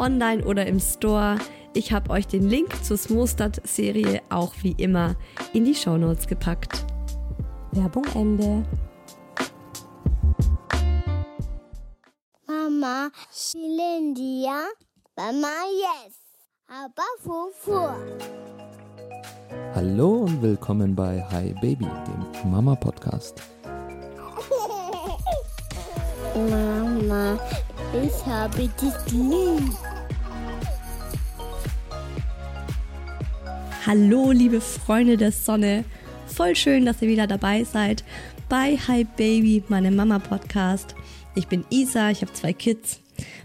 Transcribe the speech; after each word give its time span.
online 0.00 0.42
oder 0.44 0.66
im 0.66 0.80
Store. 0.80 1.38
Ich 1.74 1.92
habe 1.92 2.10
euch 2.10 2.26
den 2.26 2.48
Link 2.48 2.82
zur 2.82 2.96
Smostad-Serie 2.96 4.22
auch 4.30 4.54
wie 4.62 4.72
immer 4.72 5.14
in 5.52 5.64
die 5.64 5.74
Shownotes 5.74 6.26
gepackt. 6.26 6.84
Werbung 7.72 8.04
Ende. 8.14 8.64
Mama, 12.46 13.10
Shilindia, 13.30 14.64
Mama, 15.16 15.48
yes, 15.70 16.14
aber 16.66 17.04
Fufu. 17.20 17.88
Hallo 19.74 20.22
und 20.22 20.42
willkommen 20.42 20.96
bei 20.96 21.22
Hi 21.30 21.54
Baby, 21.60 21.86
dem 22.06 22.50
Mama 22.50 22.74
Podcast. 22.74 23.42
Mama, 26.34 27.38
ich 27.92 28.26
habe 28.26 28.68
dich 28.68 29.12
lieb. 29.12 29.89
Hallo, 33.86 34.30
liebe 34.30 34.60
Freunde 34.60 35.16
der 35.16 35.32
Sonne. 35.32 35.86
Voll 36.26 36.54
schön, 36.54 36.84
dass 36.84 37.00
ihr 37.00 37.08
wieder 37.08 37.26
dabei 37.26 37.64
seid 37.64 38.04
bei 38.50 38.76
Hi 38.76 39.04
Baby, 39.04 39.62
meinem 39.68 39.96
Mama 39.96 40.18
Podcast. 40.18 40.94
Ich 41.34 41.48
bin 41.48 41.64
Isa, 41.70 42.10
ich 42.10 42.20
habe 42.20 42.30
zwei 42.34 42.52
Kids. 42.52 43.00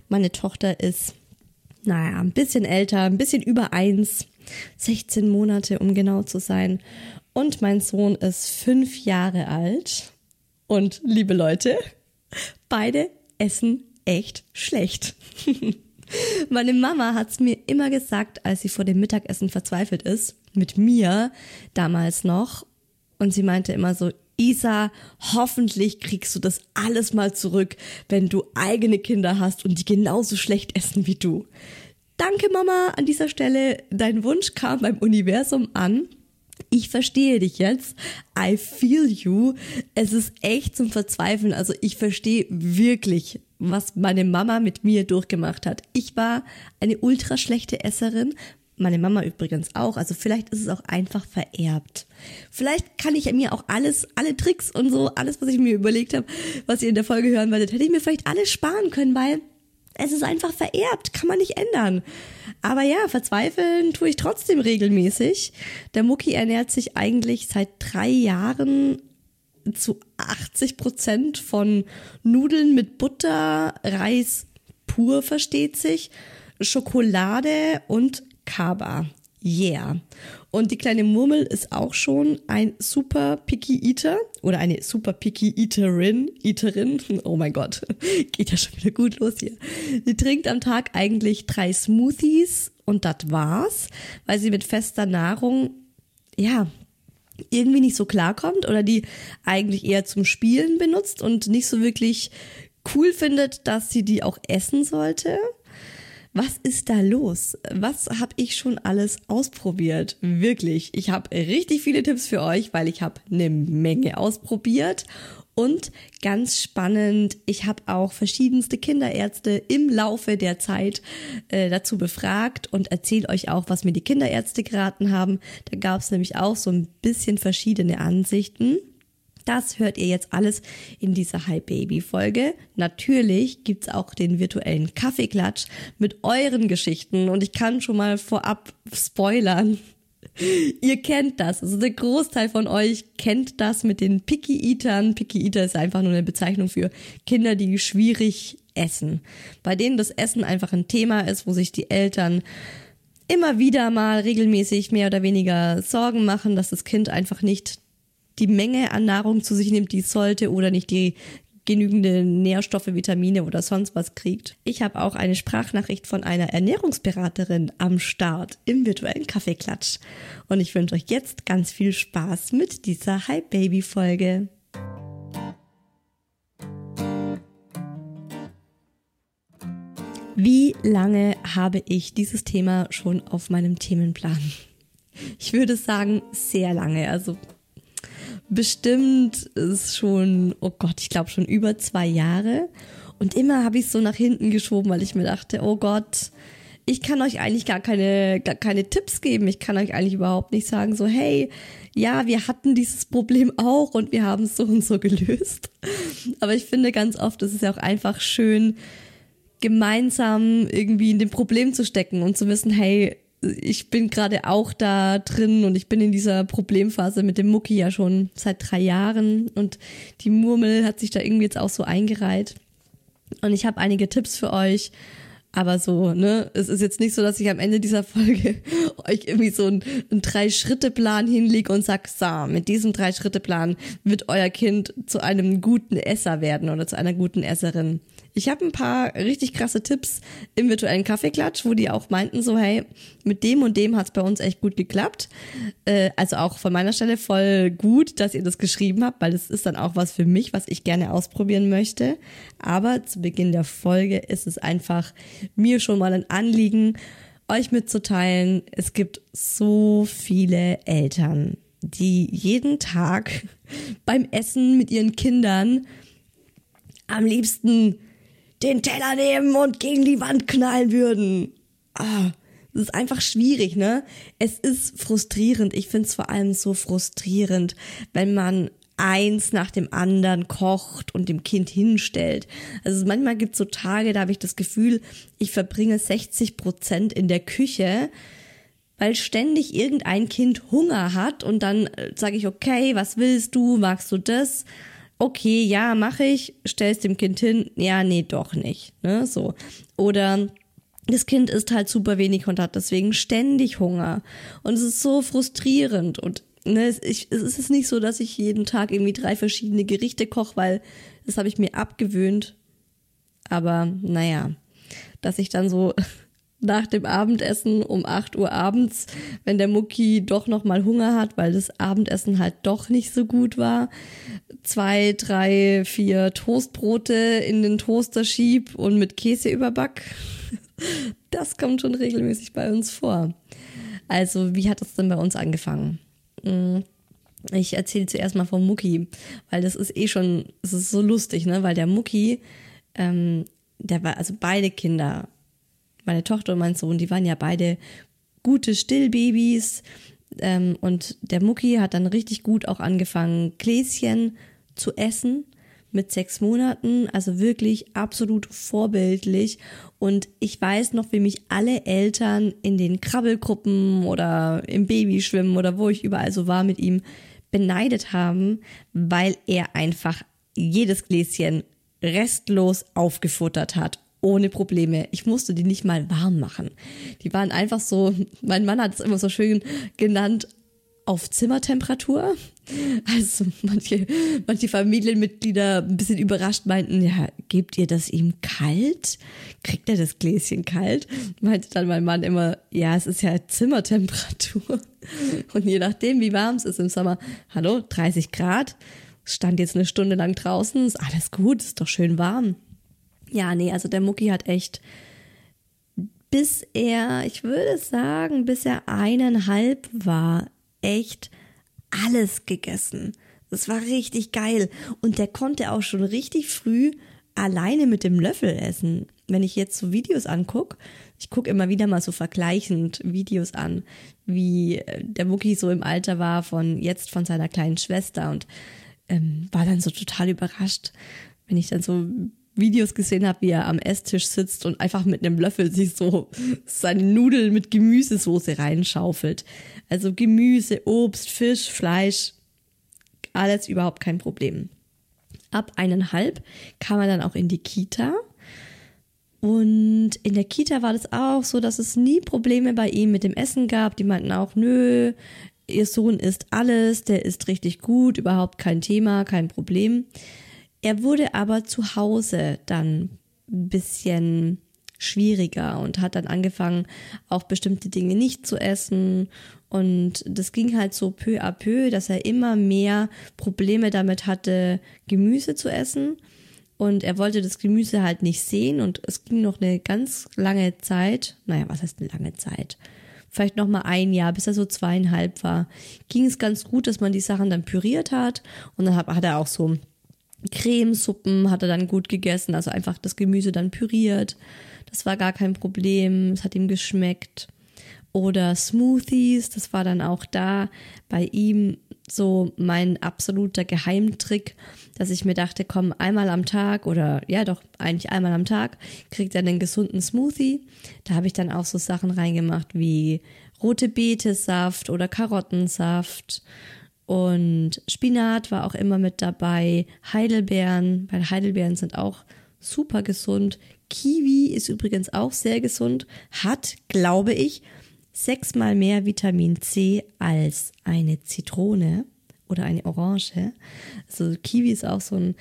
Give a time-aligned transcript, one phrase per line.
[0.09, 1.15] Meine Tochter ist,
[1.85, 4.27] naja, ein bisschen älter, ein bisschen über eins,
[4.75, 6.81] 16 Monate, um genau zu sein.
[7.31, 10.11] Und mein Sohn ist fünf Jahre alt.
[10.67, 11.77] Und liebe Leute,
[12.67, 15.15] beide essen echt schlecht.
[16.49, 21.31] Meine Mama hat's mir immer gesagt, als sie vor dem Mittagessen verzweifelt ist, mit mir
[21.73, 22.65] damals noch.
[23.17, 24.91] Und sie meinte immer so, Isa,
[25.33, 27.77] hoffentlich kriegst du das alles mal zurück,
[28.09, 31.45] wenn du eigene Kinder hast und die genauso schlecht essen wie du.
[32.17, 33.83] Danke, Mama, an dieser Stelle.
[33.91, 36.07] Dein Wunsch kam beim Universum an.
[36.69, 37.95] Ich verstehe dich jetzt.
[38.37, 39.53] I feel you.
[39.93, 41.53] Es ist echt zum Verzweifeln.
[41.53, 45.81] Also ich verstehe wirklich, was meine Mama mit mir durchgemacht hat.
[45.93, 46.43] Ich war
[46.79, 48.33] eine ultra schlechte Esserin.
[48.77, 49.95] Meine Mama übrigens auch.
[49.95, 52.07] Also vielleicht ist es auch einfach vererbt.
[52.51, 56.13] Vielleicht kann ich mir auch alles, alle Tricks und so, alles, was ich mir überlegt
[56.13, 56.25] habe,
[56.65, 59.39] was ihr in der Folge hören werdet, hätte ich mir vielleicht alles sparen können, weil
[59.97, 62.03] es ist einfach vererbt, kann man nicht ändern.
[62.61, 65.53] Aber ja, verzweifeln tue ich trotzdem regelmäßig.
[65.93, 69.01] Der Mucki ernährt sich eigentlich seit drei Jahren
[69.73, 71.85] zu 80 Prozent von
[72.23, 74.47] Nudeln mit Butter, Reis
[74.87, 76.11] pur versteht sich,
[76.61, 79.05] Schokolade und Kaba.
[79.43, 79.97] Yeah.
[80.49, 85.53] Und die kleine Murmel ist auch schon ein super Picky Eater oder eine super Picky
[85.55, 86.31] Eaterin.
[86.41, 86.99] Eaterin.
[87.23, 87.81] Oh mein Gott.
[88.31, 89.51] Geht ja schon wieder gut los hier.
[90.03, 93.87] Sie trinkt am Tag eigentlich drei Smoothies und das war's,
[94.25, 95.71] weil sie mit fester Nahrung,
[96.37, 96.67] ja,
[97.49, 99.03] irgendwie nicht so klarkommt oder die
[99.43, 102.31] eigentlich eher zum Spielen benutzt und nicht so wirklich
[102.93, 105.37] cool findet, dass sie die auch essen sollte.
[106.37, 107.57] Was ist da los?
[107.71, 110.17] Was habe ich schon alles ausprobiert?
[110.19, 115.05] Wirklich, ich habe richtig viele Tipps für euch, weil ich habe eine Menge ausprobiert
[115.53, 121.01] und ganz spannend, ich habe auch verschiedenste Kinderärzte im Laufe der Zeit
[121.47, 125.39] äh, dazu befragt und erzähle euch auch, was mir die Kinderärzte geraten haben.
[125.71, 128.79] Da gab es nämlich auch so ein bisschen verschiedene Ansichten.
[129.45, 130.63] Das hört ihr jetzt alles
[130.99, 132.55] in dieser Hi Baby Folge.
[132.75, 135.65] Natürlich gibt's auch den virtuellen Kaffeeklatsch
[135.99, 139.77] mit euren Geschichten und ich kann schon mal vorab spoilern.
[140.81, 141.61] Ihr kennt das.
[141.61, 145.13] Also der Großteil von euch kennt das mit den Picky Eatern.
[145.13, 146.89] Picky Eater ist einfach nur eine Bezeichnung für
[147.27, 149.21] Kinder, die schwierig essen.
[149.61, 152.41] Bei denen das Essen einfach ein Thema ist, wo sich die Eltern
[153.27, 157.79] immer wieder mal regelmäßig mehr oder weniger Sorgen machen, dass das Kind einfach nicht
[158.39, 161.15] die Menge an Nahrung zu sich nimmt, die es sollte oder nicht die
[161.65, 164.55] genügende Nährstoffe, Vitamine oder sonst was kriegt.
[164.63, 169.97] Ich habe auch eine Sprachnachricht von einer Ernährungsberaterin am Start im virtuellen Kaffeeklatsch.
[170.47, 174.47] Und ich wünsche euch jetzt ganz viel Spaß mit dieser Hi Baby Folge.
[180.37, 184.37] Wie lange habe ich dieses Thema schon auf meinem Themenplan?
[185.39, 187.09] Ich würde sagen, sehr lange.
[187.09, 187.37] Also
[188.49, 192.69] bestimmt ist schon, oh Gott, ich glaube schon über zwei Jahre.
[193.19, 196.31] Und immer habe ich es so nach hinten geschoben, weil ich mir dachte, oh Gott,
[196.85, 199.47] ich kann euch eigentlich gar keine, gar keine Tipps geben.
[199.47, 201.49] Ich kann euch eigentlich überhaupt nicht sagen, so, hey,
[201.95, 205.71] ja, wir hatten dieses Problem auch und wir haben es so und so gelöst.
[206.39, 208.75] Aber ich finde ganz oft, es ist ja auch einfach schön,
[209.61, 213.17] gemeinsam irgendwie in dem Problem zu stecken und zu wissen, hey,
[213.61, 217.75] ich bin gerade auch da drin und ich bin in dieser Problemphase mit dem Mucki
[217.75, 219.79] ja schon seit drei Jahren und
[220.21, 222.55] die Murmel hat sich da irgendwie jetzt auch so eingereiht.
[223.41, 224.91] Und ich habe einige Tipps für euch,
[225.51, 228.55] aber so, ne, es ist jetzt nicht so, dass ich am Ende dieser Folge
[229.07, 234.49] euch irgendwie so einen, einen Drei-Schritte-Plan hinlege und sag, so, mit diesem Drei-Schritte-Plan wird euer
[234.49, 238.01] Kind zu einem guten Esser werden oder zu einer guten Esserin.
[238.37, 240.19] Ich habe ein paar richtig krasse Tipps
[240.55, 242.83] im virtuellen Kaffeeklatsch, wo die auch meinten so, hey,
[243.23, 245.29] mit dem und dem hat's bei uns echt gut geklappt.
[245.85, 249.49] Äh, also auch von meiner Stelle voll gut, dass ihr das geschrieben habt, weil das
[249.49, 252.17] ist dann auch was für mich, was ich gerne ausprobieren möchte.
[252.59, 255.13] Aber zu Beginn der Folge ist es einfach
[255.55, 256.97] mir schon mal ein Anliegen,
[257.47, 263.47] euch mitzuteilen, es gibt so viele Eltern, die jeden Tag
[264.05, 265.87] beim Essen mit ihren Kindern
[267.07, 267.99] am liebsten
[268.65, 271.53] den Teller nehmen und gegen die Wand knallen würden.
[271.93, 272.31] Ah,
[272.73, 274.03] das ist einfach schwierig, ne?
[274.39, 275.73] Es ist frustrierend.
[275.73, 277.75] Ich finde es vor allem so frustrierend,
[278.11, 282.47] wenn man eins nach dem anderen kocht und dem Kind hinstellt.
[282.83, 285.01] Also manchmal gibt es so Tage, da habe ich das Gefühl,
[285.37, 288.09] ich verbringe 60 Prozent in der Küche,
[288.97, 293.77] weil ständig irgendein Kind Hunger hat und dann äh, sage ich, okay, was willst du,
[293.77, 294.65] magst du das?
[295.19, 299.53] Okay, ja, mache ich, stell's dem Kind hin, ja, nee, doch nicht, ne, so.
[299.97, 300.47] Oder
[301.07, 304.23] das Kind isst halt super wenig und hat deswegen ständig Hunger.
[304.63, 308.65] Und es ist so frustrierend und ne, ich, es ist nicht so, dass ich jeden
[308.65, 310.81] Tag irgendwie drei verschiedene Gerichte koche, weil
[311.25, 312.55] das habe ich mir abgewöhnt.
[313.49, 314.51] Aber naja,
[315.21, 315.93] dass ich dann so
[316.65, 319.07] nach dem Abendessen um 8 Uhr abends,
[319.43, 323.25] wenn der Mucki doch noch mal Hunger hat, weil das Abendessen halt doch nicht so
[323.25, 323.89] gut war,
[324.63, 330.03] zwei, drei, vier Toastbrote in den Toaster schieb und mit Käse überback.
[331.31, 333.33] Das kommt schon regelmäßig bei uns vor.
[334.07, 335.99] Also, wie hat das denn bei uns angefangen?
[336.43, 336.83] Hm,
[337.51, 339.07] ich erzähle zuerst mal vom Mucki,
[339.49, 341.63] weil das ist eh schon, es ist so lustig, ne?
[341.63, 342.41] Weil der Mucki,
[342.95, 343.45] ähm,
[343.79, 345.27] der war, also beide Kinder
[346.05, 347.77] meine Tochter und mein Sohn, die waren ja beide
[348.43, 349.83] gute Stillbabys.
[350.39, 354.37] Ähm, und der Mucki hat dann richtig gut auch angefangen, Gläschen
[354.75, 355.45] zu essen
[355.91, 359.59] mit sechs Monaten, also wirklich absolut vorbildlich.
[359.97, 365.77] Und ich weiß noch, wie mich alle Eltern in den Krabbelgruppen oder im Babyschwimmen oder
[365.77, 367.01] wo ich überall so war mit ihm
[367.49, 368.59] beneidet haben,
[368.91, 370.21] weil er einfach
[370.55, 371.63] jedes Gläschen
[372.03, 375.07] restlos aufgefuttert hat ohne Probleme.
[375.11, 376.71] Ich musste die nicht mal warm machen.
[377.21, 379.61] Die waren einfach so, mein Mann hat es immer so schön
[379.97, 380.47] genannt,
[381.05, 382.35] auf Zimmertemperatur.
[383.15, 384.07] Also manche,
[384.47, 389.19] manche Familienmitglieder ein bisschen überrascht meinten, ja, gebt ihr das ihm kalt?
[389.63, 391.05] Kriegt er das Gläschen kalt?
[391.41, 394.81] Meinte dann mein Mann immer, ja, es ist ja Zimmertemperatur.
[395.53, 398.75] Und je nachdem, wie warm es ist im Sommer, hallo, 30 Grad,
[399.23, 402.55] stand jetzt eine Stunde lang draußen, ist alles gut, ist doch schön warm.
[403.29, 404.81] Ja, nee, also der Mucki hat echt,
[406.29, 410.49] bis er, ich würde sagen, bis er eineinhalb war,
[410.81, 411.31] echt
[411.89, 413.13] alles gegessen.
[413.49, 414.69] Das war richtig geil.
[415.01, 416.91] Und der konnte auch schon richtig früh
[417.35, 419.07] alleine mit dem Löffel essen.
[419.27, 420.77] Wenn ich jetzt so Videos angucke,
[421.19, 423.83] ich gucke immer wieder mal so vergleichend Videos an,
[424.25, 428.47] wie äh, der Mucki so im Alter war von jetzt von seiner kleinen Schwester und
[429.09, 430.93] ähm, war dann so total überrascht,
[431.47, 432.07] wenn ich dann so
[432.55, 436.29] Videos gesehen habe, wie er am Esstisch sitzt und einfach mit einem Löffel sich so
[436.65, 439.45] seine Nudeln mit Gemüsesoße reinschaufelt.
[439.89, 442.33] Also Gemüse, Obst, Fisch, Fleisch,
[443.33, 444.69] alles überhaupt kein Problem.
[445.51, 446.41] Ab eineinhalb
[446.79, 448.13] kam er dann auch in die Kita
[449.41, 453.23] Und in der Kita war das auch so, dass es nie Probleme bei ihm mit
[453.23, 453.95] dem Essen gab.
[453.95, 455.13] Die meinten auch, nö,
[455.67, 460.05] ihr Sohn isst alles, der isst richtig gut, überhaupt kein Thema, kein Problem.
[460.85, 463.09] Er wurde aber zu Hause dann
[463.51, 464.59] ein bisschen
[464.99, 466.85] schwieriger und hat dann angefangen,
[467.27, 469.29] auch bestimmte Dinge nicht zu essen.
[469.67, 474.79] Und das ging halt so peu à peu, dass er immer mehr Probleme damit hatte,
[475.07, 476.17] Gemüse zu essen.
[476.77, 480.77] Und er wollte das Gemüse halt nicht sehen und es ging noch eine ganz lange
[480.77, 482.77] Zeit, naja, was heißt eine lange Zeit?
[483.31, 485.67] Vielleicht noch mal ein Jahr, bis er so zweieinhalb war,
[486.09, 488.43] ging es ganz gut, dass man die Sachen dann püriert hat
[488.77, 489.77] und dann hat, hat er auch so
[490.51, 494.37] Cremesuppen hat er dann gut gegessen, also einfach das Gemüse dann püriert.
[494.89, 497.47] Das war gar kein Problem, es hat ihm geschmeckt.
[498.11, 500.69] Oder Smoothies, das war dann auch da
[501.09, 501.77] bei ihm
[502.09, 504.55] so mein absoluter Geheimtrick,
[504.97, 508.77] dass ich mir dachte, komm, einmal am Tag oder ja doch, eigentlich einmal am Tag
[509.11, 510.61] kriegt er einen gesunden Smoothie.
[511.03, 513.21] Da habe ich dann auch so Sachen reingemacht wie
[513.61, 516.41] rote Betesaft oder Karottensaft
[517.05, 522.25] und Spinat war auch immer mit dabei, Heidelbeeren, weil Heidelbeeren sind auch
[522.59, 523.59] super gesund.
[523.89, 527.61] Kiwi ist übrigens auch sehr gesund, hat, glaube ich,
[528.11, 532.05] sechsmal mehr Vitamin C als eine Zitrone
[532.47, 533.53] oder eine Orange.
[534.07, 535.35] Also Kiwi ist auch so ein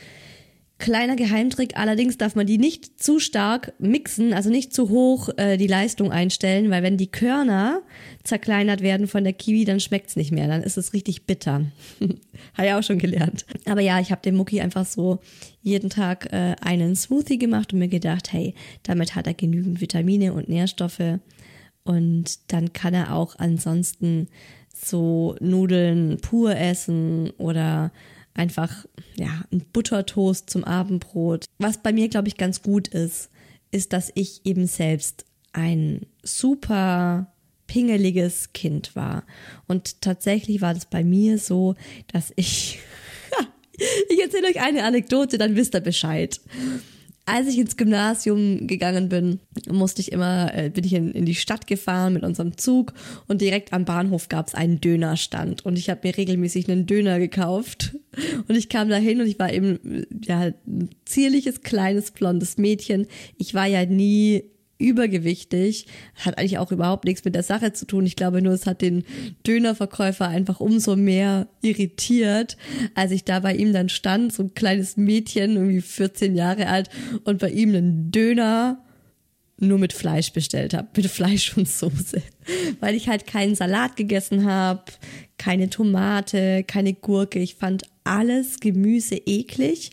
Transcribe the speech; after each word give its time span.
kleiner 0.79 1.17
Geheimtrick. 1.17 1.77
Allerdings 1.77 2.19
darf 2.19 2.35
man 2.35 2.47
die 2.47 2.59
nicht 2.59 3.01
zu 3.03 3.21
stark 3.21 3.73
mixen, 3.79 4.33
also 4.33 4.51
nicht 4.51 4.75
zu 4.75 4.89
hoch 4.89 5.29
äh, 5.37 5.57
die 5.57 5.67
Leistung 5.67 6.11
einstellen, 6.11 6.71
weil 6.71 6.83
wenn 6.83 6.97
die 6.97 7.11
Körner 7.11 7.83
zerkleinert 8.25 8.83
werden 8.83 9.07
von 9.07 9.25
der 9.25 9.33
Kiwi, 9.33 9.65
dann 9.65 9.81
schmeckt's 9.81 10.17
nicht 10.17 10.33
mehr. 10.33 10.49
Dann 10.49 10.63
ist 10.63 10.77
es 10.77 10.93
richtig 10.93 11.27
bitter. 11.27 11.67
Habe 12.55 12.67
ich 12.67 12.73
auch 12.73 12.83
schon 12.83 12.99
gelernt. 12.99 13.47
Aber 13.67 13.81
ja, 13.81 14.01
ich 14.01 14.11
habe 14.11 14.23
dem 14.23 14.37
Mucki 14.37 14.61
einfach 14.61 14.85
so 14.85 15.21
jeden 15.63 15.91
Tag 15.91 16.33
äh, 16.33 16.57
einen 16.61 16.97
Smoothie 16.97 17.39
gemacht 17.39 17.73
und 17.73 17.79
mir 17.79 17.89
gedacht, 17.89 18.33
hey, 18.33 18.55
damit 18.83 19.15
hat 19.15 19.27
er 19.27 19.35
genügend 19.35 19.81
Vitamine 19.81 20.33
und 20.33 20.49
Nährstoffe. 20.49 21.21
Und 21.85 22.53
dann 22.53 22.73
kann 22.73 22.95
er 22.95 23.15
auch 23.15 23.37
ansonsten 23.39 24.29
so 24.75 25.37
Nudeln 25.41 26.19
pur 26.21 26.57
essen 26.57 27.31
oder 27.39 27.93
einfach 28.35 28.85
ja 29.17 29.45
ein 29.53 29.65
Buttertoast 29.73 30.51
zum 30.51 30.65
Abendbrot. 30.65 31.47
Was 31.59 31.79
bei 31.79 31.93
mir 31.93 32.09
glaube 32.09 32.29
ich 32.29 32.37
ganz 32.37 32.63
gut 32.63 32.89
ist, 32.89 33.31
ist, 33.71 33.93
dass 33.93 34.11
ich 34.15 34.43
eben 34.45 34.67
selbst 34.67 35.25
ein 35.53 36.07
super 36.23 37.33
pingeliges 37.67 38.53
Kind 38.53 38.95
war. 38.95 39.25
Und 39.67 40.01
tatsächlich 40.03 40.61
war 40.61 40.75
das 40.75 40.87
bei 40.87 41.03
mir 41.03 41.39
so, 41.39 41.75
dass 42.13 42.33
ich 42.37 42.79
ich 44.09 44.21
erzähle 44.21 44.49
euch 44.49 44.61
eine 44.61 44.85
Anekdote, 44.85 45.39
dann 45.39 45.57
wisst 45.57 45.75
ihr 45.75 45.81
Bescheid. 45.81 46.41
Als 47.27 47.49
ich 47.49 47.59
ins 47.59 47.79
Gymnasium 47.79 48.67
gegangen 48.67 49.09
bin, 49.09 49.41
musste 49.71 50.03
ich 50.03 50.13
immer, 50.13 50.53
äh, 50.55 50.69
bin 50.69 50.85
ich 50.85 50.93
in, 50.93 51.11
in 51.13 51.25
die 51.25 51.35
Stadt 51.35 51.67
gefahren 51.67 52.13
mit 52.13 52.23
unserem 52.23 52.59
Zug 52.59 52.93
und 53.29 53.41
direkt 53.41 53.73
am 53.73 53.87
Bahnhof 53.87 54.29
gab 54.29 54.49
es 54.49 54.55
einen 54.55 54.81
Dönerstand 54.81 55.65
und 55.65 55.79
ich 55.79 55.89
habe 55.89 56.01
mir 56.05 56.17
regelmäßig 56.17 56.71
einen 56.71 56.87
Döner 56.87 57.19
gekauft 57.19 57.97
und 58.49 58.55
ich 58.55 58.69
kam 58.69 58.91
dahin 58.91 59.23
und 59.23 59.27
ich 59.27 59.39
war 59.39 59.51
eben 59.51 60.05
ja 60.23 60.53
ein 60.67 60.91
zierliches 61.07 61.63
kleines 61.63 62.11
blondes 62.11 62.59
Mädchen. 62.59 63.07
Ich 63.39 63.55
war 63.55 63.67
ja 63.67 63.87
nie 63.87 64.45
übergewichtig. 64.79 65.87
Hat 66.17 66.39
eigentlich 66.39 66.59
auch 66.59 66.73
überhaupt 66.73 67.05
nichts 67.05 67.25
mit 67.25 67.35
der 67.35 67.43
Sache 67.43 67.73
zu 67.73 67.87
tun. 67.87 68.07
Ich 68.07 68.17
glaube 68.17 68.43
nur, 68.43 68.53
es 68.53 68.67
hat 68.67 68.83
den 68.83 69.05
Dönerverkäufer 69.47 70.29
einfach 70.29 70.61
umso 70.61 70.97
mehr 70.97 71.49
irritiert, 71.63 72.57
als 72.95 73.13
ich 73.13 73.25
da 73.25 73.41
bei 73.41 73.55
ihm 73.55 73.73
dann 73.73 73.89
stand, 73.89 74.33
so 74.33 74.43
ein 74.43 74.55
kleines 74.55 74.97
Mädchen, 74.97 75.57
irgendwie 75.57 75.81
14 75.81 76.35
Jahre 76.35 76.69
alt, 76.69 76.91
und 77.25 77.39
bei 77.39 77.51
ihm 77.51 77.75
einen 77.75 78.11
Döner 78.11 78.85
nur 79.59 79.79
mit 79.79 79.93
Fleisch 79.93 80.33
bestellt 80.33 80.75
habe, 80.75 80.89
mit 80.97 81.07
Fleisch 81.07 81.57
und 81.57 81.69
Soße, 81.69 82.21
weil 82.81 82.95
ich 82.95 83.09
halt 83.09 83.27
keinen 83.27 83.55
Salat 83.55 83.97
gegessen 83.97 84.45
habe, 84.45 84.85
keine 85.39 85.71
Tomate, 85.71 86.65
keine 86.65 86.93
Gurke. 86.95 87.39
Ich 87.39 87.55
fand 87.55 87.85
alles 88.05 88.61
Gemüse 88.61 89.17
eklig 89.17 89.91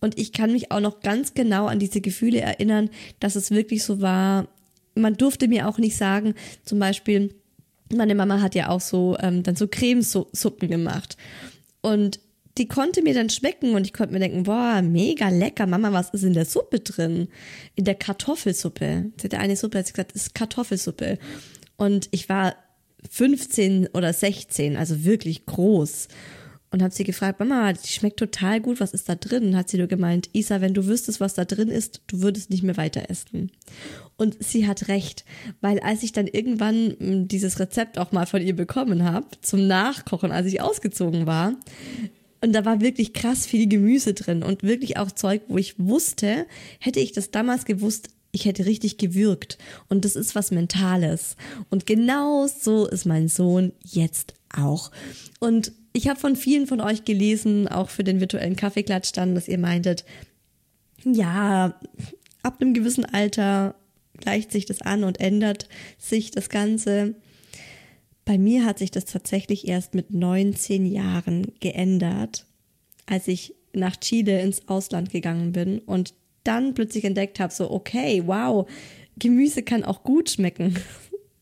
und 0.00 0.18
ich 0.18 0.32
kann 0.32 0.52
mich 0.52 0.70
auch 0.72 0.80
noch 0.80 1.00
ganz 1.00 1.34
genau 1.34 1.66
an 1.66 1.78
diese 1.78 2.00
Gefühle 2.00 2.40
erinnern, 2.40 2.90
dass 3.20 3.36
es 3.36 3.50
wirklich 3.50 3.84
so 3.84 4.00
war. 4.00 4.48
Man 4.94 5.16
durfte 5.16 5.46
mir 5.48 5.68
auch 5.68 5.78
nicht 5.78 5.96
sagen, 5.96 6.34
zum 6.64 6.78
Beispiel, 6.78 7.34
meine 7.92 8.14
Mama 8.14 8.40
hat 8.40 8.54
ja 8.54 8.68
auch 8.68 8.80
so 8.80 9.16
ähm, 9.20 9.42
dann 9.42 9.56
so 9.56 9.68
Cremesuppen 9.68 10.68
gemacht. 10.68 11.16
Und 11.82 12.20
die 12.58 12.66
konnte 12.66 13.02
mir 13.02 13.14
dann 13.14 13.30
schmecken 13.30 13.74
und 13.74 13.86
ich 13.86 13.92
konnte 13.92 14.12
mir 14.12 14.20
denken, 14.20 14.42
boah, 14.42 14.82
mega 14.82 15.28
lecker, 15.28 15.66
Mama, 15.66 15.92
was 15.92 16.10
ist 16.10 16.24
in 16.24 16.34
der 16.34 16.44
Suppe 16.44 16.80
drin? 16.80 17.28
In 17.76 17.84
der 17.84 17.94
Kartoffelsuppe. 17.94 19.06
Sie 19.16 19.24
hatte 19.24 19.38
eine 19.38 19.56
Suppe, 19.56 19.78
hat 19.78 19.86
sie 19.86 19.92
gesagt, 19.92 20.12
ist 20.12 20.34
Kartoffelsuppe. 20.34 21.18
Und 21.76 22.08
ich 22.10 22.28
war 22.28 22.56
15 23.08 23.88
oder 23.88 24.12
16, 24.12 24.76
also 24.76 25.04
wirklich 25.04 25.46
groß 25.46 26.08
und 26.70 26.82
habe 26.82 26.94
sie 26.94 27.04
gefragt, 27.04 27.40
Mama, 27.40 27.72
die 27.72 27.88
schmeckt 27.88 28.18
total 28.18 28.60
gut, 28.60 28.80
was 28.80 28.92
ist 28.92 29.08
da 29.08 29.16
drin? 29.16 29.48
Und 29.48 29.56
hat 29.56 29.68
sie 29.68 29.78
nur 29.78 29.88
gemeint, 29.88 30.30
Isa, 30.32 30.60
wenn 30.60 30.74
du 30.74 30.86
wüsstest, 30.86 31.20
was 31.20 31.34
da 31.34 31.44
drin 31.44 31.68
ist, 31.68 32.02
du 32.06 32.22
würdest 32.22 32.50
nicht 32.50 32.62
mehr 32.62 32.76
weiter 32.76 33.10
essen. 33.10 33.50
Und 34.16 34.36
sie 34.42 34.66
hat 34.66 34.88
recht, 34.88 35.24
weil 35.60 35.80
als 35.80 36.02
ich 36.02 36.12
dann 36.12 36.26
irgendwann 36.26 36.94
hm, 36.98 37.28
dieses 37.28 37.58
Rezept 37.58 37.98
auch 37.98 38.12
mal 38.12 38.26
von 38.26 38.42
ihr 38.42 38.54
bekommen 38.54 39.04
habe, 39.04 39.26
zum 39.40 39.66
Nachkochen, 39.66 40.30
als 40.30 40.46
ich 40.46 40.60
ausgezogen 40.60 41.26
war, 41.26 41.54
und 42.42 42.54
da 42.54 42.64
war 42.64 42.80
wirklich 42.80 43.12
krass 43.12 43.46
viel 43.46 43.68
Gemüse 43.68 44.14
drin 44.14 44.42
und 44.42 44.62
wirklich 44.62 44.96
auch 44.96 45.10
Zeug, 45.10 45.42
wo 45.48 45.58
ich 45.58 45.78
wusste, 45.78 46.46
hätte 46.78 47.00
ich 47.00 47.12
das 47.12 47.30
damals 47.30 47.66
gewusst, 47.66 48.08
ich 48.32 48.44
hätte 48.44 48.64
richtig 48.64 48.96
gewürgt. 48.96 49.58
Und 49.88 50.04
das 50.04 50.16
ist 50.16 50.34
was 50.34 50.50
Mentales. 50.50 51.36
Und 51.68 51.86
genau 51.86 52.46
so 52.46 52.86
ist 52.86 53.04
mein 53.04 53.28
Sohn 53.28 53.72
jetzt 53.84 54.34
auch. 54.54 54.90
Und 55.38 55.72
ich 55.92 56.08
habe 56.08 56.20
von 56.20 56.36
vielen 56.36 56.66
von 56.66 56.80
euch 56.80 57.04
gelesen, 57.04 57.68
auch 57.68 57.90
für 57.90 58.04
den 58.04 58.20
virtuellen 58.20 58.56
Kaffeeklatsch 58.56 59.12
dann, 59.12 59.34
dass 59.34 59.48
ihr 59.48 59.58
meintet, 59.58 60.04
ja, 61.04 61.78
ab 62.42 62.60
einem 62.60 62.74
gewissen 62.74 63.04
Alter 63.04 63.74
gleicht 64.18 64.52
sich 64.52 64.66
das 64.66 64.82
an 64.82 65.04
und 65.04 65.20
ändert 65.20 65.68
sich 65.98 66.30
das 66.30 66.48
Ganze. 66.48 67.14
Bei 68.24 68.38
mir 68.38 68.64
hat 68.64 68.78
sich 68.78 68.90
das 68.90 69.06
tatsächlich 69.06 69.66
erst 69.66 69.94
mit 69.94 70.12
19 70.12 70.86
Jahren 70.86 71.52
geändert, 71.60 72.46
als 73.06 73.26
ich 73.28 73.54
nach 73.72 73.96
Chile 73.96 74.40
ins 74.40 74.68
Ausland 74.68 75.10
gegangen 75.10 75.52
bin 75.52 75.78
und 75.80 76.14
dann 76.44 76.74
plötzlich 76.74 77.04
entdeckt 77.04 77.40
habe, 77.40 77.52
so, 77.52 77.70
okay, 77.70 78.22
wow, 78.26 78.68
Gemüse 79.18 79.62
kann 79.62 79.84
auch 79.84 80.02
gut 80.02 80.30
schmecken. 80.30 80.76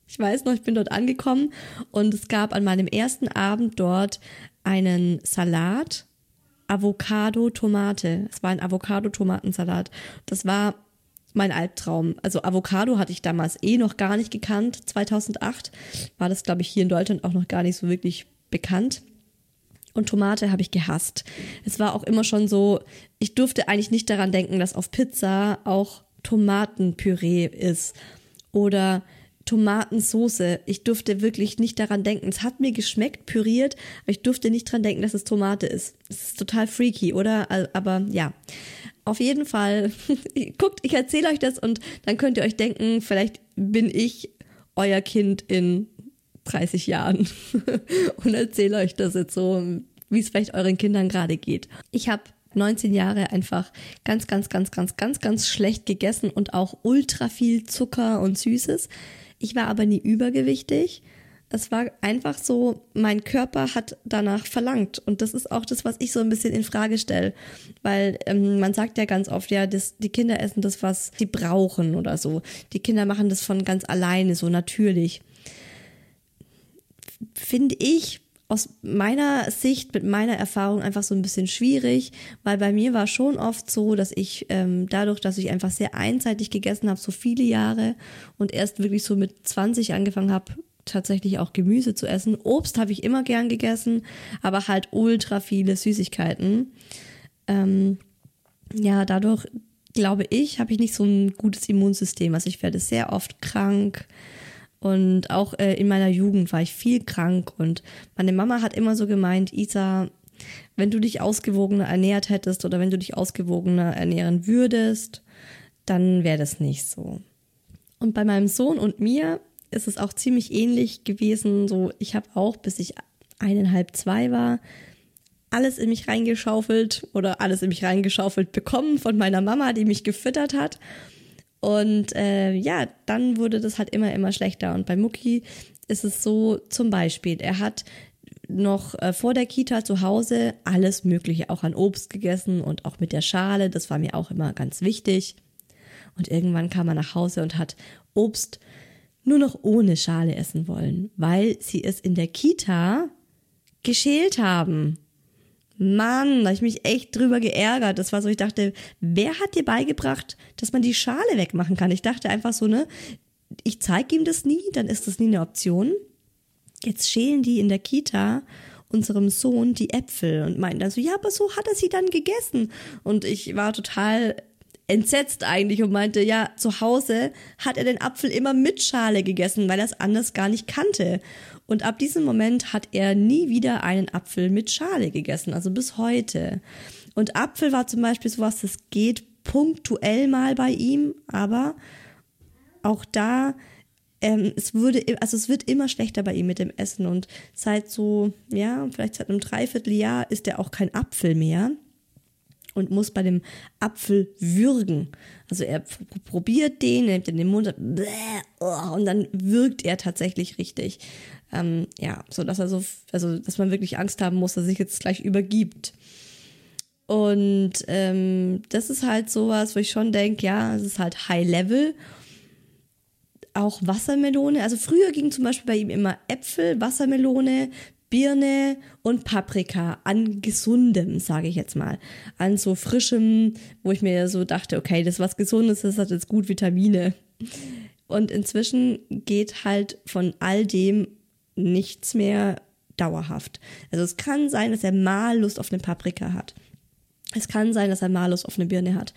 Ich 0.09 0.19
weiß 0.19 0.45
noch, 0.45 0.55
ich 0.55 0.63
bin 0.63 0.75
dort 0.75 0.91
angekommen 0.91 1.53
und 1.91 2.15
es 2.15 2.29
gab 2.29 2.55
an 2.55 2.65
meinem 2.65 2.87
ersten 2.87 3.29
Abend 3.29 3.79
dort 3.79 4.21
einen 4.65 5.21
Salat, 5.23 6.07
Avocado, 6.67 7.51
Tomate. 7.51 8.27
Es 8.33 8.43
war 8.43 8.51
ein 8.51 8.61
Avocado-Tomatensalat. 8.61 9.91
Das 10.27 10.47
war 10.47 10.75
mein 11.35 11.53
Albtraum. 11.53 12.17
Also 12.23 12.43
Avocado 12.43 12.99
hatte 12.99 13.13
ich 13.13 13.23
damals 13.23 13.59
eh 13.63 13.77
noch 13.77 13.99
gar 13.99 14.17
nicht 14.17 14.31
gekannt. 14.31 14.89
2008 14.89 15.73
war 16.17 16.29
das, 16.29 16.43
glaube 16.43 16.63
ich, 16.63 16.69
hier 16.69 16.83
in 16.83 16.89
Deutschland 16.89 17.23
auch 17.25 17.35
noch 17.35 17.47
gar 17.47 17.63
nicht 17.63 17.77
so 17.77 17.89
wirklich 17.89 18.27
bekannt. 18.51 19.03
Und 19.93 20.09
Tomate 20.09 20.51
habe 20.51 20.63
ich 20.63 20.71
gehasst. 20.71 21.25
Es 21.65 21.79
war 21.79 21.95
auch 21.95 22.05
immer 22.05 22.25
schon 22.25 22.49
so, 22.49 22.81
ich 23.19 23.35
durfte 23.35 23.69
eigentlich 23.69 23.91
nicht 23.91 24.09
daran 24.09 24.33
denken, 24.33 24.59
dass 24.59 24.75
auf 24.75 24.91
Pizza 24.91 25.59
auch 25.65 26.03
Tomatenpüree 26.23 27.47
ist. 27.47 27.95
Oder 28.53 29.03
Tomatensoße. 29.49 30.61
Ich 30.67 30.85
durfte 30.85 31.23
wirklich 31.23 31.59
nicht 31.59 31.79
daran 31.79 32.05
denken. 32.05 32.29
Es 32.29 32.43
hat 32.43 32.61
mir 32.61 32.73
geschmeckt, 32.73 33.25
püriert, 33.25 33.77
aber 34.03 34.11
ich 34.11 34.21
durfte 34.21 34.51
nicht 34.51 34.69
daran 34.69 34.83
denken, 34.83 35.01
dass 35.01 35.15
es 35.15 35.25
Tomate 35.25 35.67
ist. 35.67 35.97
Es 36.11 36.29
ist 36.29 36.39
total 36.39 36.67
freaky, 36.67 37.15
oder? 37.15 37.49
Aber 37.73 38.05
ja. 38.11 38.35
auf 39.07 39.21
jeden 39.21 39.47
Fall, 39.47 39.91
guckt, 40.59 40.81
ich 40.83 40.93
erzähle 40.93 41.31
euch 41.31 41.39
das 41.39 41.59
und 41.59 41.81
dann 42.05 42.19
könnt 42.19 42.37
ihr 42.37 42.43
euch 42.43 42.57
denken, 42.57 43.01
vielleicht 43.01 43.41
bin 43.57 43.89
ich 43.91 44.31
euer 44.77 45.01
Kind 45.01 45.43
in 45.49 45.89
30 46.45 46.87
Jahren 46.87 47.27
und 48.23 48.35
erzähle 48.35 48.77
euch 48.77 48.97
das 48.97 49.15
jetzt 49.15 49.33
so, 49.33 49.65
wie 50.11 50.21
es 50.21 50.29
vielleicht 50.29 50.53
euren 50.53 50.77
Kindern 50.77 51.09
gerade 51.09 51.39
geht. 51.39 51.69
Ich 51.91 52.11
habe 52.11 52.23
19 52.53 52.93
Jahre 52.93 53.33
einfach 53.33 53.73
ganz, 54.05 54.27
ganz, 54.27 54.51
ganz, 54.51 54.71
ganz, 54.71 54.99
ganz, 54.99 55.21
ganz 55.21 55.49
schlecht 55.49 55.87
gegessen 55.87 56.29
und 56.29 56.53
auch 56.53 56.81
ultra 56.83 57.31
viel 57.31 57.65
Zucker 57.65 58.21
und 58.21 58.37
Süßes. 58.37 58.91
Ich 59.39 59.55
war 59.55 59.69
aber 59.69 59.87
nie 59.87 59.99
übergewichtig. 59.99 61.03
Es 61.51 61.71
war 61.71 61.87
einfach 62.03 62.37
so, 62.37 62.83
mein 62.93 63.25
Körper 63.25 63.75
hat 63.75 63.97
danach 64.05 64.45
verlangt. 64.45 64.99
Und 64.99 65.23
das 65.23 65.33
ist 65.33 65.51
auch 65.51 65.65
das, 65.65 65.85
was 65.85 65.97
ich 65.99 66.13
so 66.13 66.21
ein 66.21 66.29
bisschen 66.29 66.53
in 66.53 66.63
Frage 66.63 66.99
stelle. 66.99 67.33
Weil 67.83 68.19
ähm, 68.27 68.61
man 68.61 68.75
sagt 68.75 68.99
ja 68.99 69.07
ganz 69.07 69.29
oft, 69.29 69.51
ja, 69.51 69.67
das, 69.67 69.97
die 69.97 70.11
Kinder 70.11 70.41
essen 70.41 70.61
das, 70.61 70.83
was 70.83 71.11
sie 71.17 71.27
brauchen 71.27 71.95
oder 71.95 72.19
so. 72.19 72.43
Die 72.75 72.81
Kinder 72.81 73.07
machen 73.07 73.31
das 73.31 73.43
von 73.43 73.65
ganz 73.65 73.85
alleine, 73.89 74.35
so 74.35 74.51
natürlich. 74.51 75.23
Finde 77.35 77.77
ich 77.79 78.21
aus 78.49 78.71
meiner 78.81 79.51
Sicht, 79.51 79.93
mit 79.93 80.05
meiner 80.05 80.35
Erfahrung 80.35 80.81
einfach 80.81 81.03
so 81.03 81.15
ein 81.15 81.21
bisschen 81.21 81.47
schwierig, 81.47 82.13
weil 82.43 82.57
bei 82.57 82.73
mir 82.73 82.95
war 82.95 83.07
schon 83.07 83.37
oft 83.37 83.71
so, 83.71 83.95
dass 83.95 84.11
ich 84.15 84.47
ähm, 84.49 84.89
dadurch, 84.89 85.21
dass 85.21 85.37
ich 85.37 85.51
einfach 85.51 85.71
sehr 85.71 85.95
einseitig 85.95 86.51
gegessen 86.51 86.89
habe, 86.89 86.99
so 86.99 87.13
viele 87.13 87.45
Jahre 87.45 87.95
und 88.39 88.55
erst 88.55 88.83
wirklich 88.83 89.05
so 89.05 89.17
mit 89.17 89.47
20 89.47 89.93
angefangen 89.93 90.33
habe, 90.33 90.55
tatsächlich 90.87 91.39
auch 91.39 91.53
Gemüse 91.53 91.95
zu 91.95 92.07
essen. 92.07 92.37
Obst 92.43 92.79
habe 92.79 92.91
ich 92.91 93.05
immer 93.05 93.23
gern 93.23 93.51
gegessen, 93.51 94.07
aber 94.41 94.67
halt 94.67 94.89
ultra 94.93 95.41
viele 95.41 95.77
Süßigkeiten. 95.77 96.73
Ähm, 97.47 97.99
ja, 98.73 99.05
dadurch 99.05 99.47
glaube 99.93 100.25
ich, 100.31 100.59
habe 100.59 100.73
ich 100.73 100.79
nicht 100.79 100.95
so 100.95 101.05
ein 101.05 101.35
gutes 101.35 101.69
Immunsystem. 101.69 102.35
Also 102.35 102.49
ich 102.49 102.63
werde 102.63 102.79
sehr 102.79 103.13
oft 103.13 103.43
krank 103.43 104.07
und 104.81 105.31
auch 105.31 105.55
äh, 105.59 105.75
in 105.75 105.89
meiner 105.89 106.09
Jugend 106.09 106.53
war 106.53 106.63
ich 106.63 106.73
viel 106.73 107.03
krank 107.05 107.53
und 107.59 107.83
meine 108.17 108.33
Mama 108.33 108.63
hat 108.63 108.75
immer 108.75 108.95
so 108.95 109.07
gemeint, 109.07 109.53
Isa, 109.53 110.09
wenn 110.77 110.91
du 110.91 111.01
dich 111.01 111.21
ausgewogener 111.21 111.87
ernährt 111.87 112.29
hättest 112.29 112.65
oder 112.65 112.79
wenn 112.79 112.91
du 112.91 112.99
dich 112.99 113.17
ausgewogener 113.17 113.97
ernähren 113.97 114.47
würdest, 114.47 115.23
dann 115.85 116.23
wäre 116.23 116.39
das 116.39 116.61
nicht 116.61 116.87
so. 116.87 117.21
Und 117.99 118.15
bei 118.15 118.25
meinem 118.25 118.47
Sohn 118.47 118.79
und 118.79 119.01
mir 119.01 119.41
ist 119.71 119.89
es 119.89 119.99
auch 119.99 120.13
ziemlich 120.13 120.53
ähnlich 120.53 121.05
gewesen. 121.05 121.69
So, 121.69 121.91
ich 121.99 122.15
habe 122.15 122.29
auch, 122.35 122.57
bis 122.57 122.79
ich 122.79 122.95
eineinhalb, 123.39 123.97
zwei 123.97 124.31
war, 124.31 124.61
alles 125.51 125.79
in 125.79 125.89
mich 125.89 126.09
reingeschaufelt 126.09 127.07
oder 127.15 127.41
alles 127.41 127.63
in 127.63 127.71
mich 127.71 127.85
reingeschaufelt 127.85 128.53
bekommen 128.53 128.99
von 128.99 129.17
meiner 129.17 129.41
Mama, 129.41 129.73
die 129.73 129.85
mich 129.85 130.05
gefüttert 130.05 130.55
hat. 130.55 130.79
Und 131.61 132.15
äh, 132.15 132.53
ja, 132.53 132.87
dann 133.07 133.37
wurde 133.37 133.61
das 133.61 133.79
halt 133.79 133.91
immer, 133.91 134.13
immer 134.13 134.33
schlechter. 134.33 134.75
Und 134.75 134.87
bei 134.87 134.97
Mucki 134.97 135.43
ist 135.89 136.05
es 136.05 136.23
so, 136.23 136.59
zum 136.69 136.91
Beispiel, 136.91 137.41
er 137.41 137.59
hat 137.59 137.85
noch 138.49 138.95
äh, 139.01 139.13
vor 139.13 139.35
der 139.35 139.47
Kita 139.47 139.85
zu 139.85 140.01
Hause 140.01 140.55
alles 140.65 141.05
Mögliche 141.05 141.51
auch 141.51 141.65
an 141.65 141.75
Obst 141.75 142.11
gegessen 142.11 142.61
und 142.61 142.85
auch 142.85 143.01
mit 143.01 143.13
der 143.13 143.21
Schale. 143.21 143.71
Das 143.71 143.91
war 143.91 143.99
mir 143.99 144.15
auch 144.15 144.31
immer 144.31 144.53
ganz 144.53 144.81
wichtig. 144.81 145.37
Und 146.17 146.29
irgendwann 146.29 146.71
kam 146.71 146.89
er 146.89 146.95
nach 146.95 147.15
Hause 147.15 147.43
und 147.43 147.59
hat 147.59 147.77
Obst 148.15 148.59
nur 149.25 149.39
noch 149.39 149.59
ohne 149.63 149.97
Schale 149.97 150.35
essen 150.35 150.67
wollen, 150.67 151.11
weil 151.17 151.61
sie 151.61 151.85
es 151.85 152.01
in 152.01 152.15
der 152.15 152.29
Kita 152.29 153.09
geschält 153.83 154.39
haben. 154.39 154.99
Mann, 155.79 156.45
da 156.45 156.51
ich 156.51 156.63
mich 156.63 156.85
echt 156.85 157.17
drüber 157.17 157.41
geärgert. 157.41 157.99
Das 157.99 158.13
war 158.13 158.21
so, 158.21 158.29
ich 158.29 158.37
dachte, 158.37 158.73
wer 159.01 159.39
hat 159.39 159.55
dir 159.55 159.65
beigebracht, 159.65 160.37
dass 160.57 160.73
man 160.73 160.83
die 160.83 160.95
Schale 160.95 161.37
wegmachen 161.37 161.77
kann? 161.77 161.91
Ich 161.91 162.03
dachte 162.03 162.29
einfach 162.29 162.53
so, 162.53 162.67
ne, 162.67 162.87
ich 163.63 163.81
zeige 163.81 164.17
ihm 164.17 164.25
das 164.25 164.45
nie, 164.45 164.63
dann 164.73 164.89
ist 164.89 165.07
das 165.07 165.19
nie 165.19 165.29
eine 165.29 165.41
Option. 165.41 165.93
Jetzt 166.85 167.11
schälen 167.11 167.43
die 167.43 167.61
in 167.61 167.69
der 167.69 167.79
Kita 167.79 168.43
unserem 168.89 169.29
Sohn 169.29 169.75
die 169.75 169.91
Äpfel 169.91 170.45
und 170.45 170.59
meinen 170.59 170.81
dann 170.81 170.91
so, 170.91 171.01
ja, 171.01 171.15
aber 171.15 171.31
so 171.31 171.55
hat 171.57 171.67
er 171.69 171.75
sie 171.75 171.89
dann 171.89 172.07
gegessen. 172.07 172.73
Und 173.03 173.25
ich 173.25 173.55
war 173.55 173.73
total 173.73 174.37
entsetzt 174.89 175.45
eigentlich 175.45 175.83
und 175.83 175.93
meinte, 175.93 176.23
ja, 176.23 176.51
zu 176.57 176.81
Hause 176.81 177.31
hat 177.59 177.77
er 177.77 177.85
den 177.85 178.01
Apfel 178.01 178.31
immer 178.31 178.55
mit 178.55 178.83
Schale 178.83 179.23
gegessen, 179.23 179.69
weil 179.69 179.79
er 179.79 179.85
es 179.85 180.01
anders 180.01 180.33
gar 180.33 180.49
nicht 180.49 180.67
kannte. 180.67 181.21
Und 181.67 181.85
ab 181.85 181.99
diesem 181.99 182.25
Moment 182.25 182.73
hat 182.73 182.89
er 182.93 183.15
nie 183.15 183.51
wieder 183.51 183.85
einen 183.85 184.09
Apfel 184.09 184.49
mit 184.49 184.71
Schale 184.71 185.11
gegessen, 185.11 185.53
also 185.53 185.71
bis 185.71 185.99
heute. 185.99 186.63
Und 187.15 187.37
Apfel 187.37 187.71
war 187.71 187.87
zum 187.87 188.01
Beispiel 188.01 188.31
sowas, 188.31 188.63
das 188.63 188.79
geht 188.89 189.25
punktuell 189.45 190.27
mal 190.27 190.55
bei 190.55 190.71
ihm, 190.71 191.15
aber 191.27 191.77
auch 192.83 193.05
da, 193.05 193.55
ähm, 194.23 194.53
es 194.57 194.73
würde, 194.73 195.05
also 195.21 195.37
es 195.37 195.51
wird 195.51 195.65
immer 195.65 195.89
schlechter 195.89 196.23
bei 196.23 196.33
ihm 196.33 196.47
mit 196.47 196.59
dem 196.59 196.73
Essen 196.77 197.07
und 197.07 197.29
seit 197.53 197.91
so, 197.91 198.33
ja, 198.51 198.89
vielleicht 198.91 199.17
seit 199.17 199.29
einem 199.29 199.41
Dreivierteljahr 199.41 200.31
ist 200.31 200.49
er 200.49 200.59
auch 200.59 200.71
kein 200.71 200.95
Apfel 200.95 201.35
mehr 201.35 201.73
und 202.79 202.91
muss 202.91 203.11
bei 203.11 203.23
dem 203.23 203.43
Apfel 203.81 204.35
würgen. 204.39 205.09
Also 205.51 205.65
er 205.65 205.83
probiert 206.25 206.83
den, 206.83 207.07
nimmt 207.07 207.29
in 207.29 207.37
den 207.37 207.49
Mund 207.49 207.75
oh, 208.61 208.95
und 208.95 209.05
dann 209.05 209.29
wirkt 209.33 209.85
er 209.85 209.97
tatsächlich 209.97 210.59
richtig. 210.59 210.99
Ähm, 211.53 211.87
ja, 211.99 212.25
so 212.31 212.45
dass 212.45 212.59
er 212.59 212.69
so, 212.69 212.85
also 213.13 213.39
dass 213.39 213.59
man 213.59 213.71
wirklich 213.71 213.99
Angst 213.99 214.21
haben 214.21 214.37
muss, 214.37 214.55
dass 214.55 214.65
er 214.65 214.69
sich 214.69 214.79
jetzt 214.79 215.01
gleich 215.01 215.21
übergibt. 215.21 215.95
Und 217.07 217.73
ähm, 217.89 218.61
das 218.69 218.91
ist 218.91 219.03
halt 219.03 219.31
sowas, 219.31 219.75
wo 219.75 219.81
ich 219.81 219.91
schon 219.91 220.13
denke, 220.13 220.45
ja, 220.45 220.77
es 220.77 220.83
ist 220.83 220.99
halt 220.99 221.29
High 221.29 221.49
Level. 221.49 221.95
Auch 223.55 223.81
Wassermelone. 223.83 224.63
Also 224.63 224.77
früher 224.77 225.11
ging 225.11 225.31
zum 225.31 225.45
Beispiel 225.45 225.67
bei 225.67 225.79
ihm 225.79 225.89
immer 225.89 226.19
Äpfel, 226.29 226.79
Wassermelone, 226.81 227.71
Birne 228.11 228.79
und 229.03 229.25
Paprika 229.25 229.99
an 230.05 230.41
gesundem, 230.41 231.21
sage 231.21 231.49
ich 231.49 231.55
jetzt 231.55 231.77
mal. 231.77 231.99
An 232.39 232.57
so 232.57 232.75
frischem, 232.75 233.55
wo 233.83 233.93
ich 233.93 234.03
mir 234.03 234.29
so 234.29 234.45
dachte, 234.45 234.79
okay, 234.79 235.03
das 235.03 235.15
ist 235.15 235.21
was 235.21 235.37
Gesundes, 235.37 235.83
das 235.83 235.99
hat 235.99 236.11
jetzt 236.11 236.29
gut 236.29 236.49
Vitamine. 236.49 237.15
Und 238.07 238.31
inzwischen 238.31 239.01
geht 239.11 239.65
halt 239.65 239.99
von 240.07 240.35
all 240.39 240.67
dem 240.67 241.09
nichts 241.57 242.15
mehr 242.15 242.57
dauerhaft. 242.97 243.61
Also 243.91 244.05
es 244.05 244.17
kann 244.17 244.49
sein, 244.49 244.71
dass 244.71 244.85
er 244.85 244.93
mal 244.93 245.39
Lust 245.39 245.61
auf 245.61 245.73
eine 245.73 245.81
Paprika 245.81 246.33
hat. 246.33 246.55
Es 247.35 247.49
kann 247.49 247.73
sein, 247.73 247.91
dass 247.91 248.03
er 248.03 248.09
mal 248.09 248.31
Lust 248.31 248.47
auf 248.47 248.59
eine 248.59 248.67
Birne 248.67 248.95
hat. 248.95 249.13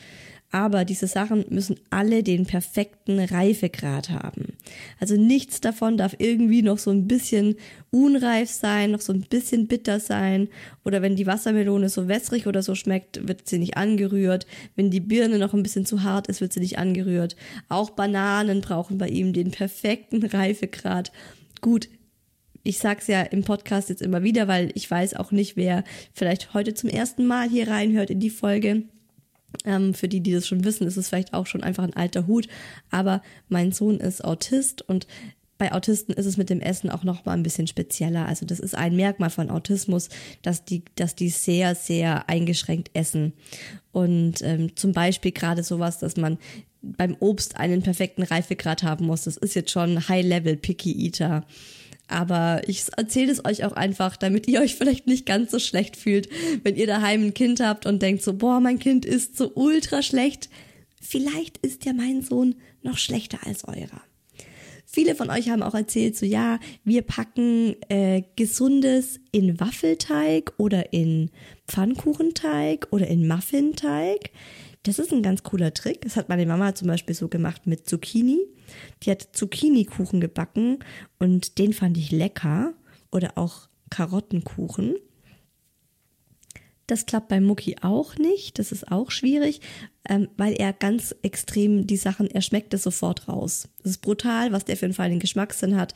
Aber 0.51 0.83
diese 0.83 1.07
Sachen 1.07 1.45
müssen 1.49 1.79
alle 1.89 2.23
den 2.23 2.45
perfekten 2.45 3.19
Reifegrad 3.19 4.09
haben. 4.09 4.57
Also 4.99 5.15
nichts 5.15 5.61
davon 5.61 5.97
darf 5.97 6.15
irgendwie 6.19 6.61
noch 6.61 6.77
so 6.77 6.91
ein 6.91 7.07
bisschen 7.07 7.55
unreif 7.89 8.49
sein, 8.49 8.91
noch 8.91 8.99
so 8.99 9.13
ein 9.13 9.21
bisschen 9.21 9.67
bitter 9.67 10.01
sein. 10.01 10.49
Oder 10.83 11.01
wenn 11.01 11.15
die 11.15 11.25
Wassermelone 11.25 11.87
so 11.87 12.09
wässrig 12.09 12.47
oder 12.47 12.63
so 12.63 12.75
schmeckt, 12.75 13.25
wird 13.25 13.47
sie 13.47 13.59
nicht 13.59 13.77
angerührt. 13.77 14.45
Wenn 14.75 14.91
die 14.91 14.99
Birne 14.99 15.39
noch 15.39 15.53
ein 15.53 15.63
bisschen 15.63 15.85
zu 15.85 16.03
hart 16.03 16.27
ist, 16.27 16.41
wird 16.41 16.51
sie 16.51 16.59
nicht 16.59 16.77
angerührt. 16.77 17.37
Auch 17.69 17.91
Bananen 17.91 18.59
brauchen 18.59 18.97
bei 18.97 19.07
ihm 19.07 19.31
den 19.31 19.51
perfekten 19.51 20.25
Reifegrad. 20.25 21.13
Gut, 21.61 21.87
ich 22.63 22.77
sag's 22.77 23.07
ja 23.07 23.21
im 23.21 23.43
Podcast 23.43 23.89
jetzt 23.89 24.01
immer 24.01 24.21
wieder, 24.21 24.49
weil 24.49 24.71
ich 24.75 24.89
weiß 24.91 25.15
auch 25.15 25.31
nicht, 25.31 25.55
wer 25.55 25.85
vielleicht 26.13 26.53
heute 26.53 26.73
zum 26.73 26.89
ersten 26.89 27.25
Mal 27.25 27.49
hier 27.49 27.69
reinhört 27.69 28.09
in 28.09 28.19
die 28.19 28.29
Folge. 28.29 28.83
Ähm, 29.65 29.93
für 29.93 30.07
die, 30.07 30.21
die 30.21 30.33
das 30.33 30.47
schon 30.47 30.63
wissen, 30.63 30.87
ist 30.87 30.97
es 30.97 31.09
vielleicht 31.09 31.33
auch 31.33 31.45
schon 31.45 31.63
einfach 31.63 31.83
ein 31.83 31.95
alter 31.95 32.27
Hut. 32.27 32.47
Aber 32.89 33.21
mein 33.49 33.71
Sohn 33.71 33.99
ist 33.99 34.23
Autist 34.23 34.81
und 34.81 35.07
bei 35.57 35.73
Autisten 35.73 36.15
ist 36.15 36.25
es 36.25 36.37
mit 36.37 36.49
dem 36.49 36.59
Essen 36.59 36.89
auch 36.89 37.03
noch 37.03 37.23
mal 37.25 37.33
ein 37.33 37.43
bisschen 37.43 37.67
spezieller. 37.67 38.25
Also 38.25 38.47
das 38.47 38.59
ist 38.59 38.73
ein 38.73 38.95
Merkmal 38.95 39.29
von 39.29 39.51
Autismus, 39.51 40.09
dass 40.41 40.65
die, 40.65 40.81
dass 40.95 41.13
die 41.13 41.29
sehr, 41.29 41.75
sehr 41.75 42.27
eingeschränkt 42.27 42.89
essen. 42.95 43.33
Und 43.91 44.41
ähm, 44.41 44.75
zum 44.75 44.91
Beispiel 44.91 45.31
gerade 45.31 45.61
sowas, 45.61 45.99
dass 45.99 46.17
man 46.17 46.39
beim 46.81 47.15
Obst 47.19 47.57
einen 47.57 47.83
perfekten 47.83 48.23
Reifegrad 48.23 48.81
haben 48.81 49.05
muss. 49.05 49.25
Das 49.25 49.37
ist 49.37 49.53
jetzt 49.53 49.69
schon 49.69 50.07
High-Level 50.09 50.57
Picky 50.57 51.05
Eater. 51.05 51.45
Aber 52.11 52.61
ich 52.67 52.83
erzähle 52.97 53.31
es 53.31 53.45
euch 53.45 53.63
auch 53.63 53.71
einfach, 53.71 54.17
damit 54.17 54.47
ihr 54.47 54.61
euch 54.61 54.75
vielleicht 54.75 55.07
nicht 55.07 55.25
ganz 55.25 55.51
so 55.51 55.59
schlecht 55.59 55.95
fühlt, 55.95 56.29
wenn 56.63 56.75
ihr 56.75 56.87
daheim 56.87 57.27
ein 57.27 57.33
Kind 57.33 57.61
habt 57.61 57.85
und 57.85 58.01
denkt 58.01 58.21
so, 58.21 58.33
boah, 58.33 58.59
mein 58.59 58.79
Kind 58.79 59.05
ist 59.05 59.37
so 59.37 59.51
ultra 59.55 60.01
schlecht. 60.01 60.49
Vielleicht 61.01 61.57
ist 61.59 61.85
ja 61.85 61.93
mein 61.93 62.21
Sohn 62.21 62.55
noch 62.83 62.97
schlechter 62.97 63.39
als 63.45 63.65
eurer. 63.65 64.01
Viele 64.85 65.15
von 65.15 65.29
euch 65.29 65.49
haben 65.49 65.63
auch 65.63 65.73
erzählt, 65.73 66.17
so 66.17 66.25
ja, 66.25 66.59
wir 66.83 67.01
packen 67.01 67.77
äh, 67.87 68.23
gesundes 68.35 69.21
in 69.31 69.57
Waffelteig 69.57 70.51
oder 70.57 70.91
in 70.91 71.29
Pfannkuchenteig 71.65 72.87
oder 72.91 73.07
in 73.07 73.25
Muffinteig. 73.25 74.31
Das 74.83 74.99
ist 74.99 75.13
ein 75.13 75.23
ganz 75.23 75.43
cooler 75.43 75.73
Trick. 75.73 76.01
Das 76.01 76.17
hat 76.17 76.27
meine 76.27 76.45
Mama 76.45 76.75
zum 76.75 76.89
Beispiel 76.89 77.15
so 77.15 77.29
gemacht 77.29 77.67
mit 77.67 77.87
Zucchini. 77.87 78.39
Die 79.03 79.11
hat 79.11 79.29
Zucchini-Kuchen 79.33 80.21
gebacken 80.21 80.79
und 81.19 81.57
den 81.57 81.73
fand 81.73 81.97
ich 81.97 82.11
lecker. 82.11 82.73
Oder 83.11 83.37
auch 83.37 83.67
Karottenkuchen. 83.89 84.95
Das 86.91 87.05
klappt 87.05 87.29
bei 87.29 87.39
Mucki 87.39 87.77
auch 87.81 88.17
nicht. 88.17 88.59
Das 88.59 88.73
ist 88.73 88.91
auch 88.91 89.11
schwierig, 89.11 89.61
ähm, 90.09 90.27
weil 90.35 90.53
er 90.53 90.73
ganz 90.73 91.15
extrem 91.21 91.87
die 91.87 91.95
Sachen, 91.95 92.29
er 92.29 92.41
schmeckt 92.41 92.73
es 92.73 92.83
sofort 92.83 93.29
raus. 93.29 93.69
Das 93.81 93.91
ist 93.91 94.01
brutal, 94.01 94.51
was 94.51 94.65
der 94.65 94.75
für 94.75 94.85
einen 94.85 94.93
feinen 94.93 95.19
Geschmackssinn 95.19 95.77
hat. 95.77 95.93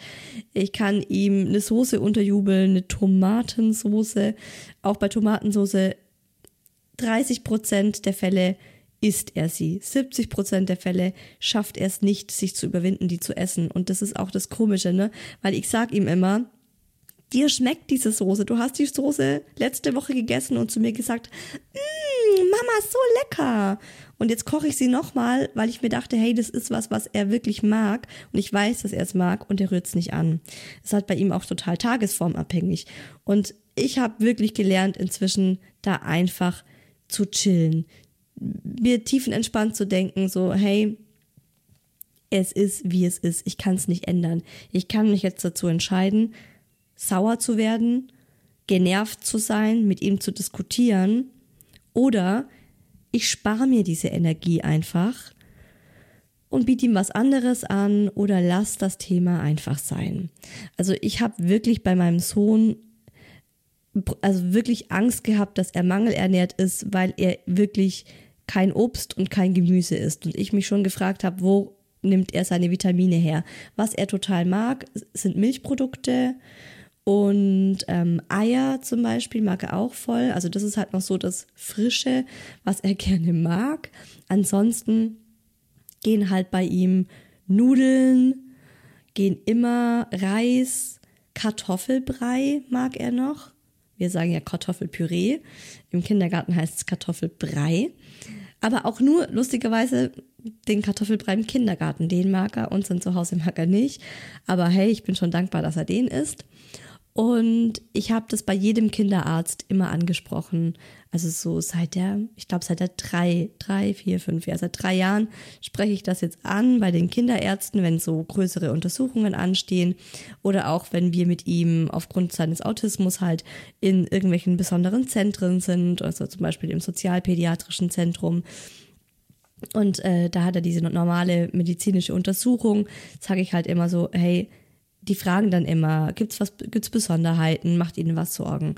Ich 0.53 0.71
kann 0.71 1.01
ihm 1.01 1.47
eine 1.47 1.59
Soße 1.59 1.99
unterjubeln, 1.99 2.69
eine 2.69 2.87
Tomatensoße. 2.87 4.35
Auch 4.83 4.95
bei 4.95 5.09
Tomatensoße 5.09 5.97
30 6.95 7.43
Prozent 7.43 8.05
der 8.05 8.13
Fälle 8.13 8.55
isst 9.05 9.33
er 9.35 9.49
sie. 9.49 9.79
70 9.83 10.31
Prozent 10.31 10.67
der 10.67 10.77
Fälle 10.77 11.13
schafft 11.39 11.77
er 11.77 11.85
es 11.85 12.01
nicht, 12.01 12.31
sich 12.31 12.55
zu 12.55 12.65
überwinden, 12.65 13.07
die 13.07 13.19
zu 13.19 13.37
essen. 13.37 13.69
Und 13.69 13.91
das 13.91 14.01
ist 14.01 14.17
auch 14.17 14.31
das 14.31 14.49
Komische, 14.49 14.93
ne? 14.93 15.11
Weil 15.43 15.53
ich 15.53 15.69
sag 15.69 15.93
ihm 15.93 16.07
immer, 16.07 16.49
dir 17.31 17.47
schmeckt 17.49 17.91
diese 17.91 18.11
Soße. 18.11 18.45
Du 18.45 18.57
hast 18.57 18.79
die 18.79 18.87
Soße 18.87 19.43
letzte 19.57 19.93
Woche 19.93 20.15
gegessen 20.15 20.57
und 20.57 20.71
zu 20.71 20.79
mir 20.79 20.91
gesagt, 20.91 21.29
mmm, 21.73 22.49
Mama, 22.49 22.81
so 22.81 22.97
lecker. 23.21 23.79
Und 24.17 24.31
jetzt 24.31 24.45
koche 24.45 24.69
ich 24.69 24.77
sie 24.77 24.87
nochmal, 24.87 25.51
weil 25.53 25.69
ich 25.69 25.83
mir 25.83 25.89
dachte, 25.89 26.17
hey, 26.17 26.33
das 26.33 26.49
ist 26.49 26.71
was, 26.71 26.89
was 26.89 27.05
er 27.05 27.29
wirklich 27.29 27.61
mag. 27.61 28.07
Und 28.33 28.39
ich 28.39 28.51
weiß, 28.51 28.81
dass 28.81 28.91
er 28.91 29.03
es 29.03 29.13
mag 29.13 29.47
und 29.51 29.61
er 29.61 29.69
rührt 29.69 29.85
es 29.85 29.93
nicht 29.93 30.13
an. 30.13 30.39
Es 30.83 30.93
halt 30.93 31.05
bei 31.05 31.15
ihm 31.15 31.31
auch 31.31 31.45
total 31.45 31.77
tagesformabhängig. 31.77 32.87
Und 33.23 33.53
ich 33.75 33.99
habe 33.99 34.15
wirklich 34.23 34.55
gelernt, 34.55 34.97
inzwischen 34.97 35.59
da 35.83 35.97
einfach 35.97 36.63
zu 37.07 37.25
chillen. 37.25 37.85
Mir 38.35 39.03
tiefenentspannt 39.03 39.75
zu 39.75 39.87
denken, 39.87 40.27
so, 40.27 40.53
hey, 40.53 40.97
es 42.29 42.51
ist, 42.51 42.81
wie 42.85 43.05
es 43.05 43.17
ist. 43.17 43.45
Ich 43.45 43.57
kann 43.57 43.75
es 43.75 43.87
nicht 43.87 44.07
ändern. 44.07 44.43
Ich 44.71 44.87
kann 44.87 45.09
mich 45.09 45.21
jetzt 45.21 45.43
dazu 45.45 45.67
entscheiden, 45.67 46.33
sauer 46.95 47.39
zu 47.39 47.57
werden, 47.57 48.11
genervt 48.67 49.25
zu 49.25 49.37
sein, 49.37 49.87
mit 49.87 50.01
ihm 50.01 50.19
zu 50.19 50.31
diskutieren 50.31 51.29
oder 51.93 52.47
ich 53.11 53.29
spare 53.29 53.67
mir 53.67 53.83
diese 53.83 54.09
Energie 54.09 54.61
einfach 54.61 55.33
und 56.49 56.65
biete 56.65 56.85
ihm 56.85 56.95
was 56.95 57.11
anderes 57.11 57.63
an 57.63 58.09
oder 58.09 58.41
lass 58.41 58.77
das 58.77 58.97
Thema 58.97 59.39
einfach 59.41 59.77
sein. 59.77 60.29
Also 60.77 60.93
ich 61.01 61.21
habe 61.21 61.33
wirklich 61.37 61.83
bei 61.83 61.95
meinem 61.95 62.19
Sohn 62.19 62.77
also 64.21 64.53
wirklich 64.53 64.91
Angst 64.91 65.23
gehabt, 65.23 65.57
dass 65.57 65.71
er 65.71 65.83
mangelernährt 65.83 66.53
ist, 66.53 66.93
weil 66.93 67.13
er 67.15 67.37
wirklich 67.45 68.05
kein 68.47 68.71
Obst 68.71 69.17
und 69.17 69.29
kein 69.29 69.53
Gemüse 69.53 69.95
isst 69.95 70.25
und 70.25 70.35
ich 70.35 70.53
mich 70.53 70.67
schon 70.67 70.83
gefragt 70.83 71.23
habe, 71.23 71.41
wo 71.41 71.75
nimmt 72.01 72.33
er 72.33 72.45
seine 72.45 72.71
Vitamine 72.71 73.15
her? 73.15 73.43
Was 73.75 73.93
er 73.93 74.07
total 74.07 74.45
mag, 74.45 74.85
sind 75.13 75.35
Milchprodukte 75.35 76.35
und 77.03 77.79
ähm, 77.87 78.21
Eier 78.29 78.81
zum 78.81 79.03
Beispiel 79.03 79.41
mag 79.41 79.63
er 79.63 79.77
auch 79.77 79.93
voll. 79.93 80.31
Also 80.31 80.49
das 80.49 80.63
ist 80.63 80.75
halt 80.75 80.93
noch 80.93 81.01
so 81.01 81.17
das 81.17 81.47
Frische, 81.53 82.25
was 82.63 82.79
er 82.79 82.93
gerne 82.95 83.33
mag. 83.33 83.91
Ansonsten 84.27 85.17
gehen 86.03 86.29
halt 86.29 86.51
bei 86.51 86.63
ihm 86.63 87.07
Nudeln, 87.47 88.55
gehen 89.13 89.37
immer 89.45 90.07
Reis, 90.11 90.99
Kartoffelbrei 91.35 92.63
mag 92.69 92.97
er 92.97 93.11
noch. 93.11 93.54
Wir 93.97 94.09
sagen 94.09 94.31
ja 94.31 94.39
Kartoffelpüree. 94.39 95.39
Im 95.91 96.03
Kindergarten 96.03 96.55
heißt 96.55 96.77
es 96.77 96.85
Kartoffelbrei. 96.85 97.91
Aber 98.61 98.85
auch 98.85 98.99
nur 98.99 99.27
lustigerweise 99.27 100.11
den 100.67 100.81
Kartoffelbrei 100.81 101.33
im 101.33 101.47
Kindergarten. 101.47 102.09
Den 102.09 102.31
mag 102.31 102.57
er, 102.57 102.71
unseren 102.71 103.01
zu 103.01 103.13
Hause 103.13 103.35
mag 103.35 103.57
er 103.57 103.67
nicht. 103.67 104.01
Aber 104.47 104.67
hey, 104.67 104.89
ich 104.89 105.03
bin 105.03 105.15
schon 105.15 105.31
dankbar, 105.31 105.61
dass 105.61 105.77
er 105.77 105.85
den 105.85 106.07
isst. 106.07 106.45
Und 107.17 107.81
ich 107.93 108.11
habe 108.11 108.25
das 108.27 108.43
bei 108.43 108.53
jedem 108.53 108.91
Kinderarzt 108.91 109.63
immer 109.69 109.89
angesprochen. 109.89 110.77
Also 111.11 111.29
so 111.29 111.61
seit 111.61 111.95
der, 111.95 112.19
ich 112.35 112.49
glaube 112.49 112.65
seit 112.65 112.81
der 112.81 112.89
drei, 112.89 113.51
drei, 113.57 113.93
vier, 113.93 114.19
fünf 114.19 114.47
Jahre, 114.47 114.59
seit 114.59 114.83
drei 114.83 114.93
Jahren 114.95 115.29
spreche 115.61 115.93
ich 115.93 116.03
das 116.03 116.19
jetzt 116.19 116.39
an 116.43 116.81
bei 116.81 116.91
den 116.91 117.09
Kinderärzten, 117.09 117.83
wenn 117.83 117.99
so 117.99 118.21
größere 118.21 118.73
Untersuchungen 118.73 119.33
anstehen 119.33 119.95
oder 120.43 120.69
auch 120.71 120.87
wenn 120.91 121.13
wir 121.13 121.25
mit 121.25 121.47
ihm 121.47 121.89
aufgrund 121.89 122.33
seines 122.33 122.61
Autismus 122.61 123.21
halt 123.21 123.45
in 123.79 124.07
irgendwelchen 124.07 124.57
besonderen 124.57 125.07
Zentren 125.07 125.61
sind, 125.61 126.01
also 126.01 126.27
zum 126.27 126.41
Beispiel 126.41 126.69
im 126.69 126.81
sozialpädiatrischen 126.81 127.89
Zentrum. 127.89 128.43
Und 129.73 130.03
äh, 130.03 130.29
da 130.29 130.43
hat 130.43 130.57
er 130.57 130.61
diese 130.61 130.81
normale 130.81 131.47
medizinische 131.53 132.13
Untersuchung. 132.13 132.89
Sage 133.21 133.39
ich 133.39 133.53
halt 133.53 133.67
immer 133.67 133.87
so, 133.87 134.09
hey, 134.11 134.49
die 135.07 135.15
fragen 135.15 135.51
dann 135.51 135.65
immer, 135.65 136.13
gibt's 136.13 136.39
was, 136.39 136.53
gibt's 136.57 136.89
Besonderheiten, 136.89 137.77
macht 137.77 137.97
ihnen 137.97 138.15
was 138.15 138.35
Sorgen? 138.35 138.75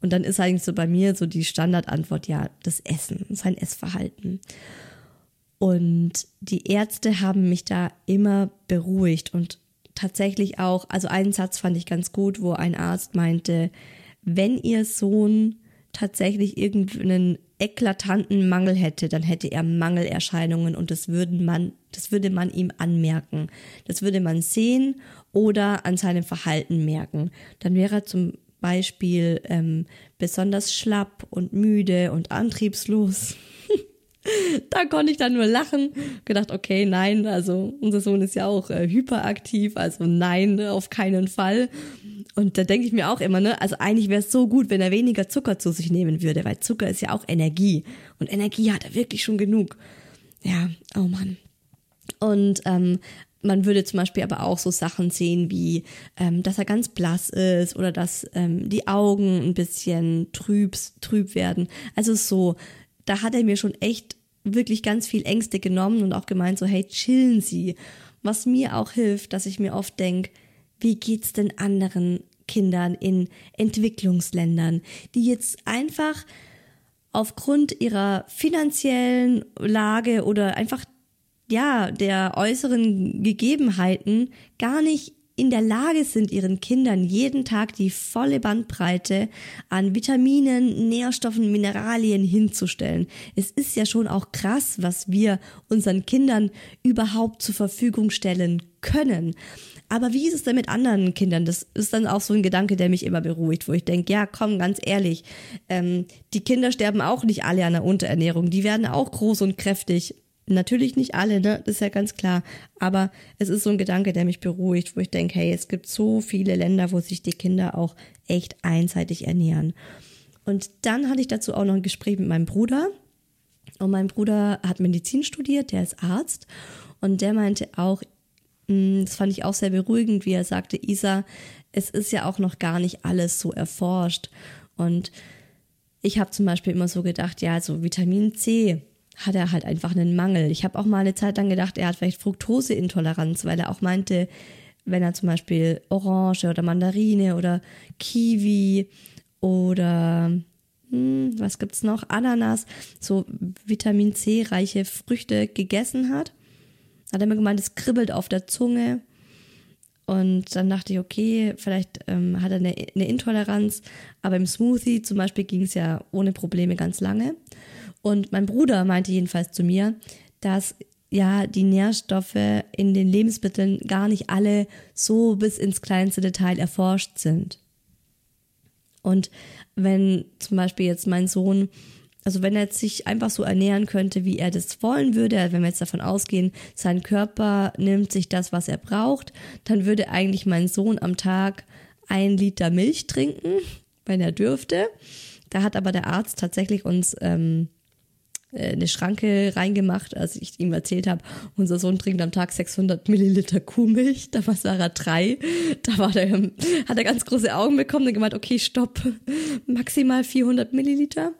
Und 0.00 0.12
dann 0.12 0.24
ist 0.24 0.40
eigentlich 0.40 0.62
so 0.62 0.72
bei 0.72 0.86
mir 0.86 1.14
so 1.14 1.26
die 1.26 1.44
Standardantwort, 1.44 2.28
ja, 2.28 2.50
das 2.62 2.80
Essen, 2.80 3.26
sein 3.30 3.56
Essverhalten. 3.56 4.40
Und 5.58 6.26
die 6.40 6.70
Ärzte 6.70 7.20
haben 7.20 7.48
mich 7.48 7.64
da 7.64 7.90
immer 8.06 8.50
beruhigt 8.68 9.32
und 9.32 9.58
tatsächlich 9.94 10.58
auch, 10.58 10.86
also 10.88 11.08
einen 11.08 11.32
Satz 11.32 11.58
fand 11.58 11.76
ich 11.76 11.86
ganz 11.86 12.12
gut, 12.12 12.40
wo 12.40 12.52
ein 12.52 12.74
Arzt 12.74 13.14
meinte, 13.14 13.70
wenn 14.22 14.58
ihr 14.58 14.84
Sohn 14.84 15.56
tatsächlich 15.94 16.58
irgendeinen 16.58 17.38
eklatanten 17.58 18.48
Mangel 18.48 18.74
hätte, 18.74 19.08
dann 19.08 19.22
hätte 19.22 19.50
er 19.50 19.62
Mangelerscheinungen 19.62 20.76
und 20.76 20.90
das 20.90 21.08
würden 21.08 21.44
man, 21.44 21.72
das 21.92 22.12
würde 22.12 22.28
man 22.28 22.50
ihm 22.50 22.70
anmerken. 22.76 23.48
Das 23.86 24.02
würde 24.02 24.20
man 24.20 24.42
sehen 24.42 25.00
oder 25.32 25.86
an 25.86 25.96
seinem 25.96 26.24
Verhalten 26.24 26.84
merken. 26.84 27.30
Dann 27.60 27.74
wäre 27.74 27.96
er 27.96 28.04
zum 28.04 28.34
Beispiel 28.60 29.40
ähm, 29.44 29.86
besonders 30.18 30.74
schlapp 30.74 31.26
und 31.30 31.52
müde 31.52 32.12
und 32.12 32.30
antriebslos. 32.30 33.36
da 34.70 34.84
konnte 34.86 35.12
ich 35.12 35.18
dann 35.18 35.34
nur 35.34 35.46
lachen, 35.46 35.92
gedacht, 36.24 36.50
okay, 36.50 36.86
nein, 36.86 37.26
also 37.26 37.74
unser 37.80 38.00
Sohn 38.00 38.22
ist 38.22 38.34
ja 38.34 38.46
auch 38.46 38.70
äh, 38.70 38.88
hyperaktiv, 38.88 39.76
also 39.76 40.04
nein, 40.04 40.60
auf 40.60 40.90
keinen 40.90 41.28
Fall. 41.28 41.68
Und 42.34 42.58
da 42.58 42.64
denke 42.64 42.86
ich 42.86 42.92
mir 42.92 43.10
auch 43.10 43.20
immer, 43.20 43.40
ne, 43.40 43.60
also 43.60 43.76
eigentlich 43.78 44.08
wäre 44.08 44.20
es 44.20 44.32
so 44.32 44.48
gut, 44.48 44.70
wenn 44.70 44.80
er 44.80 44.90
weniger 44.90 45.28
Zucker 45.28 45.58
zu 45.58 45.72
sich 45.72 45.90
nehmen 45.90 46.22
würde, 46.22 46.44
weil 46.44 46.60
Zucker 46.60 46.88
ist 46.88 47.02
ja 47.02 47.12
auch 47.12 47.24
Energie 47.28 47.84
und 48.18 48.32
Energie 48.32 48.72
hat 48.72 48.84
er 48.84 48.94
wirklich 48.94 49.22
schon 49.22 49.38
genug. 49.38 49.76
Ja, 50.42 50.70
oh 50.96 51.08
Mann. 51.08 51.36
Und 52.18 52.60
ähm, 52.64 52.98
man 53.42 53.66
würde 53.66 53.84
zum 53.84 53.98
Beispiel 53.98 54.22
aber 54.22 54.42
auch 54.42 54.58
so 54.58 54.70
Sachen 54.70 55.10
sehen 55.10 55.50
wie, 55.50 55.84
ähm, 56.16 56.42
dass 56.42 56.58
er 56.58 56.64
ganz 56.64 56.88
blass 56.88 57.28
ist 57.28 57.76
oder 57.76 57.92
dass 57.92 58.26
ähm, 58.34 58.68
die 58.68 58.88
Augen 58.88 59.42
ein 59.42 59.54
bisschen 59.54 60.28
trüb, 60.32 60.76
trüb 61.00 61.34
werden. 61.34 61.68
Also 61.94 62.14
so, 62.14 62.56
da 63.04 63.22
hat 63.22 63.34
er 63.34 63.44
mir 63.44 63.56
schon 63.56 63.74
echt 63.80 64.16
wirklich 64.44 64.82
ganz 64.82 65.06
viel 65.06 65.24
Ängste 65.24 65.58
genommen 65.58 66.02
und 66.02 66.12
auch 66.12 66.26
gemeint 66.26 66.58
so, 66.58 66.66
hey, 66.66 66.84
chillen 66.84 67.40
Sie. 67.40 67.76
Was 68.22 68.46
mir 68.46 68.76
auch 68.76 68.92
hilft, 68.92 69.32
dass 69.32 69.46
ich 69.46 69.58
mir 69.58 69.74
oft 69.74 69.98
denke, 69.98 70.30
wie 70.80 70.96
geht's 70.96 71.32
denn 71.32 71.58
anderen 71.58 72.20
Kindern 72.46 72.94
in 72.94 73.28
Entwicklungsländern, 73.56 74.82
die 75.14 75.24
jetzt 75.26 75.58
einfach 75.66 76.24
aufgrund 77.12 77.80
ihrer 77.80 78.24
finanziellen 78.28 79.44
Lage 79.58 80.24
oder 80.24 80.56
einfach 80.56 80.84
ja, 81.50 81.90
der 81.90 82.34
äußeren 82.36 83.22
Gegebenheiten 83.22 84.30
gar 84.58 84.82
nicht 84.82 85.14
in 85.36 85.50
der 85.50 85.62
Lage 85.62 86.04
sind, 86.04 86.30
ihren 86.30 86.60
Kindern 86.60 87.02
jeden 87.02 87.44
Tag 87.44 87.74
die 87.74 87.90
volle 87.90 88.38
Bandbreite 88.38 89.28
an 89.68 89.94
Vitaminen, 89.94 90.88
Nährstoffen, 90.88 91.50
Mineralien 91.50 92.24
hinzustellen. 92.24 93.08
Es 93.34 93.50
ist 93.50 93.74
ja 93.74 93.84
schon 93.84 94.06
auch 94.06 94.30
krass, 94.30 94.76
was 94.80 95.10
wir 95.10 95.40
unseren 95.68 96.06
Kindern 96.06 96.50
überhaupt 96.84 97.42
zur 97.42 97.54
Verfügung 97.54 98.10
stellen 98.10 98.62
können. 98.80 99.34
Aber 99.88 100.12
wie 100.12 100.28
ist 100.28 100.34
es 100.34 100.44
denn 100.44 100.56
mit 100.56 100.68
anderen 100.68 101.14
Kindern? 101.14 101.44
Das 101.44 101.66
ist 101.74 101.92
dann 101.92 102.06
auch 102.06 102.20
so 102.20 102.32
ein 102.34 102.42
Gedanke, 102.42 102.76
der 102.76 102.88
mich 102.88 103.04
immer 103.04 103.20
beruhigt, 103.20 103.68
wo 103.68 103.72
ich 103.72 103.84
denke, 103.84 104.12
ja, 104.12 104.26
komm, 104.26 104.58
ganz 104.58 104.78
ehrlich, 104.82 105.24
ähm, 105.68 106.06
die 106.32 106.42
Kinder 106.42 106.70
sterben 106.70 107.00
auch 107.00 107.24
nicht 107.24 107.44
alle 107.44 107.64
an 107.64 107.72
der 107.72 107.84
Unterernährung. 107.84 108.50
Die 108.50 108.64
werden 108.64 108.86
auch 108.86 109.10
groß 109.10 109.42
und 109.42 109.58
kräftig. 109.58 110.14
Natürlich 110.46 110.96
nicht 110.96 111.14
alle, 111.14 111.40
ne? 111.40 111.62
Das 111.64 111.76
ist 111.76 111.80
ja 111.80 111.88
ganz 111.88 112.14
klar. 112.14 112.42
Aber 112.78 113.10
es 113.38 113.48
ist 113.48 113.62
so 113.62 113.70
ein 113.70 113.78
Gedanke, 113.78 114.12
der 114.12 114.24
mich 114.24 114.40
beruhigt, 114.40 114.94
wo 114.94 115.00
ich 115.00 115.10
denke, 115.10 115.36
hey, 115.36 115.52
es 115.52 115.68
gibt 115.68 115.86
so 115.86 116.20
viele 116.20 116.54
Länder, 116.54 116.92
wo 116.92 117.00
sich 117.00 117.22
die 117.22 117.32
Kinder 117.32 117.78
auch 117.78 117.96
echt 118.28 118.56
einseitig 118.62 119.26
ernähren. 119.26 119.72
Und 120.44 120.70
dann 120.82 121.08
hatte 121.08 121.22
ich 121.22 121.28
dazu 121.28 121.54
auch 121.54 121.64
noch 121.64 121.74
ein 121.74 121.82
Gespräch 121.82 122.18
mit 122.18 122.28
meinem 122.28 122.44
Bruder. 122.44 122.88
Und 123.78 123.90
mein 123.90 124.08
Bruder 124.08 124.60
hat 124.62 124.80
Medizin 124.80 125.22
studiert, 125.22 125.72
der 125.72 125.82
ist 125.82 126.02
Arzt. 126.02 126.46
Und 127.00 127.22
der 127.22 127.32
meinte 127.32 127.68
auch, 127.76 128.02
mm, 128.68 129.04
das 129.04 129.16
fand 129.16 129.32
ich 129.32 129.44
auch 129.44 129.54
sehr 129.54 129.70
beruhigend, 129.70 130.26
wie 130.26 130.32
er 130.32 130.44
sagte, 130.44 130.78
Isa, 130.80 131.24
es 131.72 131.88
ist 131.88 132.12
ja 132.12 132.26
auch 132.26 132.38
noch 132.38 132.58
gar 132.58 132.78
nicht 132.78 133.04
alles 133.04 133.40
so 133.40 133.52
erforscht. 133.52 134.28
Und 134.76 135.10
ich 136.02 136.18
habe 136.18 136.30
zum 136.30 136.44
Beispiel 136.44 136.74
immer 136.74 136.88
so 136.88 137.02
gedacht, 137.02 137.40
ja, 137.40 137.60
so 137.62 137.82
Vitamin 137.82 138.34
C, 138.34 138.82
hat 139.16 139.34
er 139.34 139.52
halt 139.52 139.64
einfach 139.64 139.92
einen 139.92 140.16
Mangel. 140.16 140.50
Ich 140.50 140.64
habe 140.64 140.78
auch 140.78 140.84
mal 140.84 140.98
eine 140.98 141.14
Zeit 141.14 141.36
lang 141.36 141.48
gedacht, 141.48 141.78
er 141.78 141.88
hat 141.88 141.96
vielleicht 141.96 142.20
Fructoseintoleranz, 142.20 143.44
weil 143.44 143.58
er 143.60 143.70
auch 143.70 143.80
meinte, 143.80 144.28
wenn 144.84 145.02
er 145.02 145.14
zum 145.14 145.28
Beispiel 145.28 145.80
Orange 145.88 146.46
oder 146.48 146.62
Mandarine 146.62 147.36
oder 147.36 147.60
Kiwi 147.98 148.88
oder 149.40 150.30
hm, 150.90 151.38
was 151.38 151.58
gibt's 151.58 151.82
noch? 151.82 152.08
Ananas, 152.08 152.66
so 153.00 153.24
Vitamin 153.64 154.14
C 154.14 154.42
reiche 154.48 154.84
Früchte 154.84 155.48
gegessen 155.48 156.10
hat. 156.10 156.32
Hat 157.12 157.20
er 157.20 157.26
mir 157.26 157.36
gemeint, 157.36 157.60
es 157.60 157.74
kribbelt 157.74 158.12
auf 158.12 158.28
der 158.28 158.46
Zunge. 158.46 159.00
Und 160.06 160.54
dann 160.54 160.68
dachte 160.68 160.92
ich, 160.92 160.98
okay, 160.98 161.54
vielleicht 161.56 162.00
ähm, 162.08 162.42
hat 162.42 162.50
er 162.52 162.58
eine, 162.58 162.74
eine 162.94 163.08
Intoleranz. 163.08 163.82
Aber 164.20 164.36
im 164.36 164.46
Smoothie 164.46 165.02
zum 165.02 165.16
Beispiel 165.16 165.44
ging 165.44 165.62
es 165.62 165.74
ja 165.74 166.04
ohne 166.10 166.32
Probleme 166.32 166.76
ganz 166.76 167.00
lange. 167.00 167.36
Und 168.04 168.32
mein 168.32 168.44
Bruder 168.44 168.84
meinte 168.84 169.12
jedenfalls 169.12 169.52
zu 169.52 169.64
mir, 169.64 169.94
dass 170.40 170.74
ja 171.08 171.46
die 171.46 171.62
Nährstoffe 171.62 172.36
in 172.76 172.92
den 172.92 173.08
Lebensmitteln 173.08 173.78
gar 173.86 174.08
nicht 174.08 174.28
alle 174.28 174.66
so 174.92 175.36
bis 175.36 175.56
ins 175.56 175.80
kleinste 175.80 176.20
Detail 176.20 176.58
erforscht 176.58 177.16
sind. 177.16 177.60
Und 179.00 179.30
wenn 179.74 180.26
zum 180.38 180.58
Beispiel 180.58 180.84
jetzt 180.84 181.06
mein 181.06 181.28
Sohn, 181.28 181.70
also 182.24 182.42
wenn 182.42 182.56
er 182.56 182.70
sich 182.70 183.06
einfach 183.06 183.30
so 183.30 183.42
ernähren 183.42 183.86
könnte, 183.86 184.26
wie 184.26 184.38
er 184.38 184.50
das 184.50 184.82
wollen 184.82 185.14
würde, 185.14 185.36
wenn 185.50 185.62
wir 185.62 185.68
jetzt 185.68 185.80
davon 185.80 186.02
ausgehen, 186.02 186.52
sein 186.74 187.02
Körper 187.02 187.72
nimmt 187.78 188.12
sich 188.12 188.28
das, 188.28 188.52
was 188.52 188.68
er 188.68 188.76
braucht, 188.76 189.32
dann 189.64 189.86
würde 189.86 190.10
eigentlich 190.10 190.44
mein 190.44 190.68
Sohn 190.68 190.98
am 190.98 191.16
Tag 191.16 191.64
ein 192.06 192.36
Liter 192.36 192.68
Milch 192.68 193.06
trinken, 193.06 193.60
wenn 194.04 194.20
er 194.20 194.32
dürfte. 194.32 194.88
Da 195.48 195.62
hat 195.62 195.74
aber 195.74 195.90
der 195.90 196.06
Arzt 196.06 196.38
tatsächlich 196.38 196.84
uns 196.84 197.16
ähm, 197.22 197.68
äh, 197.68 197.73
eine 198.56 198.88
Schranke 198.88 199.52
reingemacht, 199.56 200.16
als 200.16 200.36
ich 200.36 200.60
ihm 200.60 200.72
erzählt 200.72 201.06
habe, 201.06 201.22
unser 201.56 201.78
Sohn 201.78 201.98
trinkt 201.98 202.22
am 202.22 202.32
Tag 202.32 202.52
600 202.52 203.08
Milliliter 203.08 203.60
Kuhmilch, 203.60 204.30
da 204.30 204.46
war 204.46 204.54
Sarah 204.54 204.88
drei, 204.88 205.38
da 205.82 205.98
war 205.98 206.10
der, 206.10 206.30
hat 206.88 206.98
er 206.98 207.04
ganz 207.04 207.24
große 207.24 207.54
Augen 207.54 207.76
bekommen 207.76 208.06
und 208.06 208.14
gemeint, 208.14 208.34
okay, 208.34 208.58
stopp, 208.58 209.00
maximal 209.66 210.24
400 210.24 210.72
Milliliter. 210.72 211.32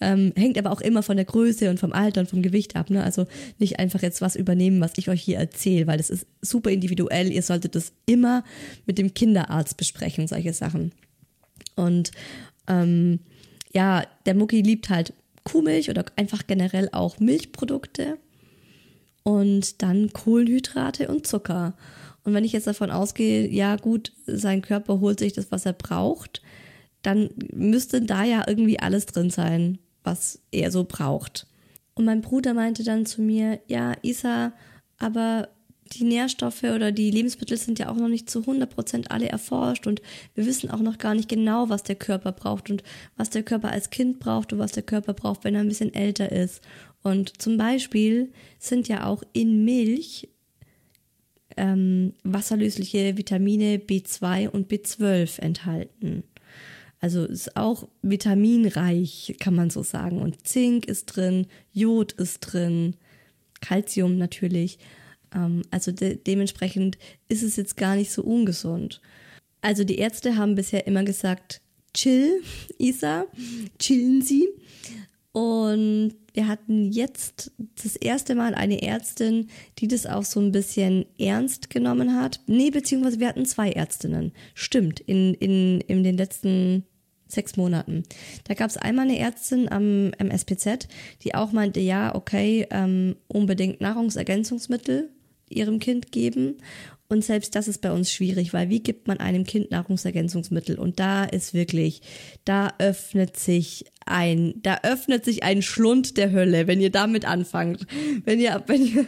Ähm, 0.00 0.32
hängt 0.34 0.58
aber 0.58 0.72
auch 0.72 0.80
immer 0.80 1.04
von 1.04 1.16
der 1.16 1.24
Größe 1.24 1.70
und 1.70 1.78
vom 1.78 1.92
Alter 1.92 2.22
und 2.22 2.28
vom 2.28 2.42
Gewicht 2.42 2.74
ab. 2.74 2.90
Ne? 2.90 3.04
Also 3.04 3.26
nicht 3.60 3.78
einfach 3.78 4.02
jetzt 4.02 4.20
was 4.20 4.34
übernehmen, 4.34 4.80
was 4.80 4.94
ich 4.96 5.08
euch 5.08 5.22
hier 5.22 5.38
erzähle, 5.38 5.86
weil 5.86 5.96
das 5.96 6.10
ist 6.10 6.26
super 6.40 6.70
individuell. 6.70 7.30
Ihr 7.30 7.42
solltet 7.42 7.76
das 7.76 7.92
immer 8.04 8.42
mit 8.84 8.98
dem 8.98 9.14
Kinderarzt 9.14 9.76
besprechen, 9.76 10.26
solche 10.26 10.52
Sachen. 10.54 10.90
Und 11.76 12.10
ähm, 12.66 13.20
ja, 13.72 14.04
der 14.26 14.34
Mucki 14.34 14.60
liebt 14.60 14.90
halt 14.90 15.14
Kuhmilch 15.44 15.90
oder 15.90 16.04
einfach 16.16 16.46
generell 16.46 16.88
auch 16.92 17.18
Milchprodukte 17.18 18.18
und 19.22 19.82
dann 19.82 20.12
Kohlenhydrate 20.12 21.08
und 21.08 21.26
Zucker. 21.26 21.74
Und 22.24 22.34
wenn 22.34 22.44
ich 22.44 22.52
jetzt 22.52 22.66
davon 22.66 22.90
ausgehe, 22.90 23.48
ja 23.48 23.76
gut, 23.76 24.12
sein 24.26 24.62
Körper 24.62 25.00
holt 25.00 25.18
sich 25.18 25.32
das, 25.32 25.50
was 25.50 25.66
er 25.66 25.72
braucht, 25.72 26.42
dann 27.02 27.30
müsste 27.52 28.00
da 28.02 28.24
ja 28.24 28.44
irgendwie 28.46 28.78
alles 28.78 29.06
drin 29.06 29.30
sein, 29.30 29.78
was 30.04 30.40
er 30.52 30.70
so 30.70 30.84
braucht. 30.84 31.46
Und 31.94 32.04
mein 32.04 32.20
Bruder 32.20 32.54
meinte 32.54 32.84
dann 32.84 33.06
zu 33.06 33.22
mir, 33.22 33.60
ja, 33.66 33.94
Isa, 34.02 34.52
aber 34.98 35.48
die 35.94 36.04
Nährstoffe 36.04 36.64
oder 36.64 36.92
die 36.92 37.10
Lebensmittel 37.10 37.56
sind 37.56 37.78
ja 37.78 37.88
auch 37.88 37.96
noch 37.96 38.08
nicht 38.08 38.30
zu 38.30 38.40
100% 38.40 39.08
alle 39.08 39.28
erforscht 39.28 39.86
und 39.86 40.02
wir 40.34 40.46
wissen 40.46 40.70
auch 40.70 40.80
noch 40.80 40.98
gar 40.98 41.14
nicht 41.14 41.28
genau, 41.28 41.68
was 41.68 41.82
der 41.82 41.96
Körper 41.96 42.32
braucht 42.32 42.70
und 42.70 42.82
was 43.16 43.30
der 43.30 43.42
Körper 43.42 43.70
als 43.70 43.90
Kind 43.90 44.18
braucht 44.18 44.52
und 44.52 44.58
was 44.58 44.72
der 44.72 44.82
Körper 44.82 45.14
braucht, 45.14 45.44
wenn 45.44 45.54
er 45.54 45.60
ein 45.60 45.68
bisschen 45.68 45.94
älter 45.94 46.32
ist. 46.32 46.62
Und 47.02 47.40
zum 47.40 47.56
Beispiel 47.56 48.32
sind 48.58 48.88
ja 48.88 49.06
auch 49.06 49.22
in 49.32 49.64
Milch 49.64 50.28
ähm, 51.56 52.14
wasserlösliche 52.22 53.16
Vitamine 53.16 53.76
B2 53.76 54.48
und 54.48 54.70
B12 54.70 55.40
enthalten. 55.40 56.24
Also 57.00 57.24
ist 57.24 57.56
auch 57.56 57.88
vitaminreich, 58.02 59.34
kann 59.40 59.56
man 59.56 59.70
so 59.70 59.82
sagen. 59.82 60.22
Und 60.22 60.46
Zink 60.46 60.86
ist 60.86 61.06
drin, 61.06 61.46
Jod 61.72 62.12
ist 62.12 62.40
drin, 62.40 62.94
Calcium 63.60 64.16
natürlich. 64.18 64.78
Ähm, 65.34 65.62
also 65.70 65.92
de 65.92 66.16
dementsprechend 66.16 66.98
ist 67.28 67.42
es 67.42 67.56
jetzt 67.56 67.76
gar 67.76 67.96
nicht 67.96 68.10
so 68.12 68.22
ungesund. 68.22 69.00
Also 69.60 69.84
die 69.84 69.98
Ärzte 69.98 70.36
haben 70.36 70.54
bisher 70.54 70.86
immer 70.86 71.04
gesagt, 71.04 71.60
chill, 71.94 72.42
Isa, 72.78 73.26
chillen 73.78 74.22
Sie. 74.22 74.48
Und 75.32 76.14
wir 76.34 76.46
hatten 76.46 76.92
jetzt 76.92 77.52
das 77.82 77.96
erste 77.96 78.34
Mal 78.34 78.54
eine 78.54 78.82
Ärztin, 78.82 79.48
die 79.78 79.88
das 79.88 80.06
auch 80.06 80.24
so 80.24 80.40
ein 80.40 80.52
bisschen 80.52 81.06
ernst 81.18 81.70
genommen 81.70 82.20
hat. 82.20 82.40
Nee, 82.46 82.70
beziehungsweise 82.70 83.18
wir 83.18 83.28
hatten 83.28 83.46
zwei 83.46 83.72
Ärztinnen. 83.72 84.32
Stimmt, 84.54 85.00
in, 85.00 85.34
in, 85.34 85.80
in 85.82 86.04
den 86.04 86.16
letzten 86.18 86.84
sechs 87.28 87.56
Monaten. 87.56 88.04
Da 88.44 88.54
gab 88.54 88.68
es 88.68 88.76
einmal 88.76 89.06
eine 89.06 89.18
Ärztin 89.18 89.70
am, 89.70 90.12
am 90.18 90.30
SPZ, 90.30 90.86
die 91.22 91.34
auch 91.34 91.52
meinte, 91.52 91.80
ja, 91.80 92.14
okay, 92.14 92.66
ähm, 92.70 93.16
unbedingt 93.26 93.80
Nahrungsergänzungsmittel 93.80 95.10
ihrem 95.52 95.78
Kind 95.78 96.12
geben. 96.12 96.56
Und 97.12 97.22
selbst 97.22 97.54
das 97.56 97.68
ist 97.68 97.82
bei 97.82 97.92
uns 97.92 98.10
schwierig, 98.10 98.54
weil 98.54 98.70
wie 98.70 98.80
gibt 98.80 99.06
man 99.06 99.20
einem 99.20 99.44
Kind 99.44 99.70
Nahrungsergänzungsmittel? 99.70 100.78
Und 100.78 100.98
da 100.98 101.24
ist 101.24 101.52
wirklich, 101.52 102.00
da 102.46 102.72
öffnet 102.78 103.36
sich 103.36 103.84
ein, 104.06 104.54
da 104.62 104.78
öffnet 104.82 105.22
sich 105.22 105.42
ein 105.42 105.60
Schlund 105.60 106.16
der 106.16 106.32
Hölle, 106.32 106.66
wenn 106.66 106.80
ihr 106.80 106.88
damit 106.88 107.26
anfangt. 107.26 107.86
Wenn 108.24 108.40
ihr, 108.40 108.62
wenn 108.66 108.86
ihr, 108.86 109.04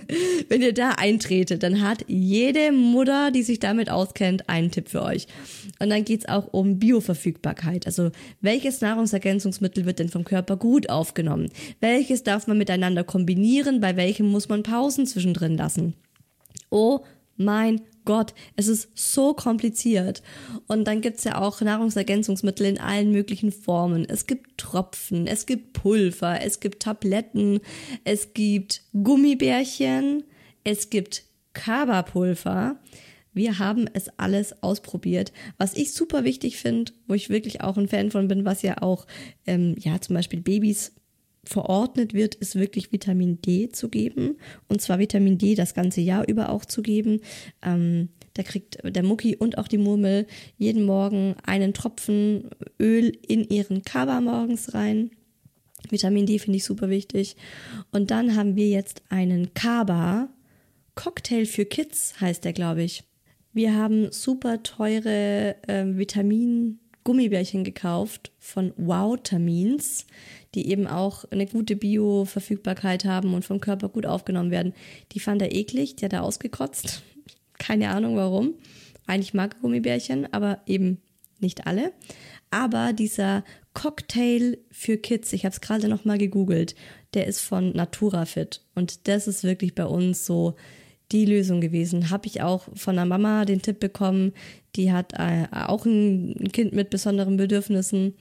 wenn 0.50 0.60
ihr 0.60 0.74
da 0.74 0.90
eintretet, 0.90 1.62
dann 1.62 1.80
hat 1.80 2.04
jede 2.06 2.72
Mutter, 2.72 3.30
die 3.30 3.42
sich 3.42 3.58
damit 3.58 3.88
auskennt, 3.88 4.50
einen 4.50 4.70
Tipp 4.70 4.90
für 4.90 5.00
euch. 5.00 5.26
Und 5.78 5.88
dann 5.88 6.04
geht's 6.04 6.28
auch 6.28 6.52
um 6.52 6.78
Bioverfügbarkeit. 6.78 7.86
Also 7.86 8.10
welches 8.42 8.82
Nahrungsergänzungsmittel 8.82 9.86
wird 9.86 9.98
denn 9.98 10.10
vom 10.10 10.24
Körper 10.24 10.58
gut 10.58 10.90
aufgenommen? 10.90 11.48
Welches 11.80 12.22
darf 12.22 12.48
man 12.48 12.58
miteinander 12.58 13.02
kombinieren? 13.02 13.80
Bei 13.80 13.96
welchem 13.96 14.26
muss 14.26 14.50
man 14.50 14.62
Pausen 14.62 15.06
zwischendrin 15.06 15.56
lassen? 15.56 15.94
Oh 16.74 17.04
mein 17.36 17.82
Gott, 18.04 18.34
es 18.56 18.66
ist 18.66 18.88
so 18.96 19.32
kompliziert. 19.32 20.24
Und 20.66 20.86
dann 20.86 21.02
gibt's 21.02 21.22
ja 21.22 21.40
auch 21.40 21.60
Nahrungsergänzungsmittel 21.60 22.66
in 22.66 22.80
allen 22.80 23.12
möglichen 23.12 23.52
Formen. 23.52 24.04
Es 24.08 24.26
gibt 24.26 24.58
Tropfen, 24.58 25.28
es 25.28 25.46
gibt 25.46 25.72
Pulver, 25.72 26.42
es 26.42 26.58
gibt 26.58 26.82
Tabletten, 26.82 27.60
es 28.02 28.34
gibt 28.34 28.82
Gummibärchen, 28.92 30.24
es 30.64 30.90
gibt 30.90 31.22
Kaba-Pulver. 31.52 32.80
Wir 33.32 33.60
haben 33.60 33.88
es 33.92 34.08
alles 34.16 34.60
ausprobiert. 34.64 35.32
Was 35.56 35.76
ich 35.76 35.92
super 35.92 36.24
wichtig 36.24 36.56
finde, 36.56 36.92
wo 37.06 37.14
ich 37.14 37.30
wirklich 37.30 37.60
auch 37.60 37.76
ein 37.76 37.88
Fan 37.88 38.10
von 38.10 38.26
bin, 38.26 38.44
was 38.44 38.62
ja 38.62 38.82
auch, 38.82 39.06
ähm, 39.46 39.76
ja, 39.78 40.00
zum 40.00 40.16
Beispiel 40.16 40.40
Babys 40.40 40.92
verordnet 41.48 42.14
wird, 42.14 42.34
ist 42.34 42.56
wirklich 42.56 42.92
Vitamin 42.92 43.40
D 43.40 43.68
zu 43.68 43.88
geben. 43.88 44.36
Und 44.68 44.80
zwar 44.80 44.98
Vitamin 44.98 45.38
D 45.38 45.54
das 45.54 45.74
ganze 45.74 46.00
Jahr 46.00 46.28
über 46.28 46.50
auch 46.50 46.64
zu 46.64 46.82
geben. 46.82 47.20
Ähm, 47.62 48.08
da 48.34 48.42
kriegt 48.42 48.78
der 48.84 49.02
Mucki 49.02 49.36
und 49.36 49.58
auch 49.58 49.68
die 49.68 49.78
Murmel 49.78 50.26
jeden 50.58 50.84
Morgen 50.84 51.36
einen 51.44 51.72
Tropfen 51.72 52.50
Öl 52.80 53.16
in 53.26 53.44
ihren 53.44 53.82
Kaba 53.82 54.20
morgens 54.20 54.74
rein. 54.74 55.10
Vitamin 55.90 56.26
D 56.26 56.38
finde 56.38 56.56
ich 56.56 56.64
super 56.64 56.88
wichtig. 56.88 57.36
Und 57.92 58.10
dann 58.10 58.36
haben 58.36 58.56
wir 58.56 58.68
jetzt 58.68 59.02
einen 59.08 59.54
Kaba 59.54 60.28
Cocktail 60.94 61.46
für 61.46 61.64
Kids, 61.64 62.20
heißt 62.20 62.44
der, 62.44 62.52
glaube 62.52 62.82
ich. 62.82 63.04
Wir 63.52 63.74
haben 63.74 64.10
super 64.10 64.62
teure 64.62 65.56
äh, 65.68 65.84
Vitamin 65.86 66.80
Gummibärchen 67.04 67.64
gekauft 67.64 68.32
von 68.38 68.72
Wow 68.76 69.18
Tamins 69.22 70.06
die 70.54 70.70
eben 70.70 70.86
auch 70.86 71.24
eine 71.30 71.46
gute 71.46 71.76
Bioverfügbarkeit 71.76 73.04
haben 73.04 73.34
und 73.34 73.44
vom 73.44 73.60
Körper 73.60 73.88
gut 73.88 74.06
aufgenommen 74.06 74.50
werden. 74.50 74.74
Die 75.12 75.20
fand 75.20 75.42
er 75.42 75.54
eklig, 75.54 75.96
die 75.96 76.04
hat 76.04 76.12
er 76.12 76.22
ausgekotzt. 76.22 77.02
Keine 77.58 77.90
Ahnung 77.90 78.16
warum. 78.16 78.54
Eigentlich 79.06 79.34
mag 79.34 79.54
er 79.54 79.60
Gummibärchen, 79.60 80.32
aber 80.32 80.60
eben 80.66 80.98
nicht 81.40 81.66
alle. 81.66 81.92
Aber 82.50 82.92
dieser 82.92 83.44
Cocktail 83.74 84.58
für 84.70 84.96
Kids, 84.96 85.32
ich 85.32 85.44
habe 85.44 85.52
es 85.52 85.60
gerade 85.60 85.88
noch 85.88 86.04
mal 86.04 86.18
gegoogelt, 86.18 86.74
der 87.12 87.26
ist 87.26 87.40
von 87.40 87.72
Naturafit 87.72 88.62
und 88.74 89.08
das 89.08 89.26
ist 89.26 89.42
wirklich 89.42 89.74
bei 89.74 89.84
uns 89.84 90.24
so 90.24 90.54
die 91.12 91.26
Lösung 91.26 91.60
gewesen. 91.60 92.10
Habe 92.10 92.28
ich 92.28 92.42
auch 92.42 92.68
von 92.74 92.94
der 92.94 93.04
Mama 93.04 93.44
den 93.44 93.60
Tipp 93.60 93.80
bekommen, 93.80 94.32
die 94.76 94.92
hat 94.92 95.12
äh, 95.14 95.46
auch 95.50 95.84
ein 95.84 96.48
Kind 96.52 96.72
mit 96.72 96.90
besonderen 96.90 97.36
Bedürfnissen 97.36 98.14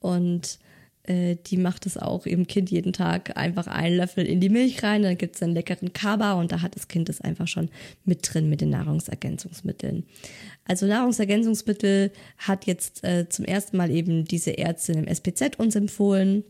und 0.00 0.58
äh, 1.04 1.36
die 1.46 1.56
macht 1.56 1.86
es 1.86 1.96
auch 1.96 2.26
ihrem 2.26 2.46
Kind 2.46 2.70
jeden 2.70 2.92
Tag 2.92 3.36
einfach 3.36 3.66
einen 3.66 3.96
Löffel 3.96 4.24
in 4.26 4.40
die 4.40 4.48
Milch 4.48 4.82
rein, 4.82 5.02
dann 5.02 5.18
gibt 5.18 5.36
es 5.36 5.42
einen 5.42 5.54
leckeren 5.54 5.92
Kaba 5.92 6.34
und 6.34 6.52
da 6.52 6.62
hat 6.62 6.76
das 6.76 6.88
Kind 6.88 7.08
es 7.08 7.20
einfach 7.20 7.46
schon 7.46 7.68
mit 8.04 8.20
drin 8.22 8.48
mit 8.48 8.60
den 8.60 8.70
Nahrungsergänzungsmitteln. 8.70 10.04
Also 10.64 10.86
Nahrungsergänzungsmittel 10.86 12.10
hat 12.38 12.66
jetzt 12.66 13.04
äh, 13.04 13.28
zum 13.28 13.44
ersten 13.44 13.76
Mal 13.76 13.90
eben 13.90 14.24
diese 14.24 14.56
Ärztin 14.56 14.98
im 14.98 15.06
SPZ 15.06 15.58
uns 15.58 15.76
empfohlen. 15.76 16.44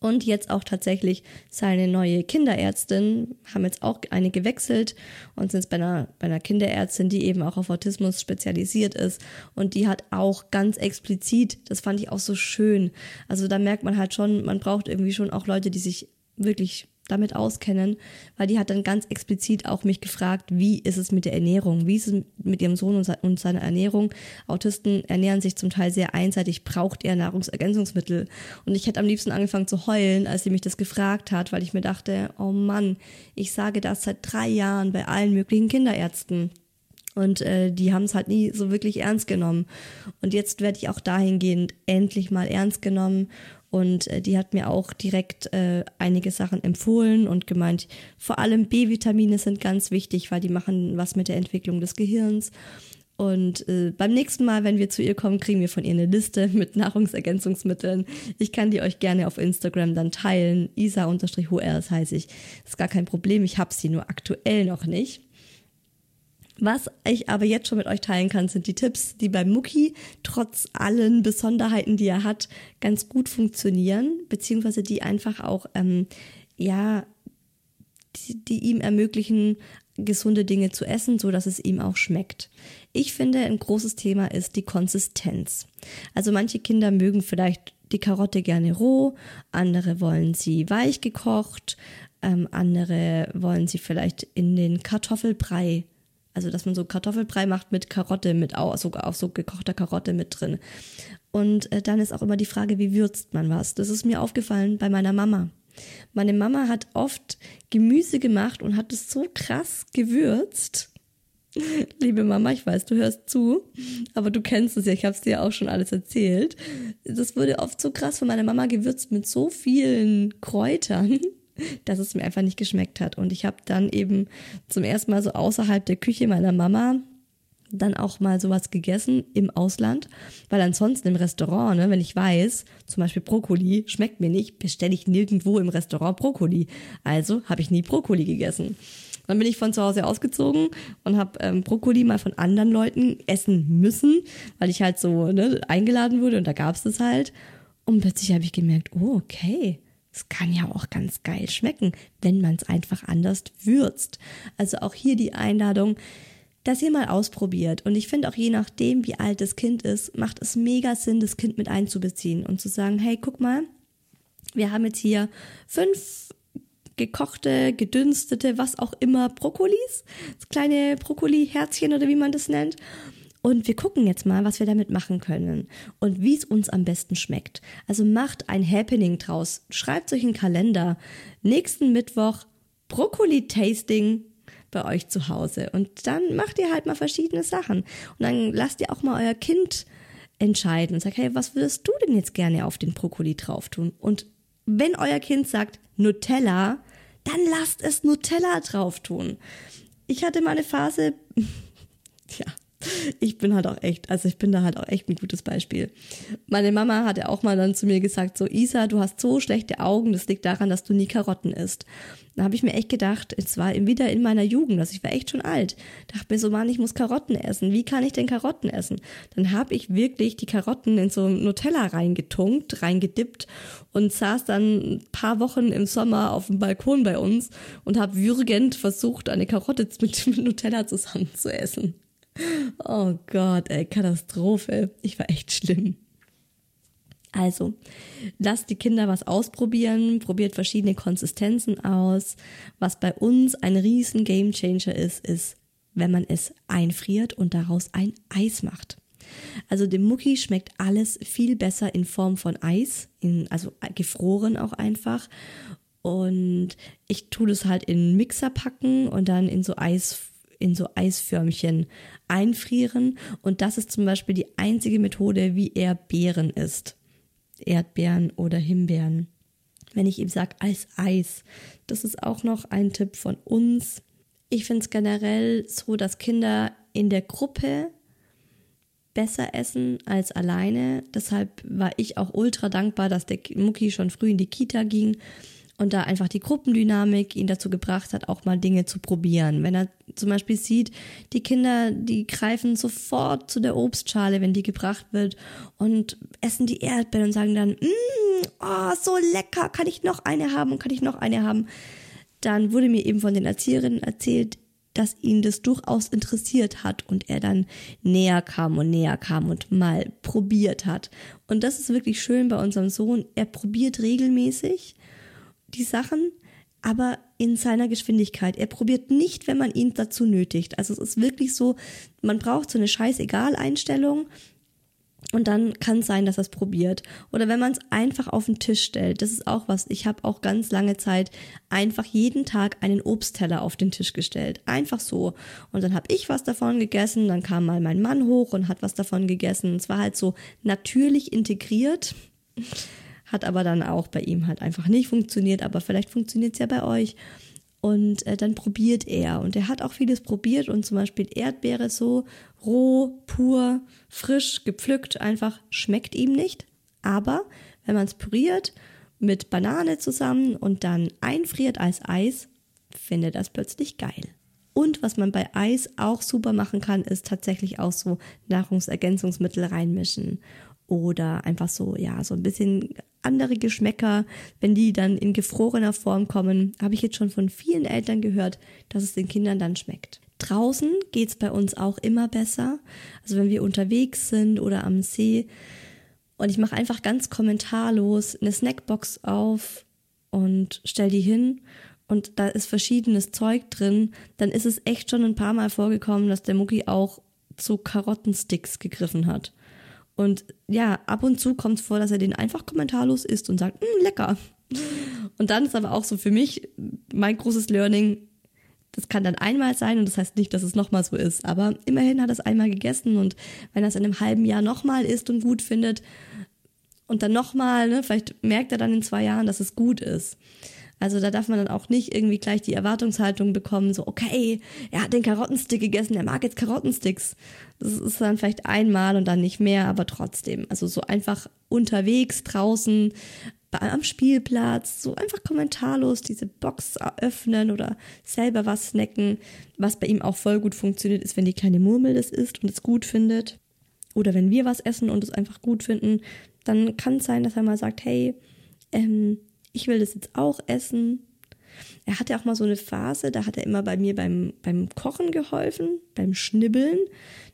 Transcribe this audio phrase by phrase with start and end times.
[0.00, 4.94] Und jetzt auch tatsächlich seine neue Kinderärztin, haben jetzt auch eine gewechselt
[5.34, 9.22] und sind bei einer, bei einer Kinderärztin, die eben auch auf Autismus spezialisiert ist.
[9.54, 12.90] Und die hat auch ganz explizit, das fand ich auch so schön.
[13.28, 16.88] Also da merkt man halt schon, man braucht irgendwie schon auch Leute, die sich wirklich
[17.08, 17.96] damit auskennen,
[18.36, 21.86] weil die hat dann ganz explizit auch mich gefragt, wie ist es mit der Ernährung,
[21.86, 24.12] wie ist es mit ihrem Sohn und, seiner Ernährung.
[24.46, 28.26] Autisten ernähren sich zum Teil sehr einseitig, braucht er Nahrungsergänzungsmittel.
[28.64, 31.62] Und ich hätte am liebsten angefangen zu heulen, als sie mich das gefragt hat, weil
[31.62, 32.96] ich mir dachte, oh Mann,
[33.34, 36.50] ich sage das seit drei Jahren bei allen möglichen Kinderärzten.
[37.14, 39.66] Und äh, die haben es halt nie so wirklich ernst genommen.
[40.20, 43.28] Und jetzt werde ich auch dahingehend endlich mal ernst genommen
[43.74, 48.66] und äh, die hat mir auch direkt äh, einige Sachen empfohlen und gemeint, vor allem
[48.66, 52.52] B-Vitamine sind ganz wichtig, weil die machen was mit der Entwicklung des Gehirns.
[53.16, 56.06] Und äh, beim nächsten Mal, wenn wir zu ihr kommen, kriegen wir von ihr eine
[56.06, 58.06] Liste mit Nahrungsergänzungsmitteln.
[58.38, 60.68] Ich kann die euch gerne auf Instagram dann teilen.
[60.76, 62.28] Isa-HR, das heiße ich.
[62.64, 63.42] Ist gar kein Problem.
[63.42, 65.20] Ich habe sie nur aktuell noch nicht.
[66.64, 69.92] Was ich aber jetzt schon mit euch teilen kann, sind die Tipps, die bei Mucki
[70.22, 72.48] trotz allen Besonderheiten, die er hat,
[72.80, 76.06] ganz gut funktionieren, beziehungsweise die einfach auch, ähm,
[76.56, 77.04] ja,
[78.16, 79.58] die, die ihm ermöglichen,
[79.96, 82.48] gesunde Dinge zu essen, so dass es ihm auch schmeckt.
[82.94, 85.66] Ich finde, ein großes Thema ist die Konsistenz.
[86.14, 89.16] Also manche Kinder mögen vielleicht die Karotte gerne roh,
[89.52, 91.76] andere wollen sie weich gekocht,
[92.22, 95.84] ähm, andere wollen sie vielleicht in den Kartoffelbrei
[96.34, 100.12] also, dass man so Kartoffelbrei macht mit Karotte, mit auch, sogar auch so gekochter Karotte
[100.12, 100.58] mit drin.
[101.30, 103.74] Und äh, dann ist auch immer die Frage, wie würzt man was?
[103.74, 105.50] Das ist mir aufgefallen bei meiner Mama.
[106.12, 107.38] Meine Mama hat oft
[107.70, 110.90] Gemüse gemacht und hat es so krass gewürzt.
[112.00, 113.70] Liebe Mama, ich weiß, du hörst zu,
[114.14, 116.56] aber du kennst es ja, ich habe es dir auch schon alles erzählt.
[117.04, 121.20] Das wurde oft so krass von meiner Mama gewürzt mit so vielen Kräutern,
[121.84, 123.18] dass es mir einfach nicht geschmeckt hat.
[123.18, 124.26] Und ich habe dann eben
[124.68, 126.96] zum ersten Mal so außerhalb der Küche meiner Mama
[127.78, 130.08] dann auch mal sowas gegessen im Ausland,
[130.48, 134.94] weil ansonsten im Restaurant, ne, wenn ich weiß, zum Beispiel Brokkoli schmeckt mir nicht, bestelle
[134.94, 136.66] ich nirgendwo im Restaurant Brokkoli.
[137.02, 138.76] Also habe ich nie Brokkoli gegessen.
[139.26, 140.68] Dann bin ich von zu Hause ausgezogen
[141.02, 144.22] und habe ähm, Brokkoli mal von anderen Leuten essen müssen,
[144.58, 147.32] weil ich halt so ne, eingeladen wurde und da gab es das halt.
[147.86, 149.80] Und plötzlich habe ich gemerkt, oh, okay,
[150.14, 154.18] es kann ja auch ganz geil schmecken, wenn man es einfach anders würzt.
[154.56, 155.96] Also auch hier die Einladung,
[156.62, 157.84] dass ihr mal ausprobiert.
[157.84, 161.18] Und ich finde auch je nachdem, wie alt das Kind ist, macht es mega Sinn,
[161.18, 163.64] das Kind mit einzubeziehen und zu sagen, hey, guck mal,
[164.54, 165.28] wir haben jetzt hier
[165.66, 166.28] fünf
[166.96, 170.04] gekochte, gedünstete, was auch immer Brokkolis,
[170.48, 172.76] kleine Brokkoli-Herzchen oder wie man das nennt.
[173.44, 176.86] Und wir gucken jetzt mal, was wir damit machen können und wie es uns am
[176.86, 177.60] besten schmeckt.
[177.86, 179.66] Also macht ein Happening draus.
[179.68, 180.96] Schreibt euch einen Kalender.
[181.42, 182.46] Nächsten Mittwoch
[182.88, 184.22] Brokkoli-Tasting
[184.70, 185.68] bei euch zu Hause.
[185.74, 187.80] Und dann macht ihr halt mal verschiedene Sachen.
[187.80, 189.84] Und dann lasst ihr auch mal euer Kind
[190.38, 193.92] entscheiden und sagt, hey, was würdest du denn jetzt gerne auf den Brokkoli drauf tun?
[193.98, 194.24] Und
[194.64, 196.78] wenn euer Kind sagt Nutella,
[197.24, 199.36] dann lasst es Nutella drauf tun.
[200.06, 201.12] Ich hatte mal eine Phase,
[202.38, 202.46] ja,
[203.20, 205.90] ich bin halt auch echt, also ich bin da halt auch echt ein gutes Beispiel.
[206.46, 209.80] Meine Mama hatte auch mal dann zu mir gesagt, so Isa, du hast so schlechte
[209.80, 211.86] Augen, das liegt daran, dass du nie Karotten isst.
[212.36, 215.12] Da habe ich mir echt gedacht, es war wieder in meiner Jugend, also ich war
[215.12, 215.76] echt schon alt.
[216.08, 217.70] Dachte mir so, Mann, ich muss Karotten essen.
[217.70, 219.00] Wie kann ich denn Karotten essen?
[219.36, 223.46] Dann habe ich wirklich die Karotten in so Nutella reingetunkt, reingedippt
[223.92, 227.50] und saß dann ein paar Wochen im Sommer auf dem Balkon bei uns
[227.84, 231.94] und habe würgend versucht, eine Karotte mit, mit Nutella zusammen zu essen.
[232.84, 234.90] Oh Gott, ey, Katastrophe.
[235.02, 235.96] Ich war echt schlimm.
[237.32, 237.74] Also,
[238.38, 242.36] lasst die Kinder was ausprobieren, probiert verschiedene Konsistenzen aus.
[242.78, 245.56] Was bei uns ein riesen Gamechanger ist, ist,
[245.94, 248.98] wenn man es einfriert und daraus ein Eis macht.
[249.68, 254.72] Also dem Mucki schmeckt alles viel besser in Form von Eis, in, also gefroren auch
[254.72, 255.28] einfach.
[256.02, 256.76] Und
[257.08, 260.33] ich tue das halt in Mixer packen und dann in so Eis
[260.64, 261.86] in so Eisförmchen
[262.26, 263.18] einfrieren.
[263.42, 266.96] Und das ist zum Beispiel die einzige Methode, wie er Beeren isst.
[267.58, 269.28] Erdbeeren oder Himbeeren.
[269.92, 271.44] Wenn ich ihm sage, als Eis.
[271.86, 274.00] Das ist auch noch ein Tipp von uns.
[274.48, 277.90] Ich finde es generell so, dass Kinder in der Gruppe
[279.12, 281.04] besser essen als alleine.
[281.14, 285.18] Deshalb war ich auch ultra dankbar, dass der Mucki schon früh in die Kita ging
[285.76, 289.62] und da einfach die Gruppendynamik ihn dazu gebracht hat, auch mal Dinge zu probieren.
[289.62, 290.92] Wenn er zum Beispiel sieht,
[291.32, 295.36] die Kinder, die greifen sofort zu der Obstschale, wenn die gebracht wird
[295.76, 300.52] und essen die Erdbeeren und sagen dann, mm, oh, so lecker, kann ich noch eine
[300.52, 301.66] haben kann ich noch eine haben?
[302.40, 304.58] Dann wurde mir eben von den Erzieherinnen erzählt,
[304.92, 307.66] dass ihn das durchaus interessiert hat und er dann
[308.02, 311.10] näher kam und näher kam und mal probiert hat.
[311.48, 313.24] Und das ist wirklich schön bei unserem Sohn.
[313.34, 314.94] Er probiert regelmäßig
[315.74, 316.32] die Sachen,
[316.82, 318.56] aber in seiner Geschwindigkeit.
[318.56, 320.78] Er probiert nicht, wenn man ihn dazu nötigt.
[320.78, 321.76] Also es ist wirklich so,
[322.22, 324.26] man braucht so eine Scheißegal-Einstellung
[325.32, 327.02] und dann kann es sein, dass er es probiert.
[327.32, 329.86] Oder wenn man es einfach auf den Tisch stellt, das ist auch was.
[329.88, 331.30] Ich habe auch ganz lange Zeit
[331.70, 334.60] einfach jeden Tag einen Obstteller auf den Tisch gestellt.
[334.66, 335.34] Einfach so.
[335.72, 338.82] Und dann habe ich was davon gegessen, dann kam mal mein Mann hoch und hat
[338.82, 339.76] was davon gegessen.
[339.76, 342.14] Es war halt so natürlich integriert
[343.26, 346.66] hat aber dann auch bei ihm halt einfach nicht funktioniert, aber vielleicht funktioniert es ja
[346.66, 347.16] bei euch.
[347.80, 349.40] Und äh, dann probiert er.
[349.40, 352.24] Und er hat auch vieles probiert und zum Beispiel Erdbeere so
[352.64, 356.66] roh, pur, frisch, gepflückt, einfach schmeckt ihm nicht.
[357.02, 357.44] Aber
[357.84, 358.72] wenn man es püriert
[359.18, 362.48] mit Banane zusammen und dann einfriert als Eis,
[362.90, 364.22] findet das plötzlich geil.
[364.72, 368.18] Und was man bei Eis auch super machen kann, ist tatsächlich auch so
[368.48, 370.40] Nahrungsergänzungsmittel reinmischen
[370.86, 374.24] oder einfach so, ja, so ein bisschen andere Geschmäcker,
[374.60, 378.58] wenn die dann in gefrorener Form kommen, habe ich jetzt schon von vielen Eltern gehört,
[378.90, 380.20] dass es den Kindern dann schmeckt.
[380.38, 382.78] Draußen geht es bei uns auch immer besser.
[383.22, 385.46] Also wenn wir unterwegs sind oder am See
[386.36, 389.86] und ich mache einfach ganz kommentarlos eine Snackbox auf
[390.30, 391.62] und stell die hin
[392.08, 396.28] und da ist verschiedenes Zeug drin, dann ist es echt schon ein paar Mal vorgekommen,
[396.28, 397.22] dass der Mucki auch
[397.56, 399.52] zu Karottensticks gegriffen hat.
[400.16, 403.58] Und ja, ab und zu kommt es vor, dass er den einfach kommentarlos isst und
[403.58, 404.36] sagt, mm, lecker.
[405.38, 406.68] Und dann ist aber auch so für mich
[407.12, 408.28] mein großes Learning,
[408.92, 411.44] das kann dann einmal sein und das heißt nicht, dass es nochmal so ist.
[411.44, 413.34] Aber immerhin hat er es einmal gegessen und
[413.72, 416.02] wenn er es in einem halben Jahr nochmal isst und gut findet
[417.06, 420.36] und dann nochmal, ne, vielleicht merkt er dann in zwei Jahren, dass es gut ist.
[421.00, 425.02] Also da darf man dann auch nicht irgendwie gleich die Erwartungshaltung bekommen, so, okay, er
[425.02, 427.36] hat den Karottenstick gegessen, er mag jetzt Karottensticks.
[427.78, 430.66] Das ist dann vielleicht einmal und dann nicht mehr, aber trotzdem.
[430.70, 433.12] Also so einfach unterwegs, draußen,
[433.80, 439.38] am Spielplatz, so einfach kommentarlos diese Box öffnen oder selber was snacken.
[439.78, 442.70] Was bei ihm auch voll gut funktioniert, ist, wenn die kleine Murmel das isst und
[442.70, 443.58] es gut findet.
[444.14, 446.20] Oder wenn wir was essen und es einfach gut finden,
[446.64, 448.34] dann kann es sein, dass er mal sagt, hey,
[448.92, 449.38] ähm,
[449.74, 451.26] ich will das jetzt auch essen.
[452.06, 454.88] Er hatte auch mal so eine Phase, da hat er immer bei mir beim, beim
[454.90, 456.98] Kochen geholfen, beim Schnibbeln.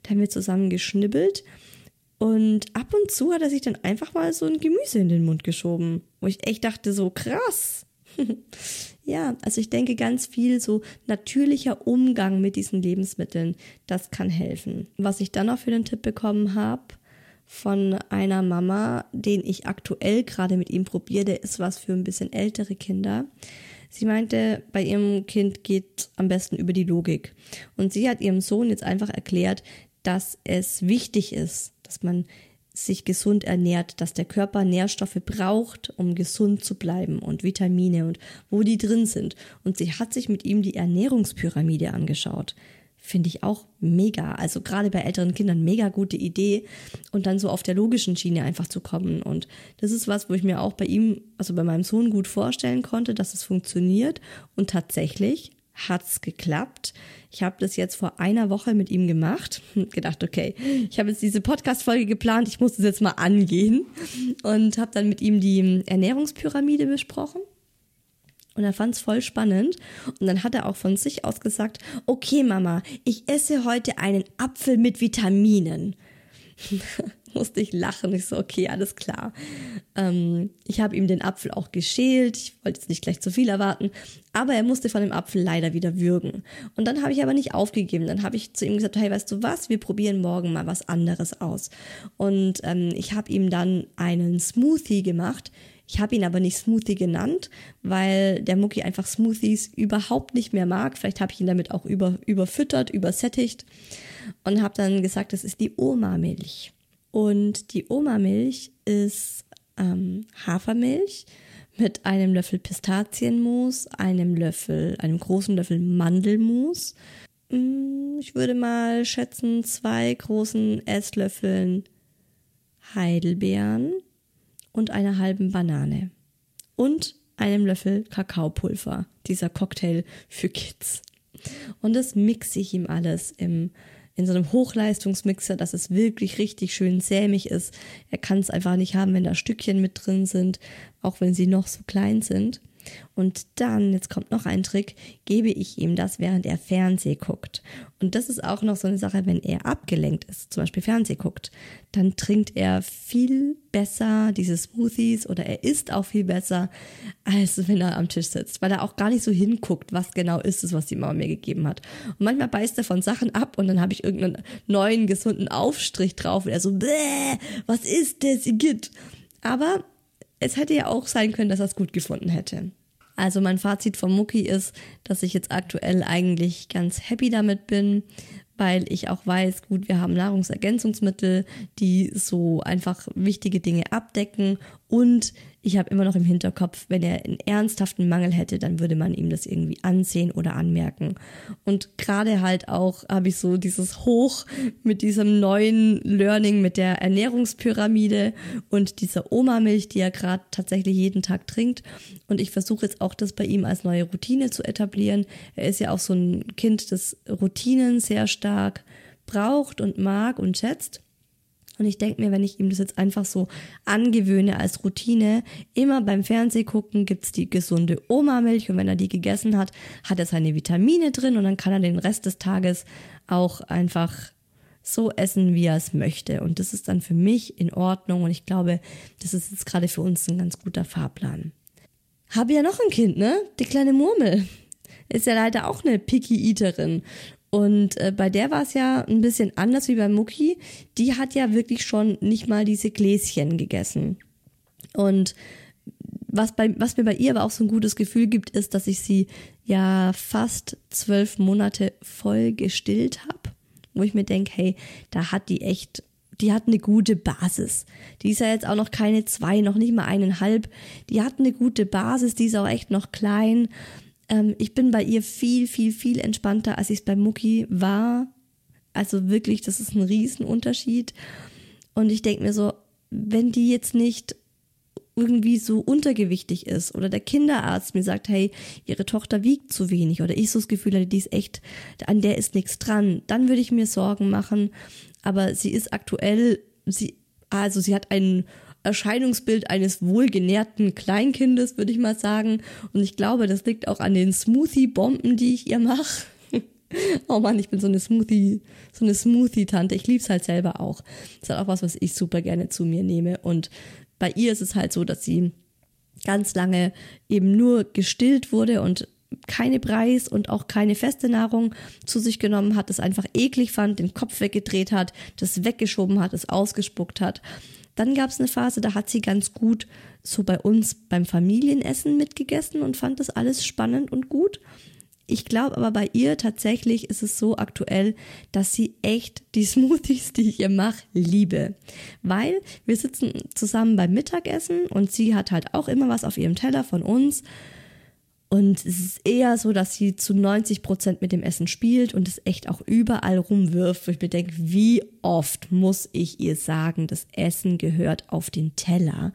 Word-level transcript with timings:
Da 0.03 0.11
haben 0.11 0.21
wir 0.21 0.29
zusammen 0.29 0.71
geschnibbelt. 0.71 1.43
Und 2.18 2.66
ab 2.77 2.93
und 2.93 3.11
zu 3.11 3.33
hat 3.33 3.41
er 3.41 3.49
sich 3.49 3.62
dann 3.62 3.77
einfach 3.77 4.12
mal 4.12 4.33
so 4.35 4.45
ein 4.45 4.59
Gemüse 4.59 4.99
in 4.99 5.09
den 5.09 5.25
Mund 5.25 5.43
geschoben, 5.43 6.03
wo 6.21 6.27
ich 6.27 6.47
echt 6.47 6.64
dachte, 6.64 6.93
so 6.93 7.09
krass. 7.09 7.87
ja, 9.05 9.37
also 9.41 9.61
ich 9.61 9.71
denke 9.71 9.95
ganz 9.95 10.27
viel 10.27 10.61
so 10.61 10.83
natürlicher 11.07 11.87
Umgang 11.87 12.43
mit 12.43 12.57
diesen 12.57 12.83
Lebensmitteln, 12.83 13.57
das 13.87 14.11
kann 14.11 14.29
helfen. 14.29 14.89
Was 14.99 15.21
ich 15.21 15.33
dann 15.33 15.47
noch 15.47 15.59
für 15.59 15.71
den 15.71 15.87
Tipp 15.87 16.03
bekommen 16.03 16.55
habe, 16.55 16.83
von 17.53 17.95
einer 18.11 18.43
Mama, 18.43 19.07
den 19.13 19.45
ich 19.45 19.67
aktuell 19.67 20.23
gerade 20.23 20.57
mit 20.57 20.71
ihm 20.71 20.85
probiere. 20.85 21.25
Der 21.25 21.43
ist 21.43 21.59
was 21.59 21.79
für 21.79 21.93
ein 21.93 22.05
bisschen 22.05 22.33
ältere 22.33 22.77
Kinder. 22.77 23.25
Sie 23.91 24.07
meinte, 24.07 24.63
bei 24.71 24.85
ihrem 24.85 25.27
Kind 25.27 25.65
geht 25.65 26.11
am 26.15 26.29
besten 26.29 26.55
über 26.55 26.73
die 26.73 26.85
Logik. 26.85 27.35
Und 27.77 27.93
sie 27.93 28.09
hat 28.09 28.21
ihrem 28.21 28.41
Sohn 28.41 28.71
jetzt 28.71 28.85
einfach 28.85 29.11
erklärt, 29.11 29.65
dass 30.05 30.39
es 30.45 30.87
wichtig 30.87 31.33
ist, 31.33 31.75
dass 31.83 32.05
man 32.05 32.25
sich 32.73 33.05
gesund 33.05 33.43
ernährt, 33.43 34.01
dass 34.01 34.15
der 34.15 34.27
Körper 34.27 34.65
Nährstoffe 34.65 35.19
braucht, 35.27 35.93
um 35.99 36.15
gesund 36.15 36.65
zu 36.65 36.77
bleiben 36.77 37.19
und 37.19 37.43
Vitamine 37.43 38.07
und 38.07 38.21
wo 38.49 38.63
die 38.63 38.79
drin 38.79 39.07
sind. 39.07 39.35
Und 39.65 39.77
sie 39.77 39.93
hat 39.93 40.15
sich 40.15 40.29
mit 40.29 40.45
ihm 40.45 40.63
die 40.63 40.77
Ernährungspyramide 40.77 41.93
angeschaut 41.93 42.55
finde 43.11 43.29
ich 43.29 43.43
auch 43.43 43.67
mega. 43.81 44.33
Also 44.33 44.61
gerade 44.61 44.91
bei 44.91 45.01
älteren 45.01 45.35
Kindern 45.35 45.63
mega 45.65 45.89
gute 45.89 46.17
Idee 46.17 46.65
und 47.11 47.27
dann 47.27 47.39
so 47.39 47.51
auf 47.51 47.63
der 47.63 47.75
logischen 47.75 48.17
Schiene 48.17 48.43
einfach 48.43 48.69
zu 48.69 48.81
kommen. 48.81 49.21
Und 49.23 49.49
das 49.79 49.91
ist 49.91 50.09
was, 50.09 50.31
wo 50.31 50.35
ich 50.35 50.45
mir 50.45 50.61
auch 50.61 50.73
bei 50.75 50.87
ihm, 50.87 51.21
also 51.37 51.55
bei 51.55 51.65
meinem 51.65 51.83
Sohn 51.83 52.11
gut 52.11 52.29
vorstellen 52.29 52.83
konnte, 52.83 53.15
dass 53.15 53.35
es 53.35 53.43
funktioniert. 53.43 54.21
Und 54.57 54.71
tatsächlich 54.71 55.51
hat's 55.75 56.21
geklappt. 56.21 56.95
Ich 57.31 57.43
habe 57.43 57.57
das 57.59 57.77
jetzt 57.77 57.97
vor 57.97 58.21
einer 58.21 58.51
Woche 58.51 58.75
mit 58.75 58.91
ihm 58.91 59.07
gemacht. 59.07 59.63
Gedacht, 59.91 60.23
okay, 60.23 60.55
ich 60.89 60.99
habe 60.99 61.11
jetzt 61.11 61.23
diese 61.23 61.41
Podcast-Folge 61.41 62.07
geplant, 62.07 62.49
ich 62.49 62.61
muss 62.61 62.77
das 62.77 62.85
jetzt 62.85 63.01
mal 63.01 63.11
angehen. 63.11 63.87
Und 64.43 64.79
habe 64.79 64.91
dann 64.95 65.09
mit 65.09 65.21
ihm 65.21 65.41
die 65.41 65.83
Ernährungspyramide 65.87 66.87
besprochen. 66.87 67.41
Und 68.61 68.67
er 68.67 68.75
fand 68.75 68.95
es 68.95 69.01
voll 69.01 69.23
spannend. 69.23 69.77
Und 70.21 70.27
dann 70.27 70.45
hat 70.45 70.55
er 70.55 70.67
auch 70.67 70.77
von 70.77 70.99
sich 70.99 71.25
aus 71.25 71.41
gesagt, 71.41 71.79
okay 72.05 72.43
Mama, 72.43 72.83
ich 73.05 73.27
esse 73.27 73.65
heute 73.65 73.97
einen 73.97 74.25
Apfel 74.37 74.77
mit 74.77 75.01
Vitaminen. 75.01 75.97
musste 77.35 77.61
ich 77.61 77.73
lachen. 77.73 78.13
Ich 78.13 78.27
so, 78.27 78.37
okay, 78.37 78.69
alles 78.69 78.97
klar. 78.97 79.33
Ähm, 79.95 80.51
ich 80.67 80.81
habe 80.81 80.97
ihm 80.97 81.07
den 81.07 81.23
Apfel 81.23 81.53
auch 81.53 81.73
geschält. 81.73 82.37
Ich 82.37 82.55
wollte 82.63 82.81
jetzt 82.81 82.91
nicht 82.91 83.03
gleich 83.03 83.21
zu 83.21 83.31
viel 83.31 83.49
erwarten. 83.49 83.91
Aber 84.35 84.53
er 84.53 84.63
musste 84.63 84.89
von 84.89 85.01
dem 85.01 85.13
Apfel 85.13 85.43
leider 85.43 85.73
wieder 85.73 85.99
würgen. 85.99 86.43
Und 86.77 86.87
dann 86.87 87.03
habe 87.03 87.13
ich 87.13 87.23
aber 87.23 87.33
nicht 87.33 87.55
aufgegeben. 87.55 88.07
Dann 88.07 88.23
habe 88.23 88.37
ich 88.37 88.53
zu 88.53 88.67
ihm 88.67 88.75
gesagt, 88.75 88.97
hey, 88.97 89.11
weißt 89.11 89.31
du 89.31 89.43
was, 89.43 89.69
wir 89.69 89.79
probieren 89.79 90.21
morgen 90.21 90.53
mal 90.53 90.67
was 90.67 90.87
anderes 90.87 91.41
aus. 91.41 91.71
Und 92.19 92.61
ähm, 92.65 92.91
ich 92.95 93.13
habe 93.15 93.33
ihm 93.33 93.49
dann 93.49 93.87
einen 93.97 94.39
Smoothie 94.39 95.03
gemacht 95.03 95.51
ich 95.93 95.99
habe 95.99 96.14
ihn 96.14 96.22
aber 96.22 96.38
nicht 96.38 96.57
Smoothie 96.57 96.95
genannt, 96.95 97.51
weil 97.82 98.43
der 98.43 98.55
Mucki 98.55 98.82
einfach 98.82 99.07
Smoothies 99.07 99.72
überhaupt 99.74 100.34
nicht 100.34 100.53
mehr 100.53 100.66
mag. 100.66 100.97
Vielleicht 100.97 101.20
habe 101.20 101.32
ich 101.32 101.41
ihn 101.41 101.49
damit 101.49 101.72
auch 101.72 101.84
über, 101.84 102.16
überfüttert, 102.26 102.91
übersättigt 102.91 103.66
und 104.45 104.62
habe 104.62 104.74
dann 104.76 105.03
gesagt, 105.03 105.32
das 105.32 105.43
ist 105.43 105.59
die 105.59 105.72
Oma-Milch. 105.76 106.72
Und 107.11 107.74
die 107.74 107.86
Oma-Milch 107.88 108.70
ist 108.84 109.45
ähm, 109.76 110.26
Hafermilch 110.47 111.26
mit 111.76 112.07
einem 112.07 112.34
Löffel 112.34 112.61
Pistazienmus, 112.61 113.88
einem 113.88 114.36
Löffel, 114.36 114.97
einem 115.01 115.18
großen 115.18 115.57
Löffel 115.57 115.80
Mandelmus. 115.80 116.95
Mm, 117.49 118.18
ich 118.20 118.36
würde 118.36 118.55
mal 118.55 119.05
schätzen, 119.05 119.64
zwei 119.64 120.14
großen 120.14 120.86
Esslöffeln 120.86 121.82
Heidelbeeren 122.95 123.95
und 124.73 124.91
einer 124.91 125.18
halben 125.18 125.53
Banane. 125.53 126.11
Und 126.77 127.16
einem 127.37 127.66
Löffel 127.66 128.05
Kakaopulver, 128.05 129.07
dieser 129.27 129.49
Cocktail 129.49 130.05
für 130.29 130.49
Kids. 130.49 131.03
Und 131.81 131.95
das 131.95 132.14
mixe 132.14 132.61
ich 132.61 132.75
ihm 132.75 132.87
alles 132.87 133.31
im, 133.31 133.71
in 134.14 134.27
so 134.27 134.33
einem 134.33 134.53
Hochleistungsmixer, 134.53 135.57
dass 135.57 135.73
es 135.73 135.91
wirklich 135.91 136.39
richtig 136.39 136.75
schön 136.75 137.01
sämig 137.01 137.51
ist. 137.51 137.75
Er 138.11 138.18
kann 138.18 138.39
es 138.39 138.51
einfach 138.51 138.77
nicht 138.77 138.95
haben, 138.95 139.14
wenn 139.14 139.25
da 139.25 139.35
Stückchen 139.35 139.81
mit 139.81 139.93
drin 139.95 140.27
sind, 140.27 140.61
auch 141.01 141.21
wenn 141.21 141.35
sie 141.35 141.47
noch 141.47 141.66
so 141.66 141.81
klein 141.87 142.23
sind. 142.23 142.61
Und 143.14 143.47
dann, 143.57 143.93
jetzt 143.93 144.11
kommt 144.11 144.31
noch 144.31 144.47
ein 144.47 144.62
Trick, 144.62 144.97
gebe 145.24 145.49
ich 145.49 145.78
ihm 145.78 145.97
das, 145.97 146.18
während 146.18 146.47
er 146.47 146.59
Fernseh 146.59 147.16
guckt. 147.16 147.62
Und 148.01 148.14
das 148.14 148.28
ist 148.28 148.43
auch 148.43 148.62
noch 148.62 148.76
so 148.76 148.89
eine 148.89 148.99
Sache, 148.99 149.26
wenn 149.26 149.43
er 149.43 149.66
abgelenkt 149.66 150.24
ist, 150.24 150.53
zum 150.53 150.62
Beispiel 150.62 150.83
Fernseh 150.83 151.16
guckt, 151.16 151.51
dann 151.93 152.16
trinkt 152.16 152.57
er 152.57 152.83
viel 152.83 153.57
besser 153.72 154.33
diese 154.33 154.57
Smoothies 154.57 155.28
oder 155.28 155.45
er 155.45 155.64
isst 155.64 155.93
auch 155.93 156.05
viel 156.05 156.24
besser, 156.24 156.70
als 157.24 157.68
wenn 157.68 157.81
er 157.81 157.97
am 157.97 158.09
Tisch 158.09 158.28
sitzt, 158.28 158.62
weil 158.62 158.72
er 158.72 158.83
auch 158.83 158.97
gar 158.97 159.11
nicht 159.11 159.22
so 159.22 159.31
hinguckt, 159.31 159.93
was 159.93 160.12
genau 160.12 160.41
ist 160.41 160.64
es, 160.64 160.72
was 160.72 160.87
die 160.87 160.97
Mama 160.97 161.12
mir 161.12 161.28
gegeben 161.28 161.66
hat. 161.66 161.83
Und 162.07 162.20
manchmal 162.20 162.49
beißt 162.49 162.78
er 162.78 162.85
von 162.85 163.03
Sachen 163.03 163.35
ab 163.35 163.59
und 163.59 163.68
dann 163.68 163.81
habe 163.81 163.93
ich 163.93 164.05
irgendeinen 164.05 164.43
neuen, 164.66 165.07
gesunden 165.07 165.49
Aufstrich 165.49 166.16
drauf 166.16 166.47
und 166.47 166.53
er 166.53 166.61
so, 166.61 166.72
Bäh, 166.72 167.37
was 167.66 167.85
ist 167.85 168.24
das, 168.24 168.47
Igitt? 168.47 168.91
Aber 169.43 169.85
es 170.41 170.57
hätte 170.57 170.74
ja 170.74 170.86
auch 170.86 171.07
sein 171.07 171.32
können, 171.32 171.51
dass 171.51 171.61
er 171.61 171.66
es 171.66 171.76
gut 171.76 171.93
gefunden 171.93 172.28
hätte. 172.28 172.72
Also 173.16 173.41
mein 173.41 173.59
Fazit 173.59 173.97
vom 173.99 174.12
Mucki 174.12 174.41
ist, 174.41 174.74
dass 175.05 175.22
ich 175.22 175.34
jetzt 175.34 175.53
aktuell 175.53 176.03
eigentlich 176.03 176.68
ganz 176.68 177.11
happy 177.11 177.28
damit 177.28 177.66
bin, 177.66 178.03
weil 178.57 178.91
ich 178.91 179.11
auch 179.11 179.26
weiß, 179.26 179.62
gut, 179.68 179.88
wir 179.88 180.01
haben 180.01 180.14
Nahrungsergänzungsmittel, 180.14 181.45
die 181.78 182.11
so 182.14 182.61
einfach 182.61 183.07
wichtige 183.14 183.61
Dinge 183.61 183.84
abdecken 183.93 184.59
und 184.91 185.32
ich 185.62 185.76
habe 185.78 185.91
immer 185.91 186.05
noch 186.05 186.16
im 186.16 186.24
Hinterkopf, 186.24 186.86
wenn 186.88 187.03
er 187.03 187.24
einen 187.24 187.38
ernsthaften 187.41 188.09
Mangel 188.09 188.32
hätte, 188.32 188.59
dann 188.59 188.80
würde 188.80 188.97
man 188.97 189.14
ihm 189.14 189.30
das 189.30 189.47
irgendwie 189.47 189.78
ansehen 189.82 190.32
oder 190.32 190.57
anmerken. 190.57 191.14
Und 191.64 191.97
gerade 191.97 192.41
halt 192.41 192.68
auch 192.68 193.05
habe 193.09 193.28
ich 193.28 193.36
so 193.36 193.57
dieses 193.57 194.05
Hoch 194.05 194.47
mit 194.82 195.03
diesem 195.03 195.38
neuen 195.38 196.01
Learning 196.01 196.61
mit 196.61 196.76
der 196.76 197.03
Ernährungspyramide 197.03 198.32
und 198.68 199.01
dieser 199.01 199.30
Oma-Milch, 199.30 199.88
die 199.88 200.01
er 200.01 200.11
gerade 200.11 200.43
tatsächlich 200.51 200.97
jeden 200.97 201.22
Tag 201.22 201.47
trinkt. 201.47 201.84
Und 202.26 202.41
ich 202.41 202.51
versuche 202.51 202.86
jetzt 202.86 203.01
auch 203.01 203.14
das 203.14 203.32
bei 203.32 203.45
ihm 203.45 203.64
als 203.64 203.84
neue 203.84 204.05
Routine 204.05 204.51
zu 204.51 204.64
etablieren. 204.64 205.24
Er 205.55 205.68
ist 205.68 205.78
ja 205.78 205.93
auch 205.93 206.01
so 206.01 206.14
ein 206.14 206.57
Kind, 206.57 206.91
das 206.91 207.16
Routinen 207.28 208.01
sehr 208.01 208.26
stark 208.26 208.82
braucht 209.26 209.80
und 209.80 209.99
mag 209.99 210.38
und 210.38 210.59
schätzt. 210.59 211.03
Und 211.81 211.87
ich 211.87 211.97
denke 211.97 212.20
mir, 212.20 212.31
wenn 212.31 212.45
ich 212.45 212.61
ihm 212.61 212.68
das 212.68 212.78
jetzt 212.78 212.99
einfach 212.99 213.24
so 213.24 213.49
angewöhne 213.87 214.61
als 214.61 214.85
Routine, 214.85 215.43
immer 215.72 216.03
beim 216.03 216.22
Fernsehgucken 216.24 217.07
gibt's 217.07 217.33
die 217.33 217.49
gesunde 217.49 218.03
Oma-Milch 218.09 218.68
und 218.68 218.76
wenn 218.76 218.87
er 218.87 218.97
die 218.97 219.09
gegessen 219.09 219.57
hat, 219.57 219.72
hat 220.05 220.18
er 220.18 220.26
seine 220.26 220.55
Vitamine 220.55 221.11
drin 221.11 221.39
und 221.39 221.45
dann 221.45 221.57
kann 221.57 221.72
er 221.72 221.81
den 221.81 221.99
Rest 221.99 222.26
des 222.26 222.37
Tages 222.37 222.85
auch 223.26 223.62
einfach 223.62 224.14
so 224.83 225.11
essen, 225.11 225.55
wie 225.55 225.64
er 225.64 225.76
es 225.76 225.95
möchte. 225.95 226.43
Und 226.43 226.59
das 226.59 226.74
ist 226.74 226.89
dann 226.89 227.01
für 227.01 227.14
mich 227.14 227.59
in 227.59 227.72
Ordnung 227.72 228.24
und 228.24 228.31
ich 228.31 228.45
glaube, 228.45 228.81
das 229.22 229.33
ist 229.33 229.51
jetzt 229.51 229.64
gerade 229.64 229.89
für 229.89 230.03
uns 230.03 230.28
ein 230.28 230.37
ganz 230.37 230.59
guter 230.59 230.85
Fahrplan. 230.85 231.53
Habe 232.28 232.53
ja 232.53 232.62
noch 232.62 232.78
ein 232.78 232.91
Kind, 232.91 233.16
ne? 233.16 233.41
Die 233.59 233.64
kleine 233.64 233.95
Murmel. 233.95 234.47
Ist 235.09 235.26
ja 235.26 235.35
leider 235.35 235.68
auch 235.68 235.83
eine 235.83 235.99
Picky 235.99 236.51
Eaterin. 236.51 237.03
Und 237.51 238.01
äh, 238.01 238.13
bei 238.17 238.31
der 238.31 238.51
war 238.51 238.63
es 238.63 238.75
ja 238.75 239.05
ein 239.05 239.21
bisschen 239.21 239.53
anders 239.57 239.89
wie 239.89 239.97
bei 239.97 240.09
Mucki. 240.09 240.59
Die 240.97 241.15
hat 241.15 241.35
ja 241.35 241.53
wirklich 241.53 241.85
schon 241.85 242.17
nicht 242.21 242.49
mal 242.49 242.65
diese 242.65 242.91
Gläschen 242.91 243.59
gegessen. 243.59 244.19
Und 244.95 245.35
was, 246.29 246.53
bei, 246.55 246.73
was 246.79 246.97
mir 246.97 247.05
bei 247.05 247.15
ihr 247.15 247.33
aber 247.33 247.45
auch 247.45 247.51
so 247.51 247.65
ein 247.65 247.69
gutes 247.69 247.97
Gefühl 247.97 248.29
gibt, 248.29 248.51
ist, 248.51 248.75
dass 248.75 248.87
ich 248.87 249.01
sie 249.01 249.27
ja 249.65 250.13
fast 250.15 250.77
zwölf 250.91 251.39
Monate 251.39 251.93
voll 252.03 252.53
gestillt 252.53 253.27
habe. 253.27 253.55
Wo 253.95 254.05
ich 254.05 254.15
mir 254.15 254.25
denke, 254.25 254.53
hey, 254.55 254.77
da 255.11 255.33
hat 255.33 255.49
die 255.49 255.63
echt, 255.63 256.05
die 256.41 256.53
hat 256.53 256.69
eine 256.69 256.79
gute 256.79 257.17
Basis. 257.17 257.85
Die 258.23 258.31
ist 258.31 258.41
ja 258.41 258.47
jetzt 258.47 258.67
auch 258.67 258.77
noch 258.77 258.93
keine 258.93 259.25
zwei, 259.25 259.61
noch 259.61 259.75
nicht 259.75 259.93
mal 259.93 260.05
eineinhalb. 260.05 260.69
Die 261.11 261.23
hat 261.23 261.41
eine 261.41 261.53
gute 261.53 261.85
Basis, 261.85 262.37
die 262.37 262.47
ist 262.47 262.57
auch 262.57 262.69
echt 262.69 262.93
noch 262.93 263.11
klein. 263.11 263.69
Ähm, 264.31 264.55
ich 264.59 264.74
bin 264.74 264.91
bei 264.91 265.03
ihr 265.03 265.22
viel, 265.22 265.66
viel, 265.66 265.93
viel 265.93 266.18
entspannter, 266.18 266.78
als 266.78 266.89
ich 266.89 267.01
es 267.01 267.05
bei 267.05 267.16
Mucki 267.16 267.66
war. 267.68 268.33
Also 268.95 269.28
wirklich, 269.28 269.61
das 269.61 269.81
ist 269.81 269.95
ein 269.95 270.03
Riesenunterschied. 270.03 271.12
Und 271.95 272.11
ich 272.11 272.22
denke 272.22 272.45
mir 272.45 272.55
so, 272.55 272.72
wenn 273.11 273.53
die 273.53 273.70
jetzt 273.70 273.95
nicht 273.95 274.37
irgendwie 275.16 275.59
so 275.59 275.81
untergewichtig 275.81 276.66
ist 276.66 276.95
oder 276.95 277.09
der 277.09 277.20
Kinderarzt 277.20 277.95
mir 277.95 278.03
sagt, 278.03 278.28
hey, 278.28 278.53
ihre 278.87 279.05
Tochter 279.05 279.43
wiegt 279.43 279.72
zu 279.72 279.91
wenig 279.91 280.22
oder 280.22 280.37
ich 280.37 280.51
so 280.51 280.59
das 280.61 280.68
Gefühl 280.68 280.95
hatte, 280.95 281.07
die 281.07 281.18
ist 281.18 281.33
echt, 281.33 281.61
an 282.07 282.20
der 282.20 282.39
ist 282.39 282.55
nichts 282.55 282.78
dran, 282.78 283.22
dann 283.26 283.49
würde 283.49 283.61
ich 283.61 283.72
mir 283.72 283.87
Sorgen 283.87 284.31
machen. 284.31 284.70
Aber 285.22 285.55
sie 285.55 285.72
ist 285.72 285.93
aktuell, 285.93 286.61
sie, 286.87 287.18
also 287.51 287.81
sie 287.81 287.95
hat 287.95 288.11
einen 288.11 288.45
Erscheinungsbild 288.83 289.70
eines 289.70 290.03
wohlgenährten 290.03 290.95
Kleinkindes, 290.95 291.76
würde 291.76 291.93
ich 291.93 291.99
mal 291.99 292.18
sagen. 292.18 292.62
Und 292.93 293.03
ich 293.03 293.16
glaube, 293.16 293.47
das 293.47 293.64
liegt 293.64 293.89
auch 293.89 294.01
an 294.01 294.14
den 294.14 294.33
Smoothie-Bomben, 294.33 295.37
die 295.37 295.55
ich 295.55 295.70
ihr 295.70 295.78
mache. 295.78 296.24
oh 297.28 297.41
Mann, 297.41 297.59
ich 297.59 297.68
bin 297.68 297.81
so 297.81 297.87
eine 297.87 298.01
Smoothie, 298.01 298.62
so 298.93 299.05
eine 299.05 299.14
Smoothie-Tante. 299.14 299.95
Ich 299.95 300.07
lieb's 300.07 300.31
halt 300.31 300.45
selber 300.45 300.81
auch. 300.81 301.03
Das 301.03 301.43
ist 301.43 301.51
halt 301.51 301.61
auch 301.61 301.68
was, 301.68 301.83
was 301.83 301.97
ich 302.01 302.14
super 302.14 302.41
gerne 302.41 302.68
zu 302.68 302.85
mir 302.85 303.03
nehme. 303.03 303.39
Und 303.39 303.70
bei 304.18 304.31
ihr 304.35 304.53
ist 304.53 304.62
es 304.62 304.74
halt 304.74 304.93
so, 304.93 305.05
dass 305.05 305.24
sie 305.24 305.53
ganz 306.24 306.55
lange 306.55 306.93
eben 307.28 307.53
nur 307.57 307.85
gestillt 307.85 308.53
wurde 308.53 308.83
und 308.83 309.09
keine 309.47 309.78
Preis 309.78 310.28
und 310.28 310.49
auch 310.49 310.66
keine 310.66 310.95
feste 310.95 311.28
Nahrung 311.28 311.74
zu 312.05 312.18
sich 312.18 312.39
genommen 312.39 312.76
hat, 312.76 312.91
das 312.91 313.01
einfach 313.01 313.24
eklig 313.33 313.72
fand, 313.72 313.99
den 313.99 314.12
Kopf 314.12 314.41
weggedreht 314.41 314.93
hat, 314.93 315.12
das 315.37 315.64
weggeschoben 315.64 316.20
hat, 316.20 316.33
es 316.33 316.49
ausgespuckt 316.49 317.20
hat. 317.20 317.41
Dann 318.01 318.15
gab 318.15 318.31
es 318.31 318.41
eine 318.41 318.49
Phase, 318.49 318.81
da 318.81 318.95
hat 318.95 319.11
sie 319.11 319.21
ganz 319.21 319.53
gut 319.53 319.87
so 320.23 320.43
bei 320.43 320.59
uns 320.59 320.95
beim 320.95 321.27
Familienessen 321.27 322.17
mitgegessen 322.17 322.81
und 322.81 322.97
fand 322.97 323.21
das 323.21 323.29
alles 323.29 323.63
spannend 323.63 324.11
und 324.11 324.31
gut. 324.31 324.59
Ich 325.27 325.45
glaube 325.45 325.77
aber 325.77 325.91
bei 325.91 326.09
ihr 326.15 326.39
tatsächlich 326.39 327.11
ist 327.11 327.23
es 327.23 327.39
so 327.39 327.59
aktuell, 327.59 328.15
dass 328.53 328.73
sie 328.73 328.95
echt 329.03 329.43
die 329.55 329.65
Smoothies, 329.67 330.33
die 330.33 330.49
ich 330.49 330.61
ihr 330.61 330.71
mache, 330.71 331.03
liebe. 331.13 331.75
Weil 332.23 332.63
wir 332.87 332.97
sitzen 332.97 333.35
zusammen 333.55 333.97
beim 333.97 334.15
Mittagessen 334.15 334.87
und 334.87 335.13
sie 335.13 335.35
hat 335.35 335.51
halt 335.51 335.75
auch 335.75 335.87
immer 335.87 336.09
was 336.09 336.25
auf 336.25 336.39
ihrem 336.39 336.55
Teller 336.55 336.85
von 336.85 337.03
uns 337.03 337.43
und 338.53 338.85
es 338.85 338.99
ist 338.99 339.21
eher 339.25 339.57
so, 339.59 339.73
dass 339.73 339.95
sie 339.95 340.17
zu 340.17 340.35
90 340.35 340.83
Prozent 340.83 341.23
mit 341.23 341.31
dem 341.31 341.45
Essen 341.45 341.69
spielt 341.69 342.15
und 342.15 342.27
es 342.27 342.43
echt 342.45 342.69
auch 342.69 342.81
überall 342.85 343.39
rumwirft, 343.39 344.09
wo 344.09 344.11
ich 344.11 344.21
mir 344.21 344.29
denke, 344.29 344.53
wie 344.57 345.05
oft 345.23 345.71
muss 345.71 346.09
ich 346.11 346.41
ihr 346.41 346.57
sagen, 346.57 347.07
das 347.07 347.29
Essen 347.33 347.79
gehört 347.79 348.25
auf 348.29 348.51
den 348.51 348.75
Teller. 348.75 349.33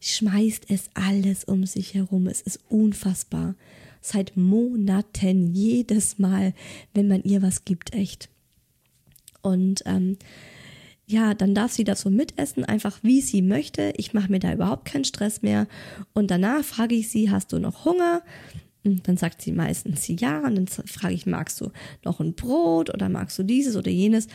Schmeißt 0.00 0.66
es 0.68 0.90
alles 0.92 1.44
um 1.44 1.64
sich 1.64 1.94
herum. 1.94 2.26
Es 2.26 2.42
ist 2.42 2.60
unfassbar. 2.68 3.54
Seit 4.02 4.36
Monaten 4.36 5.54
jedes 5.54 6.18
Mal, 6.18 6.52
wenn 6.92 7.08
man 7.08 7.22
ihr 7.22 7.40
was 7.40 7.64
gibt, 7.64 7.94
echt. 7.94 8.28
Und 9.40 9.82
ähm, 9.86 10.18
ja, 11.10 11.34
dann 11.34 11.54
darf 11.54 11.72
sie 11.72 11.84
das 11.84 12.02
so 12.02 12.10
mitessen, 12.10 12.64
einfach 12.64 13.00
wie 13.02 13.20
sie 13.20 13.42
möchte. 13.42 13.92
Ich 13.96 14.14
mache 14.14 14.30
mir 14.30 14.38
da 14.38 14.52
überhaupt 14.52 14.84
keinen 14.84 15.04
Stress 15.04 15.42
mehr. 15.42 15.66
Und 16.14 16.30
danach 16.30 16.64
frage 16.64 16.94
ich 16.94 17.10
sie, 17.10 17.30
hast 17.30 17.52
du 17.52 17.58
noch 17.58 17.84
Hunger? 17.84 18.22
Und 18.84 19.06
dann 19.08 19.16
sagt 19.16 19.42
sie 19.42 19.52
meistens 19.52 20.06
ja. 20.08 20.40
Und 20.46 20.54
dann 20.54 20.68
frage 20.68 21.14
ich, 21.14 21.26
magst 21.26 21.60
du 21.60 21.70
noch 22.04 22.20
ein 22.20 22.34
Brot 22.34 22.94
oder 22.94 23.08
magst 23.08 23.38
du 23.38 23.42
dieses 23.42 23.76
oder 23.76 23.90
jenes? 23.90 24.28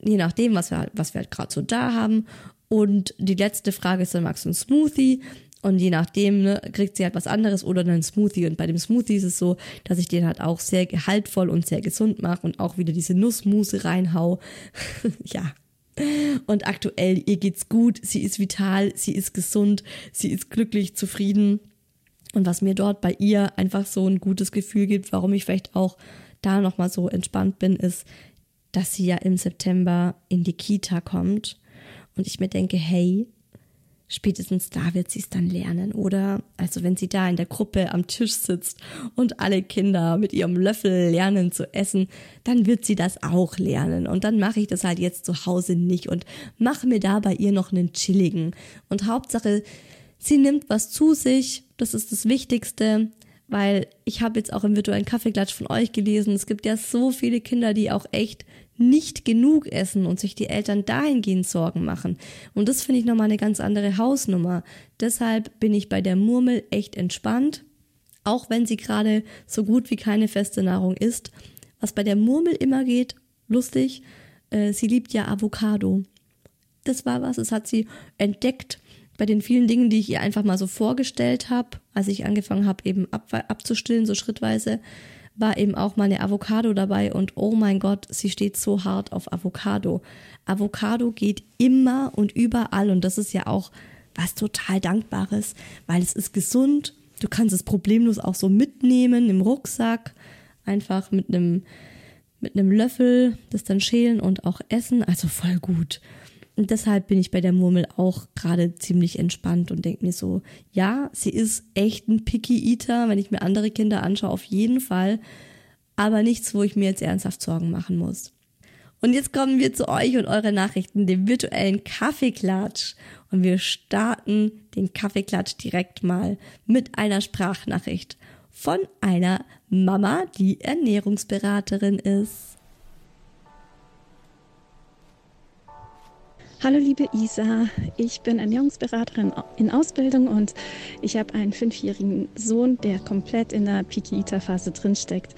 Je 0.00 0.16
nachdem, 0.16 0.54
was 0.54 0.70
wir, 0.70 0.90
was 0.94 1.12
wir 1.12 1.20
halt 1.20 1.30
gerade 1.30 1.52
so 1.52 1.60
da 1.60 1.92
haben. 1.92 2.26
Und 2.68 3.14
die 3.18 3.34
letzte 3.34 3.70
Frage 3.70 4.02
ist 4.02 4.14
dann, 4.14 4.22
magst 4.22 4.46
du 4.46 4.48
ein 4.48 4.54
Smoothie? 4.54 5.20
Und 5.60 5.78
je 5.78 5.90
nachdem 5.90 6.42
ne, 6.42 6.60
kriegt 6.72 6.96
sie 6.96 7.04
halt 7.04 7.14
was 7.14 7.26
anderes 7.26 7.62
oder 7.62 7.82
einen 7.82 8.02
Smoothie. 8.02 8.46
Und 8.46 8.56
bei 8.56 8.66
dem 8.66 8.78
Smoothie 8.78 9.16
ist 9.16 9.24
es 9.24 9.38
so, 9.38 9.58
dass 9.84 9.98
ich 9.98 10.08
den 10.08 10.26
halt 10.26 10.40
auch 10.40 10.58
sehr 10.60 10.86
gehaltvoll 10.86 11.50
und 11.50 11.66
sehr 11.66 11.82
gesund 11.82 12.22
mache 12.22 12.46
und 12.46 12.58
auch 12.58 12.78
wieder 12.78 12.92
diese 12.92 13.14
Nussmuse 13.14 13.84
reinhau. 13.84 14.40
ja, 15.24 15.52
und 16.46 16.66
aktuell, 16.66 17.22
ihr 17.26 17.36
geht's 17.36 17.68
gut, 17.68 18.00
sie 18.02 18.22
ist 18.22 18.38
vital, 18.38 18.92
sie 18.96 19.14
ist 19.14 19.34
gesund, 19.34 19.82
sie 20.12 20.30
ist 20.32 20.50
glücklich, 20.50 20.96
zufrieden. 20.96 21.60
Und 22.34 22.46
was 22.46 22.62
mir 22.62 22.74
dort 22.74 23.00
bei 23.00 23.14
ihr 23.18 23.58
einfach 23.58 23.84
so 23.84 24.06
ein 24.06 24.18
gutes 24.18 24.52
Gefühl 24.52 24.86
gibt, 24.86 25.12
warum 25.12 25.32
ich 25.34 25.44
vielleicht 25.44 25.74
auch 25.76 25.98
da 26.40 26.60
nochmal 26.60 26.90
so 26.90 27.08
entspannt 27.08 27.58
bin, 27.58 27.76
ist, 27.76 28.06
dass 28.72 28.94
sie 28.94 29.06
ja 29.06 29.16
im 29.16 29.36
September 29.36 30.14
in 30.28 30.44
die 30.44 30.54
Kita 30.54 31.00
kommt. 31.00 31.60
Und 32.16 32.26
ich 32.26 32.40
mir 32.40 32.48
denke, 32.48 32.76
hey, 32.76 33.26
spätestens 34.12 34.68
da 34.70 34.92
wird 34.92 35.10
sie 35.10 35.20
es 35.20 35.30
dann 35.30 35.48
lernen. 35.48 35.92
Oder 35.92 36.42
also 36.56 36.82
wenn 36.82 36.96
sie 36.96 37.08
da 37.08 37.28
in 37.28 37.36
der 37.36 37.46
Gruppe 37.46 37.92
am 37.92 38.06
Tisch 38.06 38.34
sitzt 38.34 38.78
und 39.16 39.40
alle 39.40 39.62
Kinder 39.62 40.18
mit 40.18 40.32
ihrem 40.32 40.56
Löffel 40.56 41.10
lernen 41.10 41.50
zu 41.50 41.72
essen, 41.74 42.08
dann 42.44 42.66
wird 42.66 42.84
sie 42.84 42.94
das 42.94 43.22
auch 43.22 43.56
lernen. 43.58 44.06
Und 44.06 44.24
dann 44.24 44.38
mache 44.38 44.60
ich 44.60 44.66
das 44.66 44.84
halt 44.84 44.98
jetzt 44.98 45.24
zu 45.24 45.46
Hause 45.46 45.74
nicht 45.74 46.08
und 46.08 46.26
mache 46.58 46.86
mir 46.86 47.00
da 47.00 47.20
bei 47.20 47.34
ihr 47.34 47.52
noch 47.52 47.72
einen 47.72 47.92
chilligen. 47.92 48.54
Und 48.90 49.06
Hauptsache, 49.06 49.62
sie 50.18 50.38
nimmt 50.38 50.68
was 50.68 50.90
zu 50.90 51.14
sich. 51.14 51.64
Das 51.78 51.94
ist 51.94 52.12
das 52.12 52.28
Wichtigste 52.28 53.10
weil 53.48 53.86
ich 54.06 54.22
habe 54.22 54.38
jetzt 54.38 54.50
auch 54.50 54.64
im 54.64 54.76
virtuellen 54.76 55.04
Kaffeeklatsch 55.04 55.52
von 55.52 55.66
euch 55.66 55.92
gelesen, 55.92 56.32
es 56.32 56.46
gibt 56.46 56.64
ja 56.64 56.78
so 56.78 57.10
viele 57.10 57.42
Kinder, 57.42 57.74
die 57.74 57.90
auch 57.90 58.06
echt 58.10 58.46
nicht 58.88 59.24
genug 59.24 59.70
essen 59.70 60.06
und 60.06 60.20
sich 60.20 60.34
die 60.34 60.48
Eltern 60.48 60.84
dahingehend 60.84 61.46
Sorgen 61.46 61.84
machen. 61.84 62.18
Und 62.54 62.68
das 62.68 62.82
finde 62.82 63.00
ich 63.00 63.04
nochmal 63.04 63.26
eine 63.26 63.36
ganz 63.36 63.60
andere 63.60 63.96
Hausnummer. 63.96 64.62
Deshalb 65.00 65.58
bin 65.60 65.74
ich 65.74 65.88
bei 65.88 66.00
der 66.00 66.16
Murmel 66.16 66.64
echt 66.70 66.96
entspannt, 66.96 67.64
auch 68.24 68.50
wenn 68.50 68.66
sie 68.66 68.76
gerade 68.76 69.24
so 69.46 69.64
gut 69.64 69.90
wie 69.90 69.96
keine 69.96 70.28
feste 70.28 70.62
Nahrung 70.62 70.96
isst. 70.96 71.30
Was 71.80 71.92
bei 71.92 72.04
der 72.04 72.16
Murmel 72.16 72.54
immer 72.54 72.84
geht, 72.84 73.16
lustig, 73.48 74.02
äh, 74.50 74.72
sie 74.72 74.86
liebt 74.86 75.12
ja 75.12 75.28
Avocado. 75.28 76.02
Das 76.84 77.06
war 77.06 77.22
was, 77.22 77.36
das 77.36 77.52
hat 77.52 77.66
sie 77.66 77.86
entdeckt 78.18 78.80
bei 79.18 79.26
den 79.26 79.42
vielen 79.42 79.68
Dingen, 79.68 79.90
die 79.90 80.00
ich 80.00 80.10
ihr 80.10 80.20
einfach 80.20 80.42
mal 80.42 80.58
so 80.58 80.66
vorgestellt 80.66 81.50
habe, 81.50 81.78
als 81.94 82.08
ich 82.08 82.24
angefangen 82.24 82.66
habe, 82.66 82.84
eben 82.84 83.06
ab, 83.12 83.28
abzustillen, 83.48 84.06
so 84.06 84.14
schrittweise, 84.14 84.80
war 85.34 85.56
eben 85.56 85.74
auch 85.74 85.96
mal 85.96 86.04
eine 86.04 86.20
Avocado 86.20 86.72
dabei 86.74 87.12
und 87.12 87.32
oh 87.36 87.54
mein 87.54 87.78
Gott, 87.78 88.06
sie 88.10 88.30
steht 88.30 88.56
so 88.56 88.84
hart 88.84 89.12
auf 89.12 89.32
Avocado. 89.32 90.02
Avocado 90.44 91.10
geht 91.12 91.42
immer 91.58 92.12
und 92.14 92.32
überall 92.32 92.90
und 92.90 93.02
das 93.02 93.18
ist 93.18 93.32
ja 93.32 93.46
auch 93.46 93.70
was 94.14 94.34
total 94.34 94.80
Dankbares, 94.80 95.54
weil 95.86 96.02
es 96.02 96.12
ist 96.12 96.32
gesund. 96.32 96.94
Du 97.20 97.28
kannst 97.28 97.54
es 97.54 97.62
problemlos 97.62 98.18
auch 98.18 98.34
so 98.34 98.48
mitnehmen 98.48 99.30
im 99.30 99.40
Rucksack, 99.40 100.14
einfach 100.64 101.10
mit 101.10 101.28
einem 101.28 101.62
mit 102.40 102.56
einem 102.56 102.72
Löffel 102.72 103.38
das 103.50 103.62
dann 103.62 103.80
schälen 103.80 104.20
und 104.20 104.44
auch 104.44 104.60
essen, 104.68 105.04
also 105.04 105.28
voll 105.28 105.58
gut. 105.60 106.00
Und 106.56 106.70
deshalb 106.70 107.06
bin 107.08 107.18
ich 107.18 107.30
bei 107.30 107.40
der 107.40 107.52
Murmel 107.52 107.86
auch 107.96 108.26
gerade 108.34 108.74
ziemlich 108.74 109.18
entspannt 109.18 109.70
und 109.70 109.84
denke 109.84 110.04
mir 110.04 110.12
so, 110.12 110.42
ja, 110.70 111.10
sie 111.12 111.30
ist 111.30 111.64
echt 111.74 112.08
ein 112.08 112.24
Picky 112.24 112.72
Eater, 112.72 113.08
wenn 113.08 113.18
ich 113.18 113.30
mir 113.30 113.42
andere 113.42 113.70
Kinder 113.70 114.02
anschaue, 114.02 114.30
auf 114.30 114.44
jeden 114.44 114.80
Fall. 114.80 115.18
Aber 115.96 116.22
nichts, 116.22 116.54
wo 116.54 116.62
ich 116.62 116.76
mir 116.76 116.84
jetzt 116.90 117.02
ernsthaft 117.02 117.40
Sorgen 117.40 117.70
machen 117.70 117.96
muss. 117.96 118.32
Und 119.00 119.14
jetzt 119.14 119.32
kommen 119.32 119.58
wir 119.58 119.72
zu 119.74 119.88
euch 119.88 120.16
und 120.16 120.26
eure 120.26 120.52
Nachrichten, 120.52 121.06
dem 121.06 121.26
virtuellen 121.26 121.82
Kaffeeklatsch. 121.82 122.94
Und 123.32 123.42
wir 123.42 123.58
starten 123.58 124.52
den 124.76 124.92
Kaffeeklatsch 124.92 125.56
direkt 125.56 126.04
mal 126.04 126.38
mit 126.66 126.96
einer 126.96 127.20
Sprachnachricht 127.20 128.16
von 128.50 128.78
einer 129.00 129.44
Mama, 129.68 130.26
die 130.38 130.60
Ernährungsberaterin 130.60 131.98
ist. 131.98 132.58
Hallo 136.64 136.78
liebe 136.78 137.08
Isa, 137.12 137.66
ich 137.96 138.20
bin 138.20 138.38
Ernährungsberaterin 138.38 139.32
in 139.56 139.72
Ausbildung 139.72 140.28
und 140.28 140.54
ich 141.00 141.16
habe 141.16 141.34
einen 141.34 141.52
fünfjährigen 141.52 142.28
Sohn, 142.36 142.78
der 142.84 143.00
komplett 143.00 143.52
in 143.52 143.64
der 143.64 143.82
Piki-Ita-Phase 143.82 144.70
drinsteckt. 144.70 145.34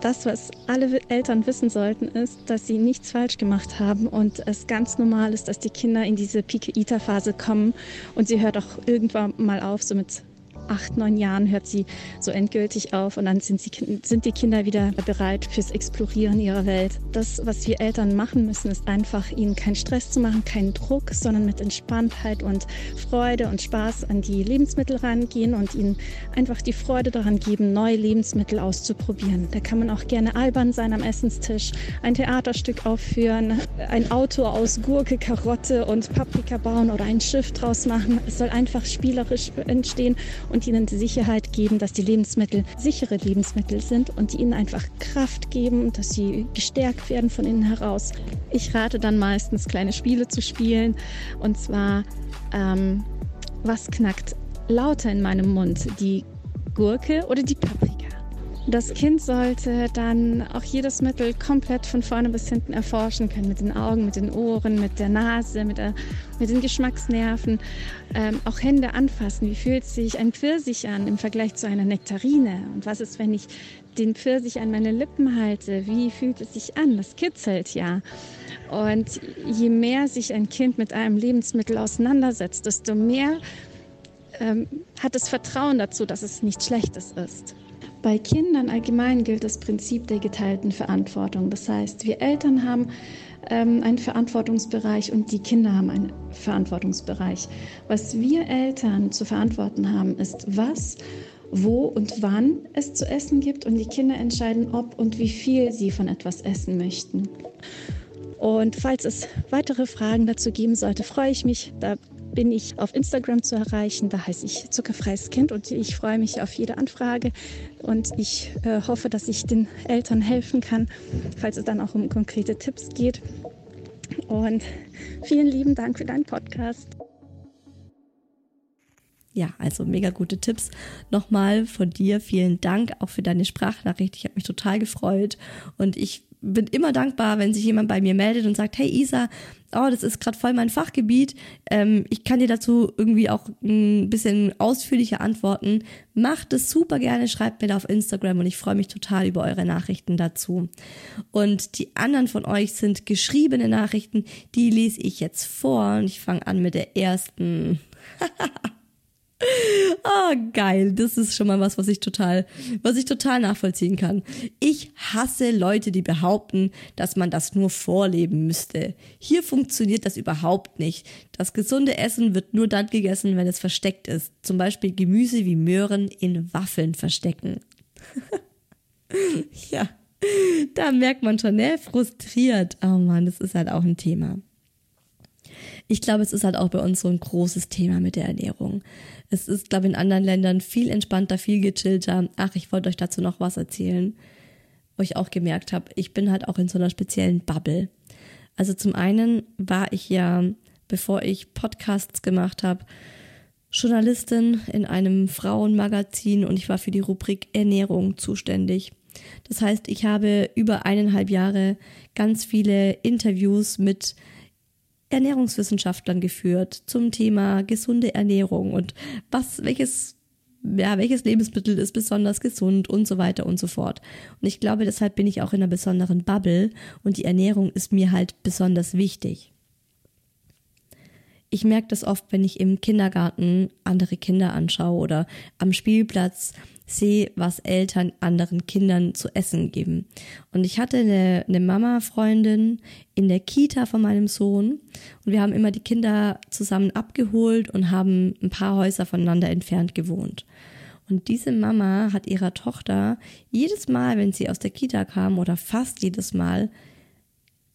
Das, 0.00 0.24
was 0.24 0.50
alle 0.68 1.02
Eltern 1.10 1.46
wissen 1.46 1.68
sollten, 1.68 2.08
ist, 2.08 2.38
dass 2.46 2.66
sie 2.66 2.78
nichts 2.78 3.10
falsch 3.10 3.36
gemacht 3.36 3.78
haben 3.78 4.06
und 4.06 4.42
es 4.46 4.66
ganz 4.66 4.96
normal 4.96 5.34
ist, 5.34 5.48
dass 5.48 5.58
die 5.58 5.68
Kinder 5.68 6.02
in 6.02 6.16
diese 6.16 6.42
Piki-Ita-Phase 6.42 7.34
kommen 7.34 7.74
und 8.14 8.26
sie 8.26 8.40
hört 8.40 8.56
auch 8.56 8.86
irgendwann 8.86 9.34
mal 9.36 9.60
auf, 9.60 9.82
so 9.82 9.94
mit 9.94 10.22
acht, 10.68 10.96
neun 10.96 11.16
Jahren 11.16 11.50
hört 11.50 11.66
sie 11.66 11.86
so 12.20 12.30
endgültig 12.30 12.92
auf 12.92 13.16
und 13.16 13.26
dann 13.26 13.40
sind, 13.40 13.60
sie, 13.60 13.70
sind 14.04 14.24
die 14.24 14.32
Kinder 14.32 14.64
wieder 14.64 14.92
bereit 15.04 15.46
fürs 15.50 15.70
Explorieren 15.70 16.40
ihrer 16.40 16.66
Welt. 16.66 16.98
Das, 17.12 17.40
was 17.44 17.66
wir 17.66 17.80
Eltern 17.80 18.14
machen 18.16 18.46
müssen, 18.46 18.70
ist 18.70 18.86
einfach, 18.88 19.30
ihnen 19.30 19.56
keinen 19.56 19.76
Stress 19.76 20.10
zu 20.10 20.20
machen, 20.20 20.44
keinen 20.44 20.74
Druck, 20.74 21.10
sondern 21.12 21.46
mit 21.46 21.60
Entspanntheit 21.60 22.42
und 22.42 22.66
Freude 23.08 23.48
und 23.48 23.62
Spaß 23.62 24.08
an 24.10 24.22
die 24.22 24.42
Lebensmittel 24.42 24.96
rangehen 24.96 25.54
und 25.54 25.74
ihnen 25.74 25.96
einfach 26.34 26.62
die 26.62 26.72
Freude 26.72 27.10
daran 27.10 27.38
geben, 27.38 27.72
neue 27.72 27.96
Lebensmittel 27.96 28.58
auszuprobieren. 28.58 29.48
Da 29.50 29.60
kann 29.60 29.78
man 29.78 29.90
auch 29.90 30.06
gerne 30.06 30.36
albern 30.36 30.72
sein 30.72 30.92
am 30.92 31.02
Essenstisch, 31.02 31.72
ein 32.02 32.14
Theaterstück 32.14 32.86
aufführen, 32.86 33.60
ein 33.88 34.10
Auto 34.10 34.44
aus 34.44 34.80
Gurke, 34.82 35.18
Karotte 35.18 35.86
und 35.86 36.12
Paprika 36.12 36.58
bauen 36.58 36.90
oder 36.90 37.04
ein 37.04 37.20
Schiff 37.20 37.52
draus 37.52 37.86
machen. 37.86 38.20
Es 38.26 38.38
soll 38.38 38.48
einfach 38.50 38.84
spielerisch 38.84 39.50
entstehen 39.66 40.16
und 40.50 40.55
ihnen 40.64 40.86
die 40.86 40.96
Sicherheit 40.96 41.52
geben, 41.52 41.78
dass 41.78 41.92
die 41.92 42.02
Lebensmittel 42.02 42.64
sichere 42.78 43.16
Lebensmittel 43.16 43.80
sind 43.80 44.10
und 44.16 44.32
die 44.32 44.38
ihnen 44.38 44.52
einfach 44.52 44.84
Kraft 44.98 45.50
geben, 45.50 45.92
dass 45.92 46.10
sie 46.10 46.46
gestärkt 46.54 47.10
werden 47.10 47.30
von 47.30 47.44
innen 47.44 47.64
heraus. 47.64 48.12
Ich 48.50 48.74
rate 48.74 48.98
dann 48.98 49.18
meistens 49.18 49.66
kleine 49.66 49.92
Spiele 49.92 50.28
zu 50.28 50.40
spielen 50.40 50.96
und 51.40 51.58
zwar 51.58 52.04
ähm, 52.52 53.04
was 53.64 53.88
knackt 53.88 54.36
lauter 54.68 55.10
in 55.10 55.22
meinem 55.22 55.52
Mund, 55.52 55.86
die 56.00 56.24
Gurke 56.74 57.26
oder 57.28 57.42
die 57.42 57.54
Paprika? 57.54 58.05
Das 58.68 58.92
Kind 58.94 59.22
sollte 59.22 59.86
dann 59.92 60.42
auch 60.52 60.64
jedes 60.64 61.00
Mittel 61.00 61.34
komplett 61.34 61.86
von 61.86 62.02
vorne 62.02 62.30
bis 62.30 62.48
hinten 62.48 62.72
erforschen 62.72 63.28
können, 63.28 63.46
mit 63.46 63.60
den 63.60 63.76
Augen, 63.76 64.04
mit 64.04 64.16
den 64.16 64.32
Ohren, 64.32 64.80
mit 64.80 64.98
der 64.98 65.08
Nase, 65.08 65.64
mit, 65.64 65.78
der, 65.78 65.94
mit 66.40 66.50
den 66.50 66.60
Geschmacksnerven, 66.60 67.60
ähm, 68.16 68.40
auch 68.44 68.60
Hände 68.60 68.92
anfassen. 68.94 69.48
Wie 69.48 69.54
fühlt 69.54 69.84
sich 69.84 70.18
ein 70.18 70.32
Pfirsich 70.32 70.88
an 70.88 71.06
im 71.06 71.16
Vergleich 71.16 71.54
zu 71.54 71.68
einer 71.68 71.84
Nektarine? 71.84 72.62
Und 72.74 72.86
was 72.86 73.00
ist, 73.00 73.20
wenn 73.20 73.32
ich 73.32 73.46
den 73.98 74.16
Pfirsich 74.16 74.58
an 74.58 74.72
meine 74.72 74.90
Lippen 74.90 75.40
halte? 75.40 75.86
Wie 75.86 76.10
fühlt 76.10 76.40
es 76.40 76.54
sich 76.54 76.76
an? 76.76 76.96
Das 76.96 77.14
kitzelt 77.14 77.72
ja. 77.72 78.00
Und 78.72 79.20
je 79.46 79.68
mehr 79.68 80.08
sich 80.08 80.34
ein 80.34 80.48
Kind 80.48 80.76
mit 80.76 80.92
einem 80.92 81.16
Lebensmittel 81.16 81.78
auseinandersetzt, 81.78 82.66
desto 82.66 82.96
mehr 82.96 83.38
ähm, 84.40 84.66
hat 85.00 85.14
es 85.14 85.28
Vertrauen 85.28 85.78
dazu, 85.78 86.04
dass 86.04 86.24
es 86.24 86.42
nichts 86.42 86.66
Schlechtes 86.66 87.12
ist. 87.12 87.54
Bei 88.06 88.18
Kindern 88.18 88.70
allgemein 88.70 89.24
gilt 89.24 89.42
das 89.42 89.58
Prinzip 89.58 90.06
der 90.06 90.20
geteilten 90.20 90.70
Verantwortung. 90.70 91.50
Das 91.50 91.68
heißt, 91.68 92.06
wir 92.06 92.22
Eltern 92.22 92.62
haben 92.62 92.90
ähm, 93.50 93.82
einen 93.82 93.98
Verantwortungsbereich 93.98 95.10
und 95.10 95.32
die 95.32 95.40
Kinder 95.40 95.74
haben 95.74 95.90
einen 95.90 96.12
Verantwortungsbereich. 96.30 97.48
Was 97.88 98.16
wir 98.16 98.46
Eltern 98.46 99.10
zu 99.10 99.24
verantworten 99.24 99.92
haben, 99.92 100.16
ist, 100.18 100.46
was, 100.46 100.98
wo 101.50 101.86
und 101.86 102.22
wann 102.22 102.58
es 102.74 102.94
zu 102.94 103.10
essen 103.10 103.40
gibt 103.40 103.66
und 103.66 103.74
die 103.74 103.86
Kinder 103.86 104.14
entscheiden, 104.14 104.72
ob 104.72 104.96
und 105.00 105.18
wie 105.18 105.28
viel 105.28 105.72
sie 105.72 105.90
von 105.90 106.06
etwas 106.06 106.42
essen 106.42 106.78
möchten. 106.78 107.28
Und 108.38 108.76
falls 108.76 109.04
es 109.04 109.26
weitere 109.50 109.84
Fragen 109.84 110.26
dazu 110.26 110.52
geben 110.52 110.76
sollte, 110.76 111.02
freue 111.02 111.32
ich 111.32 111.44
mich. 111.44 111.72
Bin 112.36 112.52
ich 112.52 112.78
auf 112.78 112.94
Instagram 112.94 113.42
zu 113.42 113.56
erreichen. 113.56 114.10
Da 114.10 114.26
heiße 114.26 114.44
ich 114.44 114.68
Zuckerfreies 114.68 115.30
Kind 115.30 115.52
und 115.52 115.70
ich 115.70 115.96
freue 115.96 116.18
mich 116.18 116.42
auf 116.42 116.52
jede 116.52 116.76
Anfrage 116.76 117.32
und 117.82 118.10
ich 118.18 118.52
äh, 118.62 118.82
hoffe, 118.82 119.08
dass 119.08 119.26
ich 119.26 119.44
den 119.44 119.68
Eltern 119.88 120.20
helfen 120.20 120.60
kann, 120.60 120.86
falls 121.38 121.56
es 121.56 121.64
dann 121.64 121.80
auch 121.80 121.94
um 121.94 122.10
konkrete 122.10 122.58
Tipps 122.58 122.90
geht. 122.90 123.22
Und 124.28 124.62
vielen 125.22 125.46
lieben 125.46 125.74
Dank 125.74 125.96
für 125.96 126.04
deinen 126.04 126.24
Podcast. 126.24 126.88
Ja, 129.32 129.54
also 129.56 129.86
mega 129.86 130.10
gute 130.10 130.38
Tipps. 130.38 130.70
Nochmal 131.10 131.64
von 131.64 131.88
dir 131.88 132.20
vielen 132.20 132.60
Dank 132.60 132.92
auch 132.98 133.08
für 133.08 133.22
deine 133.22 133.46
Sprachnachricht. 133.46 134.14
Ich 134.14 134.24
habe 134.24 134.34
mich 134.34 134.44
total 134.44 134.78
gefreut 134.78 135.38
und 135.78 135.96
ich 135.96 136.26
bin 136.42 136.66
immer 136.66 136.92
dankbar, 136.92 137.38
wenn 137.38 137.54
sich 137.54 137.64
jemand 137.64 137.88
bei 137.88 138.00
mir 138.00 138.14
meldet 138.14 138.46
und 138.46 138.56
sagt, 138.56 138.78
hey 138.78 138.88
Isa, 138.88 139.28
oh, 139.76 139.90
das 139.90 140.02
ist 140.02 140.20
gerade 140.20 140.38
voll 140.38 140.52
mein 140.52 140.70
Fachgebiet. 140.70 141.34
Ähm, 141.70 142.04
ich 142.10 142.24
kann 142.24 142.38
dir 142.38 142.48
dazu 142.48 142.92
irgendwie 142.96 143.30
auch 143.30 143.48
ein 143.62 144.10
bisschen 144.10 144.58
ausführlicher 144.58 145.20
antworten. 145.20 145.84
Macht 146.14 146.52
es 146.52 146.70
super 146.70 146.98
gerne, 146.98 147.28
schreibt 147.28 147.62
mir 147.62 147.68
da 147.68 147.76
auf 147.76 147.88
Instagram 147.88 148.40
und 148.40 148.46
ich 148.46 148.56
freue 148.56 148.74
mich 148.74 148.88
total 148.88 149.26
über 149.26 149.42
eure 149.42 149.64
Nachrichten 149.64 150.16
dazu. 150.16 150.68
Und 151.30 151.78
die 151.78 151.94
anderen 151.94 152.28
von 152.28 152.44
euch 152.44 152.72
sind 152.74 153.06
geschriebene 153.06 153.68
Nachrichten, 153.68 154.24
die 154.54 154.70
lese 154.70 155.00
ich 155.00 155.20
jetzt 155.20 155.44
vor 155.44 155.96
und 155.96 156.04
ich 156.04 156.20
fange 156.20 156.46
an 156.46 156.60
mit 156.60 156.74
der 156.74 156.96
ersten. 156.96 157.80
Oh, 159.38 160.34
geil. 160.52 160.92
Das 160.92 161.18
ist 161.18 161.34
schon 161.34 161.46
mal 161.46 161.60
was, 161.60 161.76
was 161.76 161.88
ich 161.88 162.00
total, 162.00 162.46
was 162.82 162.96
ich 162.96 163.04
total 163.04 163.40
nachvollziehen 163.40 163.96
kann. 163.96 164.22
Ich 164.60 164.92
hasse 164.96 165.50
Leute, 165.50 165.90
die 165.90 166.02
behaupten, 166.02 166.70
dass 166.96 167.16
man 167.16 167.30
das 167.30 167.54
nur 167.54 167.68
vorleben 167.68 168.46
müsste. 168.46 168.94
Hier 169.18 169.42
funktioniert 169.42 170.06
das 170.06 170.16
überhaupt 170.16 170.78
nicht. 170.78 171.06
Das 171.36 171.52
gesunde 171.52 171.98
Essen 171.98 172.34
wird 172.34 172.54
nur 172.54 172.66
dann 172.66 172.86
gegessen, 172.86 173.36
wenn 173.36 173.46
es 173.46 173.58
versteckt 173.58 174.08
ist. 174.08 174.32
Zum 174.42 174.56
Beispiel 174.56 174.94
Gemüse 174.94 175.44
wie 175.44 175.56
Möhren 175.56 176.08
in 176.08 176.52
Waffeln 176.54 176.94
verstecken. 176.94 177.60
ja, 179.70 179.88
da 180.74 180.92
merkt 180.92 181.22
man 181.22 181.38
schon, 181.38 181.56
ne? 181.56 181.76
Frustriert. 181.78 182.78
Oh 182.82 182.98
man, 182.98 183.26
das 183.26 183.40
ist 183.40 183.54
halt 183.54 183.70
auch 183.70 183.84
ein 183.84 183.96
Thema. 183.98 184.38
Ich 185.88 186.00
glaube, 186.00 186.22
es 186.22 186.32
ist 186.32 186.44
halt 186.44 186.56
auch 186.56 186.68
bei 186.68 186.78
uns 186.78 187.00
so 187.00 187.08
ein 187.08 187.20
großes 187.20 187.68
Thema 187.68 188.00
mit 188.00 188.16
der 188.16 188.26
Ernährung. 188.26 188.82
Es 189.30 189.48
ist, 189.48 189.70
glaube 189.70 189.86
ich, 189.86 189.92
in 189.92 189.98
anderen 189.98 190.24
Ländern 190.24 190.60
viel 190.60 190.88
entspannter, 190.88 191.38
viel 191.38 191.60
gechillter. 191.60 192.28
Ach, 192.36 192.54
ich 192.54 192.72
wollte 192.72 192.88
euch 192.88 192.96
dazu 192.96 193.20
noch 193.20 193.40
was 193.40 193.56
erzählen, 193.56 194.14
wo 194.96 195.02
ich 195.02 195.16
auch 195.16 195.30
gemerkt 195.30 195.72
habe, 195.72 195.90
ich 195.94 196.14
bin 196.14 196.30
halt 196.30 196.48
auch 196.48 196.58
in 196.58 196.68
so 196.68 196.78
einer 196.78 196.90
speziellen 196.90 197.40
Bubble. 197.40 197.88
Also 198.56 198.72
zum 198.72 198.94
einen 198.94 199.42
war 199.58 199.92
ich 199.92 200.08
ja, 200.08 200.44
bevor 200.88 201.22
ich 201.22 201.52
Podcasts 201.52 202.22
gemacht 202.22 202.62
habe, 202.62 202.86
Journalistin 203.70 204.60
in 204.72 204.86
einem 204.86 205.28
Frauenmagazin 205.28 206.44
und 206.44 206.58
ich 206.58 206.68
war 206.68 206.78
für 206.78 206.90
die 206.90 207.00
Rubrik 207.00 207.48
Ernährung 207.52 208.16
zuständig. 208.16 208.92
Das 209.48 209.60
heißt, 209.60 209.88
ich 209.88 210.04
habe 210.04 210.50
über 210.54 210.86
eineinhalb 210.86 211.30
Jahre 211.30 211.76
ganz 212.14 212.44
viele 212.44 212.92
Interviews 213.02 213.78
mit 213.78 214.14
Ernährungswissenschaftlern 215.08 216.20
geführt 216.20 216.82
zum 216.86 217.10
Thema 217.10 217.62
gesunde 217.62 218.14
Ernährung 218.14 218.72
und 218.72 218.94
was, 219.30 219.62
welches, 219.62 220.16
ja, 220.62 220.98
welches 220.98 221.24
Lebensmittel 221.24 221.78
ist 221.78 221.92
besonders 221.92 222.40
gesund 222.40 222.88
und 222.88 223.06
so 223.06 223.16
weiter 223.16 223.46
und 223.46 223.58
so 223.58 223.68
fort. 223.68 224.02
Und 224.40 224.48
ich 224.48 224.58
glaube, 224.58 224.84
deshalb 224.84 225.14
bin 225.14 225.26
ich 225.26 225.42
auch 225.42 225.52
in 225.52 225.62
einer 225.62 225.70
besonderen 225.70 226.24
Bubble 226.24 226.70
und 227.04 227.18
die 227.18 227.24
Ernährung 227.24 227.70
ist 227.70 227.92
mir 227.92 228.10
halt 228.10 228.42
besonders 228.42 228.94
wichtig. 228.94 229.52
Ich 231.50 231.64
merke 231.64 231.88
das 231.88 232.02
oft, 232.02 232.24
wenn 232.32 232.42
ich 232.42 232.58
im 232.58 232.80
Kindergarten 232.80 233.70
andere 233.84 234.16
Kinder 234.16 234.52
anschaue 234.52 234.98
oder 234.98 235.26
am 235.58 235.72
Spielplatz 235.72 236.52
sehe, 236.86 237.32
was 237.34 237.58
Eltern 237.58 238.12
anderen 238.20 238.66
Kindern 238.66 239.14
zu 239.14 239.34
essen 239.34 239.72
geben. 239.72 240.06
Und 240.52 240.64
ich 240.64 240.78
hatte 240.78 240.98
eine, 240.98 241.44
eine 241.48 241.60
Mama-Freundin 241.60 242.80
in 243.14 243.28
der 243.28 243.40
Kita 243.40 243.86
von 243.86 244.00
meinem 244.00 244.28
Sohn 244.28 244.80
und 245.24 245.32
wir 245.32 245.42
haben 245.42 245.52
immer 245.52 245.72
die 245.72 245.80
Kinder 245.80 246.40
zusammen 246.50 246.92
abgeholt 246.92 247.70
und 247.70 247.90
haben 247.90 248.34
ein 248.42 248.50
paar 248.50 248.76
Häuser 248.76 249.04
voneinander 249.04 249.50
entfernt 249.50 249.94
gewohnt. 249.94 250.46
Und 251.08 251.28
diese 251.28 251.52
Mama 251.52 252.12
hat 252.12 252.26
ihrer 252.26 252.54
Tochter 252.54 253.18
jedes 253.50 253.88
Mal, 253.88 254.16
wenn 254.16 254.32
sie 254.32 254.48
aus 254.48 254.58
der 254.58 254.70
Kita 254.70 255.04
kam 255.04 255.38
oder 255.38 255.56
fast 255.56 256.02
jedes 256.02 256.34
Mal, 256.34 256.70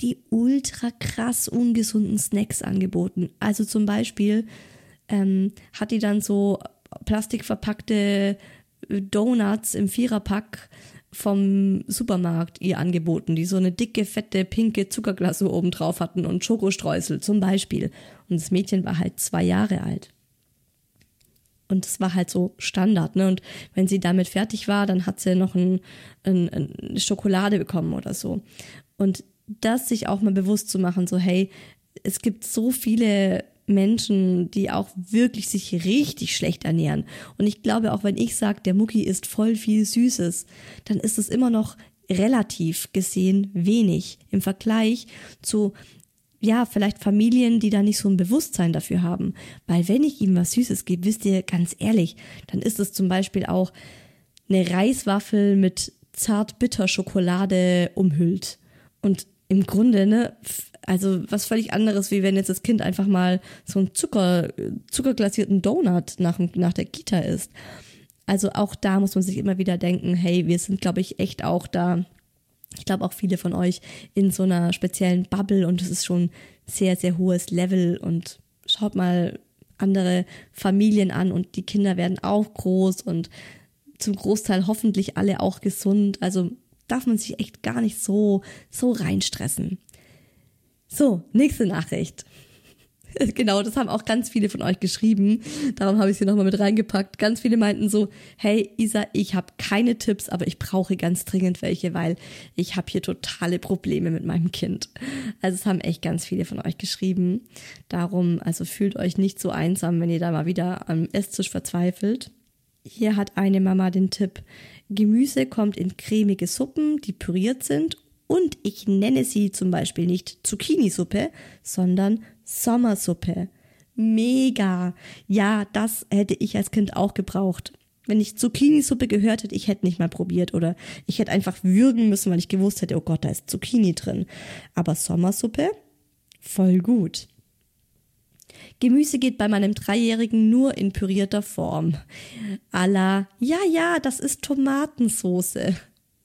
die 0.02 0.18
ultra 0.30 0.90
krass 1.00 1.48
ungesunden 1.48 2.18
Snacks 2.18 2.62
angeboten. 2.62 3.30
Also 3.40 3.64
zum 3.64 3.86
Beispiel 3.86 4.48
ähm, 5.08 5.54
hat 5.74 5.92
die 5.92 6.00
dann 6.00 6.22
so 6.22 6.60
plastikverpackte 7.06 8.38
Donuts 8.90 9.76
im 9.76 9.88
Viererpack 9.88 10.70
vom 11.14 11.84
Supermarkt 11.88 12.62
ihr 12.62 12.78
angeboten, 12.78 13.36
die 13.36 13.46
so 13.46 13.58
eine 13.58 13.72
dicke, 13.72 14.06
fette, 14.06 14.46
pinke 14.46 14.88
Zuckerglasur 14.90 15.52
oben 15.52 15.72
drauf 15.72 16.00
hatten 16.00 16.26
und 16.26 16.46
Schokostreusel 16.46 17.20
zum 17.20 17.40
Beispiel. 17.40 17.92
Und 18.30 18.40
das 18.40 18.52
Mädchen 18.52 18.86
war 18.86 18.98
halt 18.98 19.20
zwei 19.20 19.44
Jahre 19.44 19.82
alt. 19.82 20.14
Und 21.68 21.86
das 21.86 22.00
war 22.00 22.14
halt 22.14 22.30
so 22.30 22.54
Standard, 22.58 23.16
ne? 23.16 23.28
Und 23.28 23.42
wenn 23.74 23.88
sie 23.88 24.00
damit 24.00 24.28
fertig 24.28 24.68
war, 24.68 24.86
dann 24.86 25.06
hat 25.06 25.20
sie 25.20 25.36
noch 25.36 25.56
ein, 25.56 25.80
ein, 26.24 26.50
eine 26.50 27.00
Schokolade 27.00 27.60
bekommen 27.60 27.94
oder 27.94 28.14
so. 28.14 28.42
Und 28.98 29.24
das 29.48 29.90
sich 29.90 30.08
auch 30.08 30.22
mal 30.22 30.34
bewusst 30.34 30.70
zu 30.70 30.80
machen, 30.80 31.08
so 31.08 31.18
hey, 31.18 31.50
es 32.04 32.20
gibt 32.20 32.46
so 32.46 32.72
viele 32.72 33.44
Menschen, 33.72 34.52
die 34.52 34.72
auch 34.72 34.90
wirklich 34.96 35.50
sich 35.50 35.86
richtig 35.86 36.36
schlecht 36.36 36.66
ernähren. 36.66 37.06
Und 37.38 37.48
ich 37.48 37.62
glaube, 37.64 37.94
auch 37.94 38.04
wenn 38.04 38.18
ich 38.18 38.36
sage, 38.36 38.62
der 38.62 38.74
Mucki 38.74 39.04
isst 39.04 39.26
voll 39.26 39.56
viel 39.56 39.86
Süßes, 39.86 40.46
dann 40.86 40.98
ist 40.98 41.18
es 41.18 41.30
immer 41.30 41.50
noch 41.50 41.78
relativ 42.10 42.92
gesehen 42.94 43.50
wenig 43.54 44.20
im 44.30 44.42
Vergleich 44.42 45.08
zu 45.42 45.74
ja, 46.44 46.66
vielleicht 46.66 46.98
Familien, 46.98 47.60
die 47.60 47.70
da 47.70 47.84
nicht 47.84 48.00
so 48.00 48.10
ein 48.10 48.18
Bewusstsein 48.18 48.74
dafür 48.74 49.04
haben. 49.04 49.36
Weil 49.68 49.88
wenn 49.88 50.04
ich 50.04 50.22
ihm 50.22 50.36
was 50.36 50.54
Süßes 50.54 50.86
gebe, 50.86 51.06
wisst 51.06 51.24
ihr, 51.24 51.44
ganz 51.44 51.76
ehrlich, 51.78 52.16
dann 52.48 52.64
ist 52.64 52.80
es 52.80 52.94
zum 52.94 53.08
Beispiel 53.08 53.46
auch 53.46 53.72
eine 54.50 54.68
Reiswaffel 54.68 55.56
mit 55.56 55.94
zart-bitter-Schokolade 56.14 57.92
umhüllt. 57.94 58.58
Und 59.04 59.28
im 59.52 59.66
Grunde, 59.66 60.06
ne, 60.06 60.32
also 60.88 61.30
was 61.30 61.44
völlig 61.44 61.74
anderes, 61.74 62.10
wie 62.10 62.24
wenn 62.24 62.38
jetzt 62.38 62.50
das 62.50 62.64
Kind 62.64 62.82
einfach 62.82 63.06
mal 63.06 63.42
so 63.66 63.80
einen 63.80 63.94
Zucker, 63.94 64.48
zuckerglasierten 64.90 65.62
Donut 65.62 66.16
nach, 66.20 66.40
nach 66.40 66.72
der 66.72 66.86
Kita 66.86 67.20
isst. 67.20 67.52
Also 68.26 68.52
auch 68.54 68.76
da 68.76 69.02
muss 69.02 69.14
man 69.14 69.26
sich 69.26 69.36
immer 69.36 69.58
wieder 69.58 69.78
denken, 69.78 70.14
hey, 70.16 70.48
wir 70.48 70.58
sind, 70.58 70.80
glaube 70.80 71.02
ich, 71.02 71.20
echt 71.20 71.44
auch 71.44 71.68
da. 71.68 72.06
Ich 72.78 72.86
glaube 72.86 73.04
auch 73.04 73.12
viele 73.12 73.38
von 73.38 73.52
euch 73.52 73.82
in 74.14 74.32
so 74.32 74.44
einer 74.44 74.72
speziellen 74.72 75.24
Bubble 75.30 75.68
und 75.68 75.82
es 75.82 75.90
ist 75.90 76.06
schon 76.06 76.30
sehr, 76.66 76.96
sehr 76.96 77.18
hohes 77.18 77.52
Level 77.52 77.98
und 77.98 78.40
schaut 78.66 78.96
mal 78.96 79.38
andere 79.78 80.26
Familien 80.54 81.12
an 81.12 81.34
und 81.34 81.58
die 81.58 81.66
Kinder 81.66 81.98
werden 81.98 82.20
auch 82.20 82.54
groß 82.54 83.02
und 83.02 83.30
zum 84.00 84.16
Großteil 84.16 84.66
hoffentlich 84.66 85.18
alle 85.18 85.42
auch 85.42 85.60
gesund. 85.60 86.22
Also 86.22 86.52
darf 86.92 87.08
man 87.08 87.18
sich 87.18 87.40
echt 87.40 87.64
gar 87.64 87.82
nicht 87.82 88.02
so, 88.02 88.42
so 88.70 88.92
reinstressen. 88.92 89.80
So, 90.88 91.24
nächste 91.34 91.66
Nachricht. 91.66 92.26
Genau, 93.36 93.62
das 93.62 93.78
haben 93.78 93.90
auch 93.90 94.06
ganz 94.06 94.30
viele 94.30 94.50
von 94.50 94.62
euch 94.62 94.80
geschrieben. 94.80 95.42
Darum 95.76 96.00
habe 96.00 96.12
ich 96.12 96.18
sie 96.18 96.26
nochmal 96.26 96.46
mit 96.46 96.60
reingepackt. 96.60 97.18
Ganz 97.18 97.42
viele 97.42 97.58
meinten 97.58 97.90
so, 97.90 98.10
hey 98.38 98.72
Isa, 98.78 99.06
ich 99.14 99.36
habe 99.36 99.48
keine 99.58 99.98
Tipps, 99.98 100.30
aber 100.30 100.48
ich 100.48 100.60
brauche 100.60 100.96
ganz 100.96 101.26
dringend 101.26 101.62
welche, 101.62 101.94
weil 101.94 102.16
ich 102.56 102.76
habe 102.76 102.88
hier 102.90 103.02
totale 103.02 103.60
Probleme 103.60 104.12
mit 104.12 104.26
meinem 104.26 104.52
Kind. 104.52 104.90
Also 105.42 105.56
es 105.56 105.66
haben 105.66 105.82
echt 105.82 106.02
ganz 106.02 106.26
viele 106.26 106.46
von 106.46 106.62
euch 106.62 106.78
geschrieben. 106.78 107.42
Darum, 107.90 108.40
also 108.42 108.66
fühlt 108.66 108.96
euch 108.96 109.18
nicht 109.18 109.40
so 109.40 109.50
einsam, 109.50 110.00
wenn 110.00 110.10
ihr 110.10 110.20
da 110.20 110.32
mal 110.32 110.46
wieder 110.46 110.90
am 110.90 111.08
Esstisch 111.12 111.50
verzweifelt. 111.50 112.32
Hier 112.84 113.16
hat 113.16 113.38
eine 113.38 113.62
Mama 113.62 113.92
den 113.92 114.10
Tipp, 114.10 114.42
Gemüse 114.94 115.46
kommt 115.46 115.78
in 115.78 115.98
cremige 115.98 116.48
Suppen, 116.48 117.00
die 117.02 117.14
püriert 117.14 117.64
sind 117.64 117.98
und 118.28 118.58
ich 118.64 118.88
nenne 118.88 119.26
sie 119.26 119.52
zum 119.52 119.72
Beispiel 119.72 120.06
nicht 120.06 120.40
Zucchini-Suppe, 120.44 121.32
sondern 121.64 122.24
Sommersuppe. 122.44 123.50
Mega. 123.96 124.96
Ja, 125.28 125.66
das 125.74 126.06
hätte 126.10 126.36
ich 126.36 126.56
als 126.56 126.72
Kind 126.72 126.96
auch 126.96 127.14
gebraucht. 127.14 127.74
Wenn 128.08 128.20
ich 128.20 128.38
Zucchini-Suppe 128.38 129.08
gehört 129.08 129.44
hätte, 129.44 129.56
ich 129.56 129.68
hätte 129.68 129.86
nicht 129.86 130.00
mal 130.00 130.10
probiert 130.10 130.54
oder 130.54 130.76
ich 131.06 131.20
hätte 131.20 131.32
einfach 131.32 131.64
würgen 131.64 132.10
müssen, 132.10 132.32
weil 132.32 132.40
ich 132.40 132.48
gewusst 132.48 132.82
hätte, 132.82 132.98
oh 132.98 133.02
Gott, 133.02 133.26
da 133.26 133.30
ist 133.30 133.50
Zucchini 133.50 133.94
drin. 133.94 134.26
Aber 134.76 134.96
Sommersuppe? 134.96 135.70
Voll 136.40 136.80
gut. 136.80 137.28
Gemüse 138.82 139.20
geht 139.20 139.38
bei 139.38 139.48
meinem 139.48 139.74
Dreijährigen 139.74 140.50
nur 140.50 140.78
in 140.78 140.92
pürierter 140.92 141.42
Form. 141.42 141.94
Allah, 142.72 143.30
ja, 143.40 143.60
ja, 143.72 144.00
das 144.00 144.20
ist 144.20 144.42
Tomatensoße. 144.42 145.76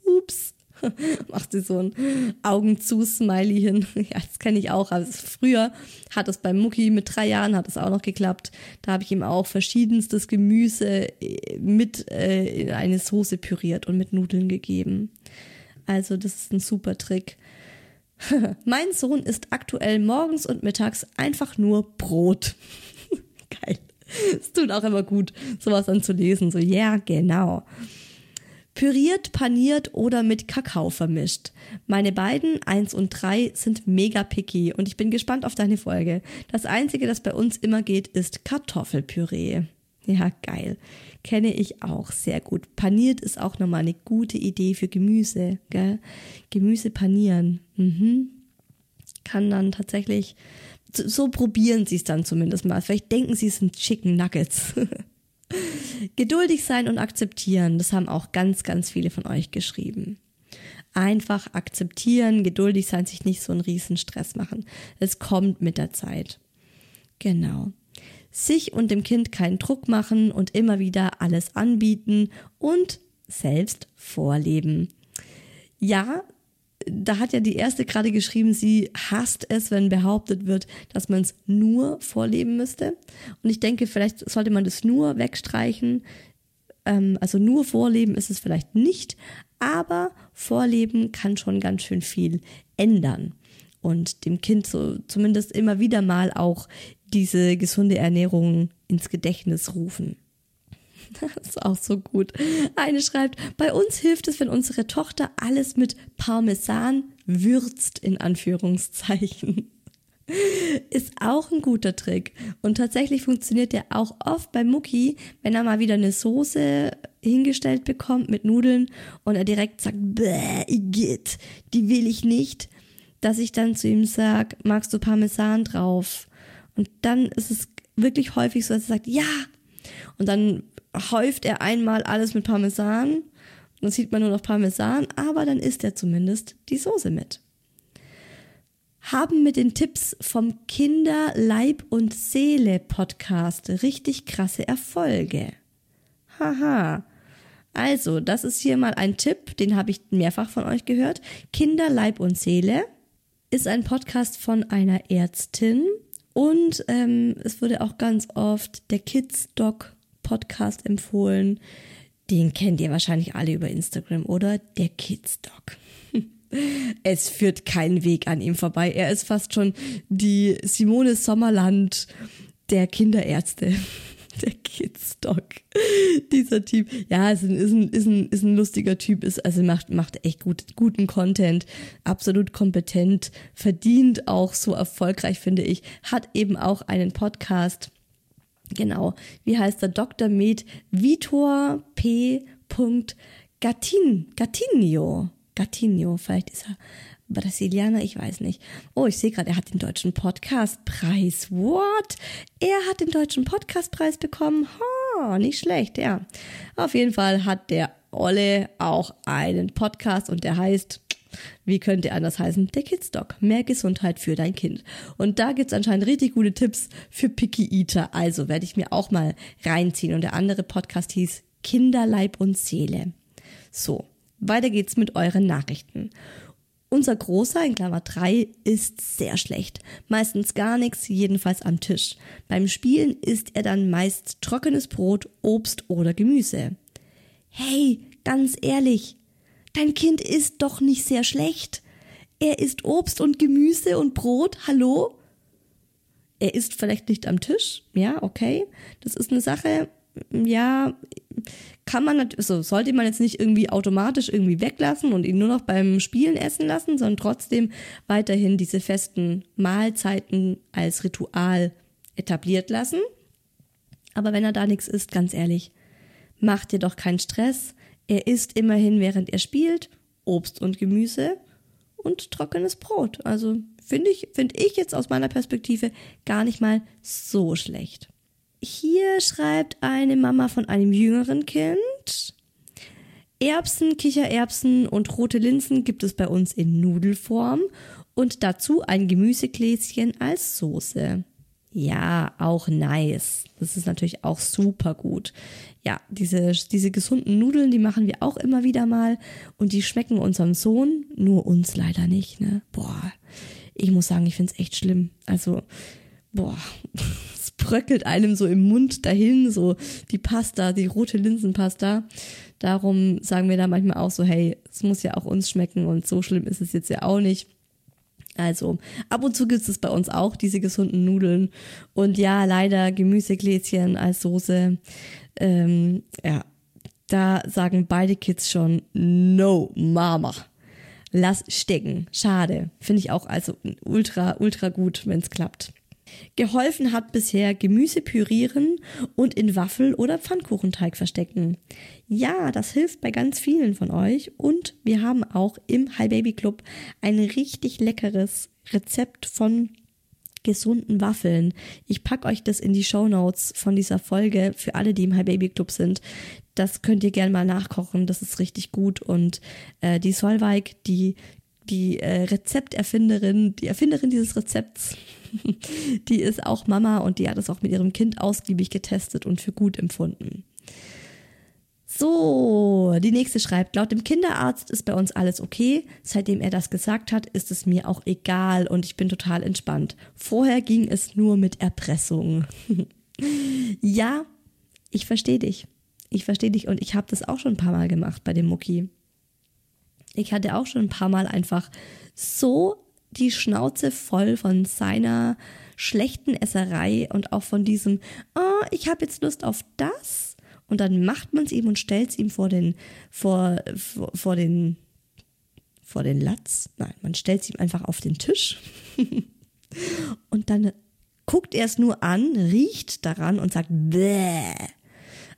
Ups. 0.05 0.55
Macht 1.29 1.53
sie 1.53 1.61
so 1.61 1.79
ein 1.79 2.35
Augen 2.43 2.81
zu 2.81 3.05
Smiley 3.05 3.61
hin. 3.61 3.87
Ja, 3.95 4.21
das 4.21 4.39
kenne 4.39 4.59
ich 4.59 4.71
auch. 4.71 4.91
Also 4.91 5.13
früher 5.13 5.73
hat 6.15 6.29
es 6.29 6.39
beim 6.39 6.59
Mucki 6.59 6.91
mit 6.91 7.15
drei 7.15 7.27
Jahren 7.29 7.57
hat 7.57 7.69
es 7.69 7.79
auch 7.79 7.91
noch 7.91 8.03
geklappt. 8.03 8.53
Da 8.83 8.93
habe 8.93 9.03
ich 9.03 9.13
ihm 9.13 9.23
auch 9.23 9.47
verschiedenstes 9.47 10.29
Gemüse 10.29 11.09
äh, 11.21 11.59
mit 11.59 12.11
äh, 12.11 12.63
in 12.63 12.71
eine 12.71 12.99
Soße 12.99 13.39
püriert 13.39 13.87
und 13.87 13.97
mit 13.97 14.13
Nudeln 14.13 14.49
gegeben. 14.49 15.11
Also 15.87 16.17
das 16.17 16.35
ist 16.35 16.53
ein 16.53 16.61
super 16.61 16.99
Trick. 16.99 17.37
mein 18.65 18.93
Sohn 18.93 19.21
isst 19.21 19.49
aktuell 19.51 19.99
morgens 19.99 20.47
und 20.47 20.63
mittags 20.63 21.07
einfach 21.17 21.59
nur 21.59 21.97
Brot. 21.97 22.55
Geil. 23.51 23.79
Es 24.41 24.53
tut 24.53 24.71
auch 24.71 24.85
immer 24.85 25.03
gut, 25.03 25.33
sowas 25.59 25.87
dann 25.87 26.03
zu 26.03 26.13
lesen. 26.13 26.51
So, 26.51 26.59
ja, 26.59 26.93
yeah, 26.93 26.97
genau. 27.05 27.65
Püriert, 28.75 29.33
paniert 29.33 29.95
oder 29.95 30.23
mit 30.23 30.49
Kakao 30.49 30.91
vermischt. 30.91 31.53
Meine 31.87 32.13
beiden, 32.13 32.63
eins 32.67 32.93
und 32.93 33.09
drei, 33.09 33.51
sind 33.55 33.89
mega 33.89 34.23
picky 34.23 34.75
und 34.75 34.87
ich 34.87 34.99
bin 34.99 35.11
gespannt 35.11 35.47
auf 35.47 35.55
deine 35.55 35.79
Folge. 35.79 36.21
Das 36.53 36.67
einzige, 36.67 37.07
das 37.07 37.21
bei 37.21 37.33
uns 37.33 37.57
immer 37.57 37.83
geht, 37.83 38.07
ist 38.09 38.45
Kartoffelpüree. 38.45 39.63
Ja, 40.05 40.31
geil. 40.43 40.77
Kenne 41.27 41.53
ich 41.53 41.83
auch 41.83 42.13
sehr 42.13 42.41
gut. 42.41 42.77
Paniert 42.77 43.21
ist 43.21 43.41
auch 43.41 43.59
nochmal 43.59 43.81
eine 43.81 43.95
gute 43.95 44.39
Idee 44.39 44.75
für 44.75 44.87
Gemüse, 44.87 45.59
gell? 45.71 45.99
Gemüse 46.51 46.91
panieren. 46.91 47.59
Mhm. 47.75 48.29
Kann 49.25 49.51
dann 49.51 49.73
tatsächlich, 49.73 50.37
so 50.95 51.27
probieren 51.27 51.85
sie 51.85 51.97
es 51.97 52.05
dann 52.05 52.25
zumindest 52.25 52.65
mal. 52.65 52.81
Vielleicht 52.81 53.11
denken 53.11 53.35
sie, 53.35 53.49
es 53.49 53.57
sind 53.57 53.75
Chicken 53.75 54.15
Nuggets. 54.15 54.75
Geduldig 56.15 56.63
sein 56.63 56.89
und 56.89 56.99
akzeptieren, 56.99 57.79
das 57.79 57.93
haben 57.93 58.09
auch 58.09 58.31
ganz, 58.31 58.63
ganz 58.63 58.91
viele 58.91 59.11
von 59.11 59.27
euch 59.27 59.51
geschrieben. 59.51 60.19
Einfach 60.95 61.53
akzeptieren, 61.55 62.45
geduldig 62.45 62.87
sein, 62.87 63.05
sich 63.05 63.25
nicht 63.25 63.43
so 63.43 63.51
einen 63.51 63.63
riesen 63.63 63.97
Stress 63.97 64.37
machen. 64.37 64.65
Es 65.01 65.19
kommt 65.19 65.61
mit 65.61 65.77
der 65.77 65.93
Zeit. 65.93 66.39
Genau 67.19 67.73
sich 68.37 68.75
und 68.75 68.91
dem 68.91 69.03
Kind 69.03 69.33
keinen 69.33 69.59
Druck 69.59 69.89
machen 69.89 70.31
und 70.31 70.55
immer 70.55 70.79
wieder 70.79 71.23
alles 71.23 71.57
anbieten 71.57 72.29
und 72.59 73.01
selbst 73.27 73.89
vorleben. 73.95 74.89
Ja, 75.79 76.23
da 76.85 77.19
hat 77.19 77.33
ja 77.33 77.41
die 77.41 77.57
erste 77.57 77.87
gerade 77.87 78.13
geschrieben, 78.13 78.53
sie 78.53 78.91
hasst 78.95 79.47
es, 79.49 79.71
wenn 79.71 79.89
behauptet 79.89 80.45
wird, 80.45 80.67
dass 80.93 81.09
man 81.09 81.23
es 81.23 81.35
nur 81.47 81.99
vorleben 82.03 82.59
müsste. 82.59 82.99
Und 83.43 83.49
ich 83.49 83.59
denke, 83.59 83.87
vielleicht 83.87 84.29
sollte 84.29 84.51
man 84.51 84.65
das 84.65 84.85
nur 84.85 85.17
wegstreichen. 85.17 86.05
Ähm, 86.85 87.17
also 87.23 87.39
nur 87.39 87.65
vorleben 87.65 88.17
ist 88.17 88.29
es 88.29 88.39
vielleicht 88.39 88.75
nicht, 88.75 89.17
aber 89.61 90.11
vorleben 90.35 91.11
kann 91.11 91.39
schon 91.39 91.59
ganz 91.59 91.83
schön 91.83 92.03
viel 92.03 92.43
ändern 92.77 93.33
und 93.87 94.25
dem 94.25 94.41
Kind 94.41 94.67
so 94.67 94.99
zumindest 95.07 95.53
immer 95.53 95.79
wieder 95.79 96.03
mal 96.03 96.33
auch 96.33 96.69
diese 97.13 97.57
gesunde 97.57 97.99
Ernährung 97.99 98.71
ins 98.89 99.09
Gedächtnis 99.09 99.75
rufen. 99.75 100.17
Das 101.21 101.37
ist 101.47 101.63
auch 101.63 101.77
so 101.77 101.99
gut. 101.99 102.33
Eine 102.75 103.01
schreibt, 103.01 103.39
bei 103.57 103.73
uns 103.73 103.97
hilft 103.97 104.27
es, 104.27 104.41
wenn 104.41 104.49
unsere 104.49 104.89
Tochter 104.89 105.31
alles 105.37 105.77
mit 105.77 105.95
Parmesan 106.17 107.05
würzt, 107.27 108.01
in 108.01 108.19
Anführungszeichen. 108.21 109.71
Ist 110.91 111.13
auch 111.21 111.53
ein 111.53 111.63
guter 111.63 111.95
Trick. 111.95 112.33
Und 112.61 112.77
tatsächlich 112.77 113.23
funktioniert 113.23 113.73
der 113.73 113.85
auch 113.91 114.17
oft 114.25 114.51
bei 114.51 114.65
Mucki, 114.65 115.17
wenn 115.43 115.55
er 115.55 115.63
mal 115.63 115.79
wieder 115.79 115.95
eine 115.95 116.11
Soße 116.11 116.91
hingestellt 117.23 117.85
bekommt 117.85 118.29
mit 118.29 118.45
Nudeln 118.45 118.91
und 119.25 119.37
er 119.37 119.45
direkt 119.45 119.81
sagt, 119.81 119.97
bäh, 119.99 120.65
geht, 120.67 121.39
die 121.73 121.89
will 121.89 122.07
ich 122.07 122.25
nicht, 122.25 122.69
dass 123.21 123.39
ich 123.39 123.53
dann 123.53 123.77
zu 123.77 123.89
ihm 123.89 124.05
sage, 124.05 124.57
magst 124.65 124.93
du 124.93 124.99
Parmesan 124.99 125.65
drauf? 125.65 126.26
Und 126.77 126.91
dann 127.03 127.27
ist 127.27 127.51
es 127.51 127.69
wirklich 127.97 128.37
häufig 128.37 128.67
so, 128.67 128.75
dass 128.75 128.85
er 128.85 128.97
sagt, 128.97 129.07
ja. 129.07 129.25
Und 130.19 130.29
dann 130.29 130.63
häuft 131.11 131.45
er 131.45 131.63
einmal 131.63 132.03
alles 132.03 132.35
mit 132.35 132.45
Parmesan. 132.45 133.23
Dann 133.81 133.91
sieht 133.91 134.13
man 134.13 134.23
nur 134.23 134.31
noch 134.31 134.43
Parmesan, 134.43 135.07
aber 135.17 135.45
dann 135.45 135.59
isst 135.59 135.85
er 135.85 135.95
zumindest 135.95 136.57
die 136.69 136.79
Soße 136.79 137.11
mit 137.11 137.41
haben 139.13 139.45
mit 139.45 139.57
den 139.57 139.73
Tipps 139.73 140.17
vom 140.21 140.67
Kinder, 140.67 141.33
Leib 141.37 141.85
und 141.91 142.13
Seele 142.13 142.81
Podcast 142.81 143.71
richtig 143.83 144.27
krasse 144.27 144.67
Erfolge. 144.67 145.53
Haha. 146.41 147.05
Also, 147.73 148.21
das 148.21 148.43
ist 148.43 148.61
hier 148.61 148.77
mal 148.77 148.95
ein 148.95 149.17
Tipp, 149.17 149.57
den 149.59 149.77
habe 149.77 149.91
ich 149.93 150.01
mehrfach 150.11 150.51
von 150.51 150.65
euch 150.65 150.87
gehört. 150.87 151.21
Kinder, 151.53 151.89
Leib 151.89 152.19
und 152.19 152.37
Seele 152.37 152.85
ist 153.51 153.69
ein 153.69 153.85
Podcast 153.85 154.39
von 154.39 154.65
einer 154.71 155.09
Ärztin 155.11 155.85
und 156.37 156.85
ähm, 156.89 157.35
es 157.45 157.63
wurde 157.63 157.81
auch 157.81 157.97
ganz 157.97 158.29
oft 158.35 158.91
der 158.91 158.99
Kids 158.99 159.49
Doc 159.55 159.97
Podcast 160.23 160.85
empfohlen. 160.85 161.61
Den 162.31 162.53
kennt 162.53 162.79
ihr 162.83 162.91
wahrscheinlich 162.91 163.35
alle 163.35 163.55
über 163.55 163.69
Instagram, 163.69 164.27
oder? 164.27 164.59
Der 164.59 164.91
Kids 164.91 165.41
Doc. 165.41 165.79
Es 167.03 167.31
führt 167.31 167.65
kein 167.65 168.05
Weg 168.05 168.29
an 168.29 168.43
ihm 168.43 168.55
vorbei. 168.55 168.93
Er 168.93 169.11
ist 169.11 169.25
fast 169.25 169.55
schon 169.55 169.73
die 170.11 170.59
Simone 170.63 171.17
Sommerland 171.17 172.07
der 172.69 172.87
Kinderärzte. 172.87 173.75
Der 174.43 174.53
Kidstock. 174.53 175.45
Dieser 176.33 176.65
Typ. 176.65 176.89
Ja, 177.09 177.31
ist 177.31 177.43
ein, 177.43 177.57
ist 177.57 177.73
ein, 177.73 177.89
ist 177.89 178.07
ein, 178.07 178.29
ist 178.29 178.43
ein 178.43 178.57
lustiger 178.57 178.99
Typ, 178.99 179.25
ist, 179.25 179.45
also 179.45 179.63
macht, 179.63 179.91
macht 179.91 180.25
echt 180.25 180.45
gut, 180.45 180.65
guten 180.77 181.07
Content, 181.07 181.67
absolut 182.05 182.53
kompetent, 182.53 183.31
verdient 183.55 184.29
auch 184.29 184.55
so 184.55 184.75
erfolgreich, 184.75 185.39
finde 185.39 185.63
ich, 185.63 185.83
hat 186.03 186.29
eben 186.35 186.57
auch 186.57 186.83
einen 186.83 187.13
Podcast. 187.13 187.91
Genau. 188.75 189.15
Wie 189.45 189.59
heißt 189.59 189.81
der 189.81 189.91
Dr. 189.91 190.29
Med 190.29 190.65
Vitor 190.91 191.83
P. 191.95 192.45
Gattin, 193.61 194.27
Gattinio. 194.37 195.31
Gatinho, 195.55 196.19
vielleicht 196.19 196.51
ist 196.51 196.67
er 196.69 196.77
Brasilianer, 197.29 198.03
ich 198.03 198.17
weiß 198.17 198.41
nicht. 198.41 198.63
Oh, 198.95 199.07
ich 199.07 199.19
sehe 199.19 199.31
gerade, 199.31 199.51
er 199.51 199.57
hat 199.57 199.73
den 199.73 199.79
deutschen 199.79 200.13
Podcastpreis. 200.13 201.51
What? 201.51 202.17
Er 202.61 202.79
hat 202.89 203.01
den 203.01 203.11
deutschen 203.11 203.45
Podcastpreis 203.45 204.17
bekommen. 204.19 204.69
Ha, 205.19 205.39
nicht 205.39 205.59
schlecht, 205.59 205.99
ja. 205.99 206.21
Auf 206.77 206.95
jeden 206.95 207.13
Fall 207.13 207.45
hat 207.45 207.71
der 207.71 207.91
Olle 208.13 208.71
auch 208.79 209.15
einen 209.25 209.69
Podcast 209.75 210.31
und 210.31 210.45
der 210.45 210.57
heißt 210.57 211.01
wie 211.65 211.79
könnte 211.79 212.13
anders 212.13 212.39
heißen? 212.39 212.69
Der 212.69 212.83
Kids 212.83 213.11
Doc. 213.11 213.35
Mehr 213.41 213.65
Gesundheit 213.65 214.19
für 214.19 214.35
dein 214.35 214.55
Kind. 214.55 214.85
Und 215.17 215.39
da 215.39 215.53
gibt's 215.53 215.73
anscheinend 215.73 216.07
richtig 216.07 216.35
gute 216.35 216.53
Tipps 216.53 216.89
für 217.11 217.29
Picky 217.29 217.69
Eater. 217.71 218.15
Also 218.15 218.49
werde 218.49 218.65
ich 218.65 218.77
mir 218.77 218.93
auch 218.93 219.11
mal 219.11 219.35
reinziehen. 219.65 220.15
Und 220.15 220.23
der 220.23 220.35
andere 220.35 220.63
Podcast 220.63 221.13
hieß 221.13 221.43
Kinderleib 221.63 222.41
und 222.41 222.57
Seele. 222.57 223.13
So. 223.71 224.05
Weiter 224.39 224.69
geht's 224.69 224.99
mit 224.99 225.17
euren 225.17 225.47
Nachrichten. 225.47 226.11
Unser 226.89 227.17
Großer, 227.17 227.65
in 227.65 227.75
Klammer 227.75 228.01
3, 228.01 228.49
ist 228.65 229.19
sehr 229.19 229.37
schlecht. 229.37 229.81
Meistens 230.09 230.55
gar 230.55 230.79
nichts, 230.79 231.09
jedenfalls 231.09 231.63
am 231.63 231.81
Tisch. 231.81 232.17
Beim 232.47 232.69
Spielen 232.69 233.17
isst 233.21 233.51
er 233.55 233.63
dann 233.63 233.91
meist 233.91 234.41
trockenes 234.41 234.87
Brot, 234.87 235.29
Obst 235.43 235.85
oder 235.89 236.15
Gemüse. 236.15 236.77
Hey, 237.49 238.01
ganz 238.25 238.57
ehrlich, 238.63 239.17
dein 239.75 239.95
Kind 239.95 240.21
ist 240.21 240.63
doch 240.63 240.81
nicht 240.81 241.05
sehr 241.05 241.25
schlecht. 241.25 241.83
Er 242.39 242.59
isst 242.61 242.85
Obst 242.85 243.21
und 243.21 243.39
Gemüse 243.39 243.99
und 243.99 244.15
Brot, 244.15 244.67
hallo? 244.67 245.19
Er 246.39 246.55
isst 246.55 246.75
vielleicht 246.75 247.09
nicht 247.09 247.27
am 247.27 247.41
Tisch, 247.41 247.83
ja, 247.95 248.23
okay. 248.23 248.67
Das 249.01 249.15
ist 249.17 249.33
eine 249.33 249.41
Sache, 249.41 249.89
ja, 250.31 250.97
kann 251.87 252.05
man 252.05 252.29
also 252.37 252.63
sollte 252.63 252.93
man 252.93 253.07
jetzt 253.07 253.21
nicht 253.21 253.41
irgendwie 253.41 253.71
automatisch 253.71 254.29
irgendwie 254.29 254.61
weglassen 254.61 255.13
und 255.13 255.25
ihn 255.25 255.39
nur 255.39 255.49
noch 255.49 255.61
beim 255.61 256.01
Spielen 256.01 256.37
essen 256.37 256.67
lassen, 256.67 256.99
sondern 256.99 257.17
trotzdem 257.17 257.71
weiterhin 258.09 258.59
diese 258.59 258.81
festen 258.81 259.45
Mahlzeiten 259.55 260.59
als 260.73 261.05
Ritual 261.05 261.73
etabliert 262.17 262.71
lassen. 262.71 263.01
Aber 264.15 264.33
wenn 264.33 264.45
er 264.45 264.53
da 264.53 264.67
nichts 264.67 264.89
isst, 264.89 265.13
ganz 265.13 265.33
ehrlich, 265.33 265.71
macht 266.41 266.73
dir 266.73 266.81
doch 266.81 266.97
keinen 266.97 267.21
Stress. 267.21 267.75
Er 268.09 268.27
isst 268.27 268.59
immerhin, 268.59 268.99
während 268.99 269.31
er 269.31 269.39
spielt, 269.39 269.89
Obst 270.25 270.61
und 270.61 270.79
Gemüse 270.79 271.37
und 271.97 272.33
trockenes 272.33 272.77
Brot. 272.77 273.25
Also 273.25 273.59
finde 273.85 274.11
ich, 274.11 274.29
finde 274.33 274.57
ich 274.59 274.77
jetzt 274.77 274.95
aus 274.95 275.09
meiner 275.09 275.29
Perspektive 275.29 275.93
gar 276.25 276.45
nicht 276.45 276.61
mal 276.61 276.83
so 277.01 277.55
schlecht. 277.55 278.09
Hier 278.67 279.21
schreibt 279.21 279.77
eine 279.81 280.17
Mama 280.17 280.49
von 280.49 280.65
einem 280.65 280.93
jüngeren 280.93 281.47
Kind. 281.47 282.35
Erbsen, 283.39 283.97
Kichererbsen 283.97 284.89
und 284.89 285.17
rote 285.17 285.39
Linsen 285.39 285.85
gibt 285.85 286.03
es 286.03 286.15
bei 286.15 286.27
uns 286.27 286.53
in 286.53 286.81
Nudelform 286.81 287.61
und 288.15 288.43
dazu 288.43 288.83
ein 288.83 289.07
Gemüsegläschen 289.07 290.21
als 290.21 290.59
Soße. 290.59 291.23
Ja, 291.71 292.35
auch 292.39 292.67
nice. 292.67 293.45
Das 293.61 293.77
ist 293.77 293.87
natürlich 293.87 294.25
auch 294.25 294.41
super 294.41 294.95
gut. 294.95 295.33
Ja, 295.85 296.01
diese, 296.09 296.51
diese 296.51 296.91
gesunden 296.91 297.39
Nudeln, 297.39 297.71
die 297.71 297.79
machen 297.79 298.09
wir 298.09 298.17
auch 298.19 298.37
immer 298.37 298.65
wieder 298.65 298.87
mal 298.87 299.17
und 299.59 299.71
die 299.75 299.83
schmecken 299.83 300.19
unserem 300.19 300.55
Sohn, 300.55 301.05
nur 301.15 301.47
uns 301.47 301.77
leider 301.77 302.09
nicht, 302.09 302.41
ne? 302.41 302.63
Boah, 302.73 303.13
ich 303.75 303.93
muss 303.93 304.09
sagen, 304.09 304.27
ich 304.27 304.35
find's 304.35 304.59
echt 304.59 304.75
schlimm. 304.75 305.11
Also, 305.25 305.63
boah, 306.33 306.59
bröckelt 307.57 308.07
einem 308.07 308.37
so 308.37 308.47
im 308.47 308.63
Mund 308.63 309.07
dahin, 309.07 309.51
so 309.51 309.77
die 310.11 310.19
Pasta, 310.19 310.73
die 310.73 310.87
rote 310.87 311.17
Linsenpasta. 311.17 312.05
Darum 312.59 313.23
sagen 313.23 313.49
wir 313.49 313.57
da 313.57 313.67
manchmal 313.67 313.99
auch 313.99 314.11
so, 314.11 314.25
hey, 314.25 314.57
es 314.71 314.83
muss 314.83 315.03
ja 315.03 315.15
auch 315.15 315.25
uns 315.25 315.51
schmecken 315.51 315.87
und 315.87 316.07
so 316.07 316.23
schlimm 316.23 316.45
ist 316.45 316.61
es 316.61 316.73
jetzt 316.73 316.91
ja 316.91 317.03
auch 317.03 317.21
nicht. 317.21 317.49
Also, 318.37 318.79
ab 319.09 319.25
und 319.25 319.35
zu 319.35 319.49
gibt 319.49 319.67
es 319.67 319.79
bei 319.79 319.89
uns 319.89 320.09
auch, 320.09 320.37
diese 320.37 320.61
gesunden 320.61 321.05
Nudeln. 321.05 321.51
Und 321.95 322.19
ja, 322.19 322.45
leider 322.45 322.93
Gemüsegläschen 322.93 323.97
als 323.97 324.21
Soße. 324.21 324.77
Ähm, 325.41 326.03
ja, 326.23 326.45
da 327.09 327.43
sagen 327.49 327.87
beide 327.87 328.17
Kids 328.17 328.51
schon, 328.51 328.83
no, 328.93 329.73
Mama. 329.75 330.35
Lass 331.13 331.45
stecken. 331.49 332.09
Schade. 332.13 332.71
Finde 332.81 333.01
ich 333.01 333.11
auch 333.11 333.27
also 333.27 333.57
ultra, 333.85 334.37
ultra 334.39 334.69
gut, 334.69 335.07
wenn 335.07 335.21
es 335.21 335.31
klappt. 335.31 335.73
Geholfen 336.37 336.93
hat 336.93 337.13
bisher 337.13 337.55
Gemüse 337.55 338.01
pürieren 338.01 338.77
und 339.15 339.35
in 339.35 339.57
Waffel- 339.57 339.95
oder 339.95 340.19
Pfannkuchenteig 340.19 340.97
verstecken. 340.97 341.57
Ja, 342.07 342.53
das 342.53 342.73
hilft 342.73 343.01
bei 343.01 343.11
ganz 343.11 343.39
vielen 343.39 343.75
von 343.75 343.91
euch 343.91 344.33
und 344.37 344.75
wir 344.85 345.03
haben 345.03 345.25
auch 345.25 345.59
im 345.67 345.99
Hi 345.99 346.09
Baby 346.09 346.33
Club 346.33 346.63
ein 347.01 347.19
richtig 347.19 347.81
leckeres 347.81 348.51
Rezept 348.73 349.27
von 349.27 349.71
gesunden 350.43 351.01
Waffeln. 351.01 351.53
Ich 351.87 352.05
packe 352.05 352.29
euch 352.29 352.45
das 352.45 352.61
in 352.61 352.73
die 352.73 352.85
Show 352.85 353.09
Notes 353.09 353.53
von 353.57 353.75
dieser 353.75 353.99
Folge 353.99 354.53
für 354.57 354.77
alle, 354.77 354.95
die 354.95 355.05
im 355.05 355.17
Hi 355.17 355.25
Baby 355.25 355.49
Club 355.49 355.73
sind. 355.73 356.01
Das 356.55 356.83
könnt 356.83 357.03
ihr 357.03 357.11
gerne 357.11 357.33
mal 357.33 357.45
nachkochen, 357.45 358.07
das 358.07 358.23
ist 358.23 358.39
richtig 358.39 358.71
gut 358.71 359.03
und 359.03 359.41
äh, 359.81 359.99
die 359.99 360.13
Solveig, 360.13 360.77
die 360.85 361.17
die 361.69 361.99
äh, 361.99 362.23
Rezepterfinderin, 362.23 363.57
die 363.57 363.67
Erfinderin 363.67 364.11
dieses 364.11 364.37
Rezepts, 364.37 364.97
die 366.09 366.21
ist 366.21 366.45
auch 366.47 366.67
Mama 366.67 366.99
und 366.99 367.19
die 367.19 367.29
hat 367.29 367.39
es 367.39 367.51
auch 367.51 367.63
mit 367.63 367.73
ihrem 367.73 367.93
Kind 367.93 368.21
ausgiebig 368.21 368.71
getestet 368.71 369.27
und 369.27 369.41
für 369.41 369.53
gut 369.53 369.79
empfunden. 369.79 370.45
So, 371.99 372.99
die 372.99 373.13
nächste 373.13 373.41
schreibt, 373.41 373.77
laut 373.77 373.93
dem 373.93 374.05
Kinderarzt 374.05 374.71
ist 374.71 374.85
bei 374.85 374.93
uns 374.93 375.13
alles 375.13 375.41
okay. 375.41 375.87
Seitdem 376.03 376.41
er 376.41 376.51
das 376.51 376.69
gesagt 376.69 377.13
hat, 377.13 377.27
ist 377.27 377.51
es 377.51 377.65
mir 377.65 377.89
auch 377.89 378.03
egal 378.05 378.67
und 378.67 378.85
ich 378.85 378.97
bin 378.97 379.09
total 379.09 379.43
entspannt. 379.43 379.97
Vorher 380.15 380.61
ging 380.61 380.89
es 380.89 381.17
nur 381.17 381.37
mit 381.37 381.61
Erpressung. 381.61 382.45
ja, 383.81 384.27
ich 384.91 385.07
verstehe 385.07 385.39
dich. 385.39 385.69
Ich 386.11 386.25
verstehe 386.25 386.51
dich 386.51 386.69
und 386.69 386.83
ich 386.83 386.95
habe 386.95 387.07
das 387.09 387.27
auch 387.27 387.39
schon 387.39 387.53
ein 387.53 387.59
paar 387.59 387.73
Mal 387.73 387.89
gemacht 387.89 388.25
bei 388.25 388.33
dem 388.33 388.47
Mucki. 388.47 388.89
Ich 390.15 390.33
hatte 390.33 390.57
auch 390.57 390.67
schon 390.67 390.83
ein 390.83 390.89
paar 390.89 391.09
Mal 391.09 391.27
einfach 391.27 391.71
so 392.15 392.86
die 393.17 393.31
Schnauze 393.31 393.91
voll 393.91 394.37
von 394.37 394.65
seiner 394.65 395.37
schlechten 395.77 396.35
Esserei 396.35 397.09
und 397.13 397.33
auch 397.33 397.43
von 397.43 397.65
diesem, 397.65 398.01
oh, 398.35 398.67
ich 398.71 398.89
habe 398.89 399.05
jetzt 399.05 399.23
Lust 399.23 399.45
auf 399.45 399.65
das 399.77 400.37
und 400.69 400.81
dann 400.81 401.05
macht 401.05 401.33
man 401.33 401.45
es 401.45 401.53
ihm 401.53 401.69
und 401.69 401.79
stellt 401.79 402.11
es 402.11 402.19
ihm 402.19 402.31
vor 402.31 402.49
den, 402.49 402.75
vor, 403.11 403.63
vor, 403.77 404.11
vor 404.15 404.37
den, 404.37 404.77
vor 405.83 406.03
den 406.03 406.21
Latz. 406.21 406.71
Nein, 406.77 406.95
man 407.03 407.15
stellt 407.15 407.43
es 407.43 407.51
ihm 407.51 407.57
einfach 407.59 407.85
auf 407.85 408.01
den 408.01 408.15
Tisch. 408.15 408.59
und 410.31 410.51
dann 410.51 410.73
guckt 411.27 411.55
er 411.55 411.67
es 411.67 411.79
nur 411.79 412.03
an, 412.03 412.33
riecht 412.37 413.05
daran 413.05 413.39
und 413.39 413.53
sagt, 413.53 413.69
Bäh. 413.71 414.55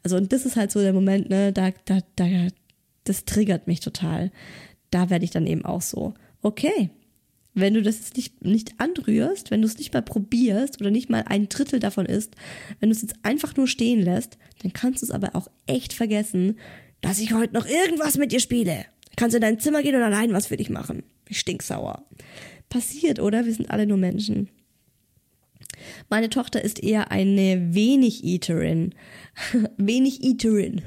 Also, 0.03 0.17
und 0.17 0.33
das 0.33 0.47
ist 0.47 0.57
halt 0.57 0.71
so 0.71 0.81
der 0.81 0.93
Moment, 0.93 1.29
ne, 1.29 1.53
da, 1.53 1.73
da, 1.85 2.01
da, 2.17 2.49
das 3.05 3.25
triggert 3.25 3.67
mich 3.67 3.81
total. 3.81 4.31
Da 4.91 5.11
werde 5.11 5.25
ich 5.25 5.31
dann 5.31 5.47
eben 5.47 5.65
auch 5.65 5.83
so, 5.83 6.15
okay, 6.41 6.91
wenn 7.55 7.75
du 7.75 7.83
das 7.83 8.15
nicht, 8.15 8.45
nicht 8.45 8.75
anrührst, 8.79 9.51
wenn 9.51 9.63
du 9.63 9.67
es 9.67 9.79
nicht 9.79 9.93
mal 9.93 10.03
probierst 10.03 10.81
oder 10.81 10.91
nicht 10.91 11.11
mal 11.11 11.25
ein 11.27 11.49
Drittel 11.49 11.81
davon 11.81 12.07
isst, 12.07 12.35
wenn 12.81 12.91
du 12.91 12.95
es 12.95 13.03
jetzt 13.03 13.17
einfach 13.23 13.57
nur 13.57 13.67
stehen 13.67 14.01
lässt, 14.01 14.39
dann 14.63 14.73
kannst 14.73 15.03
du 15.03 15.07
es 15.07 15.11
aber 15.11 15.35
auch 15.35 15.49
echt 15.67 15.93
vergessen, 15.93 16.59
dass 17.01 17.19
ich 17.19 17.33
heute 17.33 17.55
noch 17.55 17.67
irgendwas 17.67 18.17
mit 18.17 18.33
dir 18.33 18.41
spiele. 18.41 18.85
Kannst 19.17 19.35
in 19.35 19.43
dein 19.43 19.59
Zimmer 19.59 19.83
gehen 19.83 19.97
und 19.97 20.03
allein 20.03 20.33
was 20.33 20.47
für 20.47 20.57
dich 20.57 20.71
machen. 20.71 21.03
Ich 21.29 21.41
stinksauer. 21.41 22.05
Passiert, 22.69 23.19
oder? 23.19 23.45
Wir 23.45 23.53
sind 23.53 23.71
alle 23.71 23.87
nur 23.87 23.97
Menschen. 23.97 24.49
Meine 26.09 26.29
Tochter 26.29 26.63
ist 26.63 26.83
eher 26.83 27.11
eine 27.11 27.75
wenig 27.75 28.25
Eaterin. 28.25 28.95
wenig 29.77 30.23
Eaterin. 30.23 30.83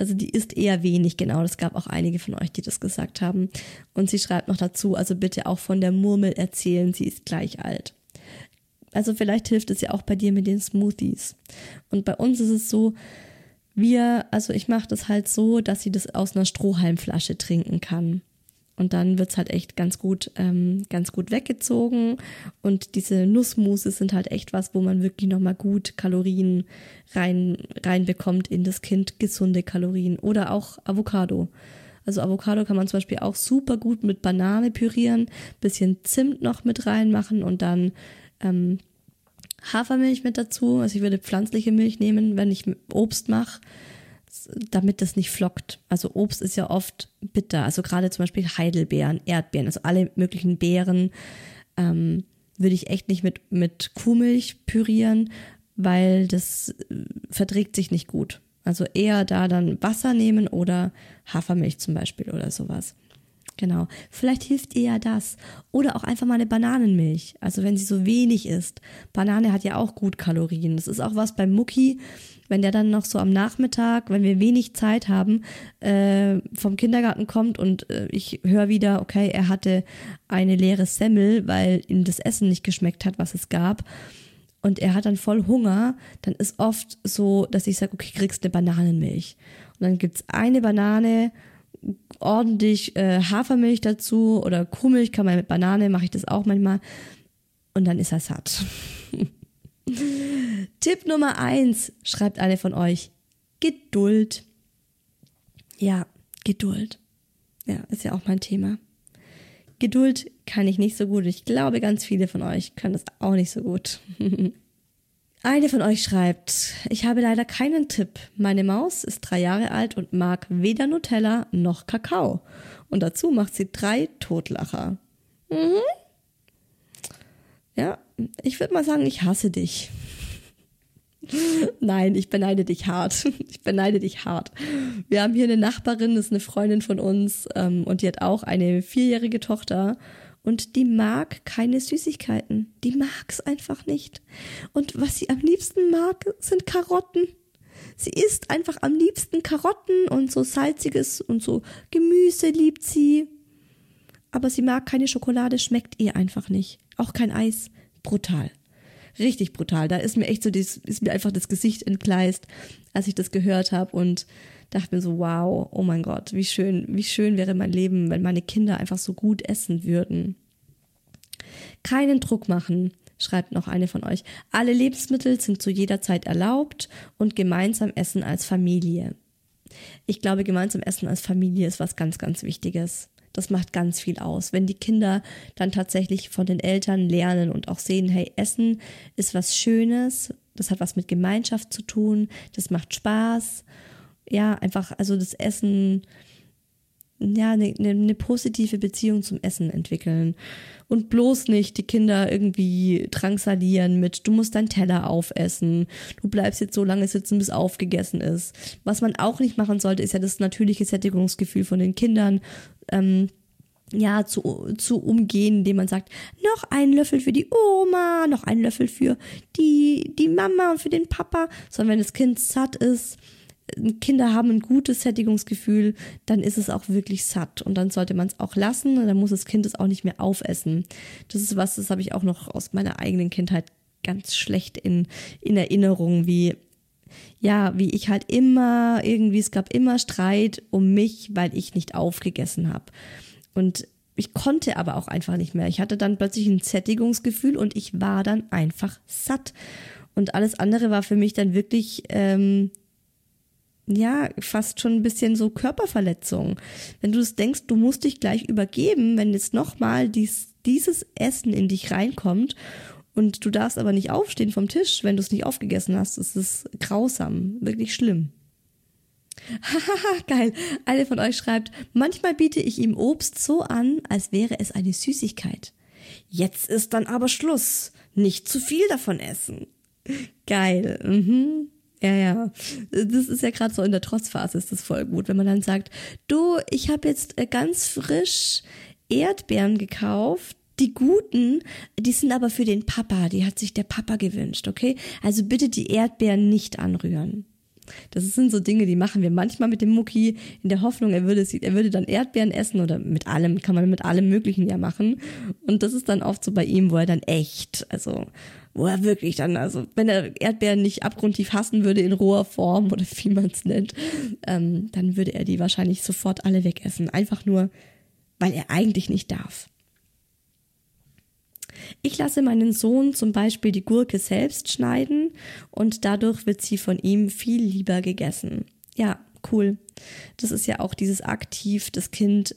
Also 0.00 0.14
die 0.14 0.30
isst 0.30 0.56
eher 0.56 0.82
wenig, 0.82 1.18
genau. 1.18 1.42
Das 1.42 1.58
gab 1.58 1.76
auch 1.76 1.86
einige 1.86 2.18
von 2.18 2.34
euch, 2.34 2.50
die 2.50 2.62
das 2.62 2.80
gesagt 2.80 3.20
haben. 3.20 3.50
Und 3.92 4.08
sie 4.08 4.18
schreibt 4.18 4.48
noch 4.48 4.56
dazu, 4.56 4.94
also 4.94 5.14
bitte 5.14 5.44
auch 5.44 5.58
von 5.58 5.82
der 5.82 5.92
Murmel 5.92 6.32
erzählen, 6.32 6.94
sie 6.94 7.04
ist 7.04 7.26
gleich 7.26 7.62
alt. 7.62 7.92
Also 8.92 9.14
vielleicht 9.14 9.48
hilft 9.48 9.70
es 9.70 9.82
ja 9.82 9.90
auch 9.90 10.00
bei 10.00 10.16
dir 10.16 10.32
mit 10.32 10.46
den 10.46 10.58
Smoothies. 10.58 11.36
Und 11.90 12.06
bei 12.06 12.16
uns 12.16 12.40
ist 12.40 12.48
es 12.48 12.70
so, 12.70 12.94
wir, 13.74 14.24
also 14.30 14.54
ich 14.54 14.68
mache 14.68 14.88
das 14.88 15.08
halt 15.08 15.28
so, 15.28 15.60
dass 15.60 15.82
sie 15.82 15.92
das 15.92 16.14
aus 16.14 16.34
einer 16.34 16.46
Strohhalmflasche 16.46 17.36
trinken 17.36 17.82
kann. 17.82 18.22
Und 18.80 18.94
dann 18.94 19.18
wird's 19.18 19.36
halt 19.36 19.50
echt 19.50 19.76
ganz 19.76 19.98
gut, 19.98 20.30
ähm, 20.36 20.84
ganz 20.88 21.12
gut 21.12 21.30
weggezogen. 21.30 22.16
Und 22.62 22.94
diese 22.94 23.26
Nussmuses 23.26 23.98
sind 23.98 24.14
halt 24.14 24.32
echt 24.32 24.54
was, 24.54 24.74
wo 24.74 24.80
man 24.80 25.02
wirklich 25.02 25.28
nochmal 25.28 25.54
gut 25.54 25.98
Kalorien 25.98 26.64
rein, 27.12 27.58
reinbekommt 27.84 28.48
in 28.48 28.64
das 28.64 28.80
Kind, 28.80 29.20
gesunde 29.20 29.62
Kalorien. 29.62 30.18
Oder 30.18 30.50
auch 30.50 30.78
Avocado. 30.84 31.48
Also 32.06 32.22
Avocado 32.22 32.64
kann 32.64 32.76
man 32.76 32.88
zum 32.88 32.96
Beispiel 32.96 33.18
auch 33.18 33.34
super 33.34 33.76
gut 33.76 34.02
mit 34.02 34.22
Banane 34.22 34.70
pürieren, 34.70 35.26
bisschen 35.60 35.98
Zimt 36.02 36.40
noch 36.40 36.64
mit 36.64 36.86
reinmachen 36.86 37.42
und 37.42 37.60
dann 37.60 37.92
ähm, 38.40 38.78
Hafermilch 39.74 40.24
mit 40.24 40.38
dazu. 40.38 40.78
Also 40.78 40.96
ich 40.96 41.02
würde 41.02 41.18
pflanzliche 41.18 41.70
Milch 41.70 41.98
nehmen, 41.98 42.38
wenn 42.38 42.50
ich 42.50 42.64
Obst 42.94 43.28
mache 43.28 43.60
damit 44.70 45.02
das 45.02 45.16
nicht 45.16 45.30
flockt. 45.30 45.80
Also 45.88 46.10
Obst 46.14 46.42
ist 46.42 46.56
ja 46.56 46.70
oft 46.70 47.08
bitter, 47.20 47.64
also 47.64 47.82
gerade 47.82 48.10
zum 48.10 48.22
Beispiel 48.22 48.46
Heidelbeeren, 48.46 49.20
Erdbeeren, 49.24 49.66
also 49.66 49.80
alle 49.82 50.10
möglichen 50.14 50.58
Beeren 50.58 51.10
ähm, 51.76 52.24
würde 52.58 52.74
ich 52.74 52.88
echt 52.90 53.08
nicht 53.08 53.22
mit, 53.22 53.40
mit 53.50 53.92
Kuhmilch 53.94 54.66
pürieren, 54.66 55.30
weil 55.76 56.28
das 56.28 56.74
äh, 56.90 57.04
verträgt 57.30 57.76
sich 57.76 57.90
nicht 57.90 58.06
gut. 58.06 58.40
Also 58.64 58.84
eher 58.94 59.24
da 59.24 59.48
dann 59.48 59.82
Wasser 59.82 60.14
nehmen 60.14 60.46
oder 60.46 60.92
Hafermilch 61.26 61.78
zum 61.78 61.94
Beispiel 61.94 62.30
oder 62.30 62.50
sowas. 62.50 62.94
Genau. 63.56 63.88
Vielleicht 64.10 64.42
hilft 64.42 64.74
ihr 64.74 64.82
ja 64.82 64.98
das. 64.98 65.36
Oder 65.70 65.96
auch 65.96 66.04
einfach 66.04 66.26
mal 66.26 66.34
eine 66.34 66.46
Bananenmilch. 66.46 67.34
Also 67.40 67.62
wenn 67.62 67.76
sie 67.76 67.84
so 67.84 68.06
wenig 68.06 68.46
ist. 68.46 68.80
Banane 69.12 69.52
hat 69.52 69.64
ja 69.64 69.76
auch 69.76 69.94
gut 69.94 70.18
Kalorien. 70.18 70.76
Das 70.76 70.88
ist 70.88 71.00
auch 71.00 71.14
was 71.14 71.36
beim 71.36 71.52
Mucki 71.52 71.98
wenn 72.50 72.62
der 72.62 72.72
dann 72.72 72.90
noch 72.90 73.04
so 73.04 73.18
am 73.18 73.30
Nachmittag, 73.30 74.10
wenn 74.10 74.22
wir 74.22 74.40
wenig 74.40 74.74
Zeit 74.74 75.08
haben, 75.08 75.44
äh, 75.80 76.38
vom 76.52 76.76
Kindergarten 76.76 77.26
kommt 77.26 77.58
und 77.58 77.88
äh, 77.90 78.08
ich 78.10 78.40
höre 78.44 78.68
wieder, 78.68 79.00
okay, 79.00 79.30
er 79.32 79.48
hatte 79.48 79.84
eine 80.28 80.56
leere 80.56 80.86
Semmel, 80.86 81.46
weil 81.46 81.82
ihm 81.86 82.04
das 82.04 82.18
Essen 82.18 82.48
nicht 82.48 82.64
geschmeckt 82.64 83.04
hat, 83.04 83.18
was 83.18 83.34
es 83.34 83.48
gab. 83.48 83.84
Und 84.62 84.78
er 84.78 84.92
hat 84.94 85.06
dann 85.06 85.16
voll 85.16 85.46
Hunger, 85.46 85.96
dann 86.22 86.34
ist 86.34 86.58
oft 86.58 86.98
so, 87.04 87.46
dass 87.46 87.66
ich 87.66 87.78
sage, 87.78 87.94
okay, 87.94 88.10
kriegst 88.14 88.44
eine 88.44 88.50
Bananenmilch. 88.50 89.36
Und 89.78 89.84
dann 89.84 89.98
gibt's 89.98 90.24
eine 90.26 90.60
Banane, 90.60 91.32
ordentlich 92.18 92.94
äh, 92.96 93.22
Hafermilch 93.22 93.80
dazu 93.80 94.42
oder 94.44 94.66
Kuhmilch 94.66 95.12
kann 95.12 95.24
man 95.24 95.36
mit 95.36 95.48
Banane, 95.48 95.88
mache 95.88 96.04
ich 96.04 96.10
das 96.10 96.28
auch 96.28 96.44
manchmal. 96.44 96.80
Und 97.72 97.86
dann 97.86 97.98
ist 97.98 98.12
er 98.12 98.20
satt. 98.20 98.64
Tipp 100.80 101.06
Nummer 101.06 101.38
eins, 101.38 101.92
schreibt 102.02 102.38
eine 102.38 102.56
von 102.56 102.74
euch. 102.74 103.10
Geduld. 103.60 104.44
Ja, 105.78 106.06
Geduld. 106.44 106.98
Ja, 107.66 107.76
ist 107.90 108.04
ja 108.04 108.12
auch 108.12 108.22
mein 108.26 108.40
Thema. 108.40 108.78
Geduld 109.78 110.30
kann 110.46 110.68
ich 110.68 110.78
nicht 110.78 110.96
so 110.96 111.06
gut. 111.06 111.26
Ich 111.26 111.44
glaube, 111.44 111.80
ganz 111.80 112.04
viele 112.04 112.28
von 112.28 112.42
euch 112.42 112.76
können 112.76 112.92
das 112.92 113.04
auch 113.18 113.34
nicht 113.34 113.50
so 113.50 113.62
gut. 113.62 114.00
Eine 115.42 115.70
von 115.70 115.80
euch 115.80 116.02
schreibt, 116.02 116.74
ich 116.90 117.06
habe 117.06 117.22
leider 117.22 117.46
keinen 117.46 117.88
Tipp. 117.88 118.18
Meine 118.36 118.62
Maus 118.62 119.04
ist 119.04 119.20
drei 119.20 119.40
Jahre 119.40 119.70
alt 119.70 119.96
und 119.96 120.12
mag 120.12 120.46
weder 120.50 120.86
Nutella 120.86 121.46
noch 121.50 121.86
Kakao. 121.86 122.42
Und 122.90 123.02
dazu 123.02 123.30
macht 123.30 123.54
sie 123.54 123.72
drei 123.72 124.10
Totlacher. 124.18 124.98
Mhm. 125.48 125.80
Ja, 127.74 127.98
ich 128.42 128.60
würde 128.60 128.74
mal 128.74 128.84
sagen, 128.84 129.06
ich 129.06 129.22
hasse 129.22 129.50
dich. 129.50 129.90
Nein, 131.80 132.14
ich 132.14 132.30
beneide 132.30 132.64
dich 132.64 132.86
hart. 132.86 133.24
Ich 133.50 133.62
beneide 133.62 134.00
dich 134.00 134.24
hart. 134.24 134.52
Wir 135.08 135.22
haben 135.22 135.34
hier 135.34 135.44
eine 135.44 135.56
Nachbarin, 135.56 136.14
das 136.14 136.26
ist 136.26 136.32
eine 136.32 136.40
Freundin 136.40 136.80
von 136.80 136.98
uns 136.98 137.46
ähm, 137.54 137.84
und 137.84 138.00
die 138.00 138.08
hat 138.08 138.22
auch 138.22 138.42
eine 138.42 138.80
vierjährige 138.80 139.38
Tochter 139.38 139.98
und 140.42 140.76
die 140.76 140.86
mag 140.86 141.44
keine 141.44 141.80
Süßigkeiten. 141.80 142.72
Die 142.82 142.96
mag 142.96 143.26
es 143.28 143.40
einfach 143.40 143.86
nicht. 143.86 144.22
Und 144.72 144.98
was 144.98 145.18
sie 145.18 145.28
am 145.28 145.40
liebsten 145.40 145.90
mag, 145.90 146.24
sind 146.38 146.64
Karotten. 146.64 147.28
Sie 147.96 148.10
isst 148.10 148.50
einfach 148.50 148.78
am 148.80 148.94
liebsten 148.94 149.42
Karotten 149.42 150.08
und 150.08 150.32
so 150.32 150.42
salziges 150.42 151.20
und 151.20 151.42
so 151.42 151.62
Gemüse 151.90 152.48
liebt 152.48 152.82
sie. 152.82 153.28
Aber 154.30 154.48
sie 154.48 154.62
mag 154.62 154.86
keine 154.86 155.08
Schokolade, 155.08 155.58
schmeckt 155.58 156.00
ihr 156.00 156.16
einfach 156.16 156.48
nicht. 156.48 156.78
Auch 156.96 157.12
kein 157.12 157.30
Eis. 157.30 157.70
Brutal 158.02 158.50
richtig 159.18 159.52
brutal. 159.52 159.88
Da 159.88 159.96
ist 159.96 160.16
mir 160.16 160.26
echt 160.26 160.42
so, 160.42 160.50
ist 160.50 161.02
mir 161.02 161.12
einfach 161.12 161.32
das 161.32 161.48
Gesicht 161.48 161.86
entgleist, 161.86 162.46
als 162.92 163.06
ich 163.06 163.14
das 163.14 163.30
gehört 163.30 163.72
habe 163.72 163.96
und 163.96 164.26
dachte 164.70 164.94
mir 164.94 165.02
so, 165.02 165.18
wow, 165.18 165.68
oh 165.70 165.82
mein 165.82 166.02
Gott, 166.02 166.32
wie 166.32 166.44
schön, 166.44 166.86
wie 166.88 167.02
schön 167.02 167.36
wäre 167.36 167.54
mein 167.54 167.72
Leben, 167.72 168.10
wenn 168.10 168.22
meine 168.22 168.42
Kinder 168.42 168.78
einfach 168.78 168.98
so 168.98 169.12
gut 169.14 169.48
essen 169.48 169.84
würden. 169.84 170.36
Keinen 171.82 172.20
Druck 172.20 172.48
machen, 172.48 172.92
schreibt 173.18 173.52
noch 173.52 173.66
eine 173.66 173.88
von 173.88 174.04
euch. 174.04 174.22
Alle 174.50 174.72
Lebensmittel 174.72 175.40
sind 175.40 175.60
zu 175.60 175.70
jeder 175.70 176.00
Zeit 176.00 176.26
erlaubt 176.26 176.88
und 177.18 177.34
gemeinsam 177.34 177.92
essen 177.94 178.22
als 178.22 178.44
Familie. 178.44 179.16
Ich 180.06 180.20
glaube, 180.20 180.44
gemeinsam 180.44 180.82
essen 180.82 181.08
als 181.08 181.20
Familie 181.20 181.66
ist 181.66 181.80
was 181.80 181.96
ganz, 181.96 182.18
ganz 182.18 182.42
Wichtiges. 182.42 183.08
Das 183.32 183.50
macht 183.50 183.72
ganz 183.72 184.00
viel 184.00 184.18
aus. 184.18 184.52
Wenn 184.52 184.66
die 184.66 184.74
Kinder 184.74 185.22
dann 185.54 185.72
tatsächlich 185.72 186.30
von 186.30 186.46
den 186.46 186.60
Eltern 186.60 187.08
lernen 187.08 187.50
und 187.50 187.68
auch 187.68 187.78
sehen, 187.78 188.08
hey, 188.08 188.32
Essen 188.36 188.80
ist 189.16 189.34
was 189.34 189.56
Schönes, 189.56 190.34
das 190.56 190.70
hat 190.70 190.80
was 190.80 190.96
mit 190.96 191.08
Gemeinschaft 191.08 191.72
zu 191.72 191.82
tun, 191.82 192.28
das 192.54 192.70
macht 192.70 192.94
Spaß. 192.94 193.64
Ja, 194.28 194.54
einfach, 194.54 194.92
also 194.98 195.16
das 195.16 195.34
Essen, 195.34 196.02
ja, 197.20 197.52
eine, 197.52 197.74
eine 197.78 198.14
positive 198.14 198.78
Beziehung 198.78 199.22
zum 199.22 199.38
Essen 199.42 199.70
entwickeln. 199.70 200.34
Und 200.88 201.08
bloß 201.08 201.48
nicht 201.48 201.76
die 201.76 201.84
Kinder 201.84 202.32
irgendwie 202.32 203.06
drangsalieren 203.10 204.00
mit, 204.00 204.26
du 204.26 204.32
musst 204.32 204.54
deinen 204.54 204.68
Teller 204.68 205.08
aufessen, 205.08 205.86
du 206.20 206.28
bleibst 206.28 206.60
jetzt 206.60 206.74
so 206.74 206.82
lange 206.82 207.06
sitzen, 207.06 207.38
bis 207.38 207.50
aufgegessen 207.50 208.20
ist. 208.20 208.54
Was 208.82 209.00
man 209.00 209.14
auch 209.16 209.38
nicht 209.38 209.56
machen 209.56 209.78
sollte, 209.78 210.02
ist 210.02 210.14
ja 210.14 210.18
das 210.18 210.40
natürliche 210.40 210.84
Sättigungsgefühl 210.84 211.64
von 211.64 211.78
den 211.78 211.94
Kindern 211.94 212.40
ähm, 212.90 213.28
ja, 213.92 214.24
zu, 214.24 214.72
zu 214.78 214.98
umgehen, 215.00 215.58
indem 215.58 215.76
man 215.76 215.88
sagt, 215.88 216.10
noch 216.42 216.64
einen 216.70 216.92
Löffel 216.92 217.20
für 217.20 217.32
die 217.32 217.48
Oma, 217.50 218.26
noch 218.28 218.44
einen 218.44 218.62
Löffel 218.62 218.88
für 218.88 219.16
die, 219.56 220.14
die 220.18 220.28
Mama 220.28 220.72
und 220.72 220.80
für 220.80 220.90
den 220.90 221.08
Papa, 221.08 221.48
sondern 221.68 221.92
wenn 221.92 221.98
das 221.98 222.12
Kind 222.12 222.38
satt 222.38 222.76
ist, 222.76 223.18
Kinder 224.00 224.34
haben 224.34 224.50
ein 224.50 224.60
gutes 224.60 225.02
Sättigungsgefühl, 225.02 225.94
dann 226.26 226.40
ist 226.40 226.58
es 226.58 226.70
auch 226.70 226.88
wirklich 226.88 227.24
satt 227.24 227.62
und 227.62 227.74
dann 227.74 227.90
sollte 227.90 228.14
man 228.14 228.28
es 228.28 228.38
auch 228.38 228.56
lassen 228.56 228.98
und 228.98 229.06
dann 229.06 229.16
muss 229.16 229.30
das 229.30 229.44
Kind 229.44 229.66
es 229.66 229.74
auch 229.74 229.86
nicht 229.86 230.04
mehr 230.04 230.20
aufessen. 230.20 230.84
Das 231.28 231.42
ist 231.42 231.56
was, 231.56 231.76
das 231.76 231.90
habe 231.90 232.00
ich 232.00 232.12
auch 232.14 232.22
noch 232.22 232.48
aus 232.48 232.72
meiner 232.72 233.00
eigenen 233.00 233.30
Kindheit 233.30 233.66
ganz 234.02 234.34
schlecht 234.34 234.76
in, 234.76 235.06
in 235.40 235.56
Erinnerung, 235.56 236.26
wie 236.26 236.56
ja, 237.40 237.76
wie 237.76 237.90
ich 237.90 238.08
halt 238.08 238.30
immer 238.32 239.00
irgendwie, 239.02 239.40
es 239.40 239.50
gab 239.50 239.72
immer 239.72 239.98
Streit 239.98 240.62
um 240.70 240.94
mich, 240.94 241.30
weil 241.34 241.56
ich 241.56 241.74
nicht 241.74 241.94
aufgegessen 241.94 242.72
habe. 242.72 242.84
Und 243.52 243.86
ich 244.14 244.34
konnte 244.34 244.76
aber 244.76 244.96
auch 244.96 245.08
einfach 245.08 245.36
nicht 245.36 245.54
mehr. 245.54 245.66
Ich 245.66 245.80
hatte 245.80 245.96
dann 245.96 246.18
plötzlich 246.18 246.46
ein 246.46 246.60
Sättigungsgefühl 246.60 247.56
und 247.56 247.76
ich 247.76 248.00
war 248.00 248.22
dann 248.22 248.44
einfach 248.50 249.00
satt. 249.06 249.54
Und 250.14 250.34
alles 250.34 250.58
andere 250.58 250.90
war 250.90 251.02
für 251.02 251.16
mich 251.16 251.32
dann 251.32 251.54
wirklich, 251.54 252.02
ähm, 252.10 252.70
ja, 253.94 254.28
fast 254.38 254.80
schon 254.80 254.94
ein 254.94 255.02
bisschen 255.02 255.36
so 255.36 255.50
Körperverletzung. 255.50 256.60
Wenn 257.00 257.12
du 257.12 257.20
es 257.20 257.36
denkst, 257.36 257.62
du 257.66 257.76
musst 257.76 258.04
dich 258.04 258.20
gleich 258.20 258.48
übergeben, 258.48 259.16
wenn 259.16 259.32
jetzt 259.32 259.54
nochmal 259.54 260.08
dies, 260.08 260.54
dieses 260.66 261.06
Essen 261.14 261.52
in 261.52 261.68
dich 261.68 261.90
reinkommt 261.90 262.54
und 263.14 263.44
du 263.44 263.50
darfst 263.50 263.78
aber 263.78 263.92
nicht 263.92 264.10
aufstehen 264.10 264.52
vom 264.52 264.68
Tisch, 264.68 265.02
wenn 265.04 265.16
du 265.16 265.22
es 265.22 265.32
nicht 265.32 265.44
aufgegessen 265.44 265.96
hast. 265.96 266.18
Das 266.18 266.36
ist 266.36 266.68
grausam, 266.78 267.56
wirklich 267.60 267.94
schlimm. 267.94 268.30
Hahaha, 269.62 270.22
geil. 270.26 270.52
Eine 270.84 271.06
von 271.06 271.18
euch 271.18 271.36
schreibt, 271.36 271.72
manchmal 271.92 272.34
biete 272.34 272.60
ich 272.60 272.78
ihm 272.78 272.96
Obst 272.96 273.38
so 273.42 273.62
an, 273.62 274.00
als 274.08 274.32
wäre 274.32 274.60
es 274.60 274.72
eine 274.72 274.92
Süßigkeit. 274.92 275.72
Jetzt 276.28 276.68
ist 276.68 276.92
dann 276.92 277.06
aber 277.06 277.28
Schluss. 277.28 277.92
Nicht 278.14 278.48
zu 278.48 278.60
viel 278.60 278.86
davon 278.88 279.20
essen. 279.20 279.68
Geil. 280.46 280.98
Mhm. 281.04 281.70
Ja, 282.02 282.14
ja. 282.14 282.52
Das 282.90 283.28
ist 283.28 283.42
ja 283.42 283.50
gerade 283.50 283.74
so 283.74 283.82
in 283.82 283.92
der 283.92 284.00
Trotzphase 284.00 284.58
ist 284.58 284.72
das 284.72 284.82
voll 284.82 285.04
gut, 285.04 285.28
wenn 285.28 285.36
man 285.36 285.46
dann 285.46 285.62
sagt, 285.62 285.90
du, 286.28 286.58
ich 286.70 286.88
habe 286.88 287.08
jetzt 287.08 287.38
äh, 287.38 287.46
ganz 287.46 287.88
frisch 287.88 288.62
Erdbeeren 289.08 289.76
gekauft. 289.78 290.56
Die 290.78 290.94
guten, 290.94 291.60
die 291.98 292.12
sind 292.12 292.32
aber 292.32 292.48
für 292.48 292.64
den 292.64 292.86
Papa, 292.86 293.28
die 293.28 293.44
hat 293.44 293.58
sich 293.58 293.74
der 293.74 293.82
Papa 293.82 294.16
gewünscht, 294.16 294.66
okay? 294.66 294.96
Also 295.22 295.44
bitte 295.44 295.68
die 295.68 295.88
Erdbeeren 295.88 296.48
nicht 296.48 296.78
anrühren. 296.78 297.44
Das 298.12 298.24
sind 298.24 298.50
so 298.50 298.60
Dinge, 298.60 298.86
die 298.86 298.96
machen 298.96 299.20
wir 299.20 299.30
manchmal 299.30 299.68
mit 299.68 299.82
dem 299.82 299.90
Mucki 299.90 300.36
in 300.62 300.70
der 300.70 300.80
Hoffnung, 300.80 301.12
er 301.12 301.24
würde, 301.24 301.46
er 301.60 301.74
würde 301.74 301.90
dann 301.90 302.04
Erdbeeren 302.04 302.50
essen 302.50 302.80
oder 302.80 302.98
mit 302.98 303.26
allem, 303.26 303.60
kann 303.60 303.74
man 303.74 303.90
mit 303.90 304.04
allem 304.04 304.30
Möglichen 304.30 304.68
ja 304.68 304.78
machen. 304.78 305.20
Und 305.66 305.82
das 305.82 305.92
ist 305.92 306.08
dann 306.08 306.22
oft 306.22 306.42
so 306.42 306.52
bei 306.52 306.64
ihm, 306.64 306.90
wo 306.90 306.96
er 306.96 307.06
dann 307.06 307.22
echt, 307.24 307.86
also 307.90 308.24
wo 308.74 308.86
er 308.86 309.02
wirklich 309.02 309.36
dann, 309.36 309.56
also 309.56 309.86
wenn 309.96 310.08
er 310.08 310.40
Erdbeeren 310.40 310.82
nicht 310.82 311.02
abgrundtief 311.02 311.52
hassen 311.52 311.84
würde 311.84 312.00
in 312.00 312.12
roher 312.12 312.44
Form 312.44 312.92
oder 312.92 313.04
wie 313.16 313.30
man 313.30 313.46
es 313.46 313.64
nennt, 313.64 313.92
ähm, 314.46 314.90
dann 314.92 315.16
würde 315.16 315.34
er 315.34 315.44
die 315.44 315.58
wahrscheinlich 315.58 316.02
sofort 316.02 316.44
alle 316.44 316.64
wegessen. 316.64 317.10
Einfach 317.10 317.46
nur, 317.46 317.70
weil 318.38 318.52
er 318.52 318.70
eigentlich 318.70 319.08
nicht 319.08 319.30
darf. 319.30 319.68
Ich 322.02 322.18
lasse 322.18 322.42
meinen 322.42 322.72
Sohn 322.72 323.14
zum 323.14 323.32
Beispiel 323.32 323.72
die 323.72 323.84
Gurke 323.84 324.18
selbst 324.18 324.70
schneiden 324.70 325.32
und 325.70 326.04
dadurch 326.04 326.46
wird 326.46 326.60
sie 326.60 326.78
von 326.78 326.98
ihm 326.98 327.30
viel 327.30 327.62
lieber 327.62 328.02
gegessen. 328.02 328.66
Ja, 328.96 329.18
cool. 329.50 329.78
Das 330.36 330.50
ist 330.50 330.66
ja 330.66 330.80
auch 330.80 330.94
dieses 330.94 331.20
aktiv 331.22 331.90
das 331.90 332.10
Kind 332.10 332.54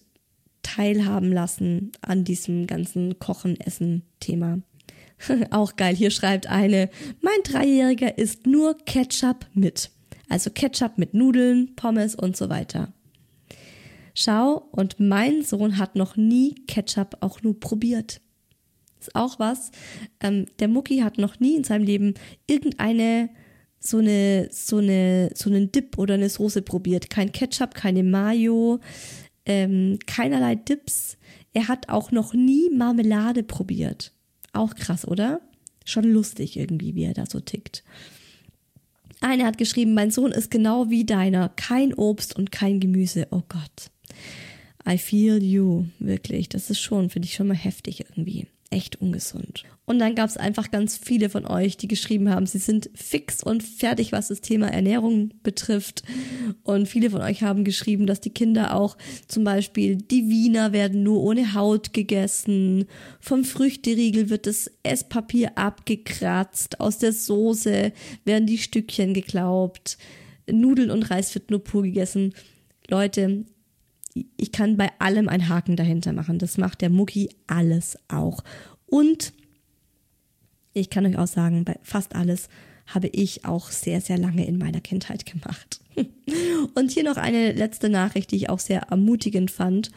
teilhaben 0.61 1.31
lassen 1.31 1.91
an 2.01 2.23
diesem 2.23 2.67
ganzen 2.67 3.19
Kochen, 3.19 3.59
Essen 3.59 4.03
Thema. 4.19 4.61
auch 5.51 5.75
geil. 5.75 5.95
Hier 5.95 6.11
schreibt 6.11 6.47
eine, 6.47 6.89
mein 7.21 7.41
Dreijähriger 7.43 8.17
isst 8.17 8.45
nur 8.47 8.77
Ketchup 8.85 9.47
mit. 9.53 9.91
Also 10.29 10.49
Ketchup 10.49 10.97
mit 10.97 11.13
Nudeln, 11.13 11.75
Pommes 11.75 12.15
und 12.15 12.37
so 12.37 12.49
weiter. 12.49 12.93
Schau, 14.15 14.67
und 14.71 14.99
mein 14.99 15.43
Sohn 15.43 15.77
hat 15.77 15.95
noch 15.95 16.15
nie 16.15 16.55
Ketchup 16.67 17.17
auch 17.21 17.41
nur 17.41 17.59
probiert 17.59 18.21
ist 19.03 19.15
auch 19.15 19.39
was. 19.39 19.71
Ähm, 20.19 20.45
der 20.59 20.67
Mucki 20.67 20.99
hat 20.99 21.17
noch 21.17 21.39
nie 21.39 21.55
in 21.55 21.63
seinem 21.63 21.83
Leben 21.83 22.13
irgendeine 22.47 23.29
so 23.79 23.97
eine 23.97 24.47
so 24.51 24.77
eine 24.77 25.31
so 25.35 25.49
einen 25.49 25.71
Dip 25.71 25.97
oder 25.97 26.15
eine 26.15 26.29
Soße 26.29 26.61
probiert. 26.61 27.09
Kein 27.09 27.31
Ketchup, 27.31 27.75
keine 27.75 28.03
Mayo, 28.03 28.79
ähm, 29.45 29.99
keinerlei 30.07 30.55
Dips. 30.55 31.17
Er 31.53 31.67
hat 31.67 31.89
auch 31.89 32.11
noch 32.11 32.33
nie 32.33 32.69
Marmelade 32.69 33.43
probiert. 33.43 34.13
Auch 34.53 34.75
krass, 34.75 35.07
oder? 35.07 35.41
Schon 35.85 36.05
lustig 36.05 36.57
irgendwie, 36.57 36.95
wie 36.95 37.03
er 37.03 37.13
da 37.13 37.25
so 37.25 37.39
tickt. 37.39 37.83
Eine 39.19 39.45
hat 39.45 39.57
geschrieben, 39.57 39.93
mein 39.93 40.11
Sohn 40.11 40.31
ist 40.31 40.51
genau 40.51 40.89
wie 40.89 41.05
deiner. 41.05 41.49
Kein 41.49 41.93
Obst 41.93 42.35
und 42.35 42.51
kein 42.51 42.79
Gemüse. 42.79 43.27
Oh 43.31 43.41
Gott. 43.47 43.89
I 44.87 44.97
feel 44.97 45.41
you. 45.41 45.85
Wirklich. 45.99 46.49
Das 46.49 46.69
ist 46.69 46.79
schon, 46.79 47.09
finde 47.09 47.27
ich 47.27 47.35
schon 47.35 47.47
mal 47.47 47.55
heftig 47.55 48.01
irgendwie 48.01 48.47
echt 48.73 48.99
ungesund. 48.99 49.63
Und 49.85 49.99
dann 49.99 50.15
gab 50.15 50.29
es 50.29 50.37
einfach 50.37 50.71
ganz 50.71 50.97
viele 50.97 51.29
von 51.29 51.45
euch, 51.45 51.77
die 51.77 51.87
geschrieben 51.87 52.29
haben, 52.29 52.45
sie 52.45 52.57
sind 52.57 52.89
fix 52.95 53.43
und 53.43 53.61
fertig, 53.61 54.11
was 54.11 54.29
das 54.29 54.41
Thema 54.41 54.67
Ernährung 54.67 55.31
betrifft. 55.43 56.03
Und 56.63 56.87
viele 56.87 57.09
von 57.09 57.21
euch 57.21 57.43
haben 57.43 57.63
geschrieben, 57.63 58.07
dass 58.07 58.19
die 58.19 58.31
Kinder 58.31 58.75
auch 58.75 58.97
zum 59.27 59.43
Beispiel 59.43 59.97
die 59.97 60.29
Wiener 60.29 60.73
werden 60.73 61.03
nur 61.03 61.21
ohne 61.21 61.53
Haut 61.53 61.93
gegessen, 61.93 62.85
vom 63.19 63.43
Früchteriegel 63.43 64.29
wird 64.29 64.47
das 64.47 64.71
Esspapier 64.83 65.57
abgekratzt, 65.57 66.79
aus 66.79 66.97
der 66.97 67.13
Soße 67.13 67.91
werden 68.25 68.47
die 68.47 68.57
Stückchen 68.57 69.13
geglaubt, 69.13 69.97
Nudeln 70.49 70.91
und 70.91 71.09
Reis 71.11 71.35
wird 71.35 71.51
nur 71.51 71.63
pur 71.63 71.83
gegessen. 71.83 72.33
Leute, 72.89 73.45
ich 74.13 74.51
kann 74.51 74.77
bei 74.77 74.91
allem 74.99 75.27
einen 75.27 75.49
Haken 75.49 75.75
dahinter 75.75 76.13
machen. 76.13 76.39
Das 76.39 76.57
macht 76.57 76.81
der 76.81 76.89
Mucki 76.89 77.29
alles 77.47 77.97
auch. 78.07 78.43
Und 78.85 79.33
ich 80.73 80.89
kann 80.89 81.05
euch 81.05 81.17
auch 81.17 81.27
sagen, 81.27 81.65
bei 81.65 81.77
fast 81.81 82.15
alles 82.15 82.49
habe 82.87 83.07
ich 83.07 83.45
auch 83.45 83.69
sehr, 83.69 84.01
sehr 84.01 84.17
lange 84.17 84.45
in 84.45 84.57
meiner 84.57 84.81
Kindheit 84.81 85.25
gemacht. 85.25 85.82
Und 86.75 86.91
hier 86.91 87.03
noch 87.03 87.17
eine 87.17 87.51
letzte 87.51 87.89
Nachricht, 87.89 88.31
die 88.31 88.37
ich 88.37 88.49
auch 88.49 88.59
sehr 88.59 88.83
ermutigend 88.89 89.51
fand. 89.51 89.91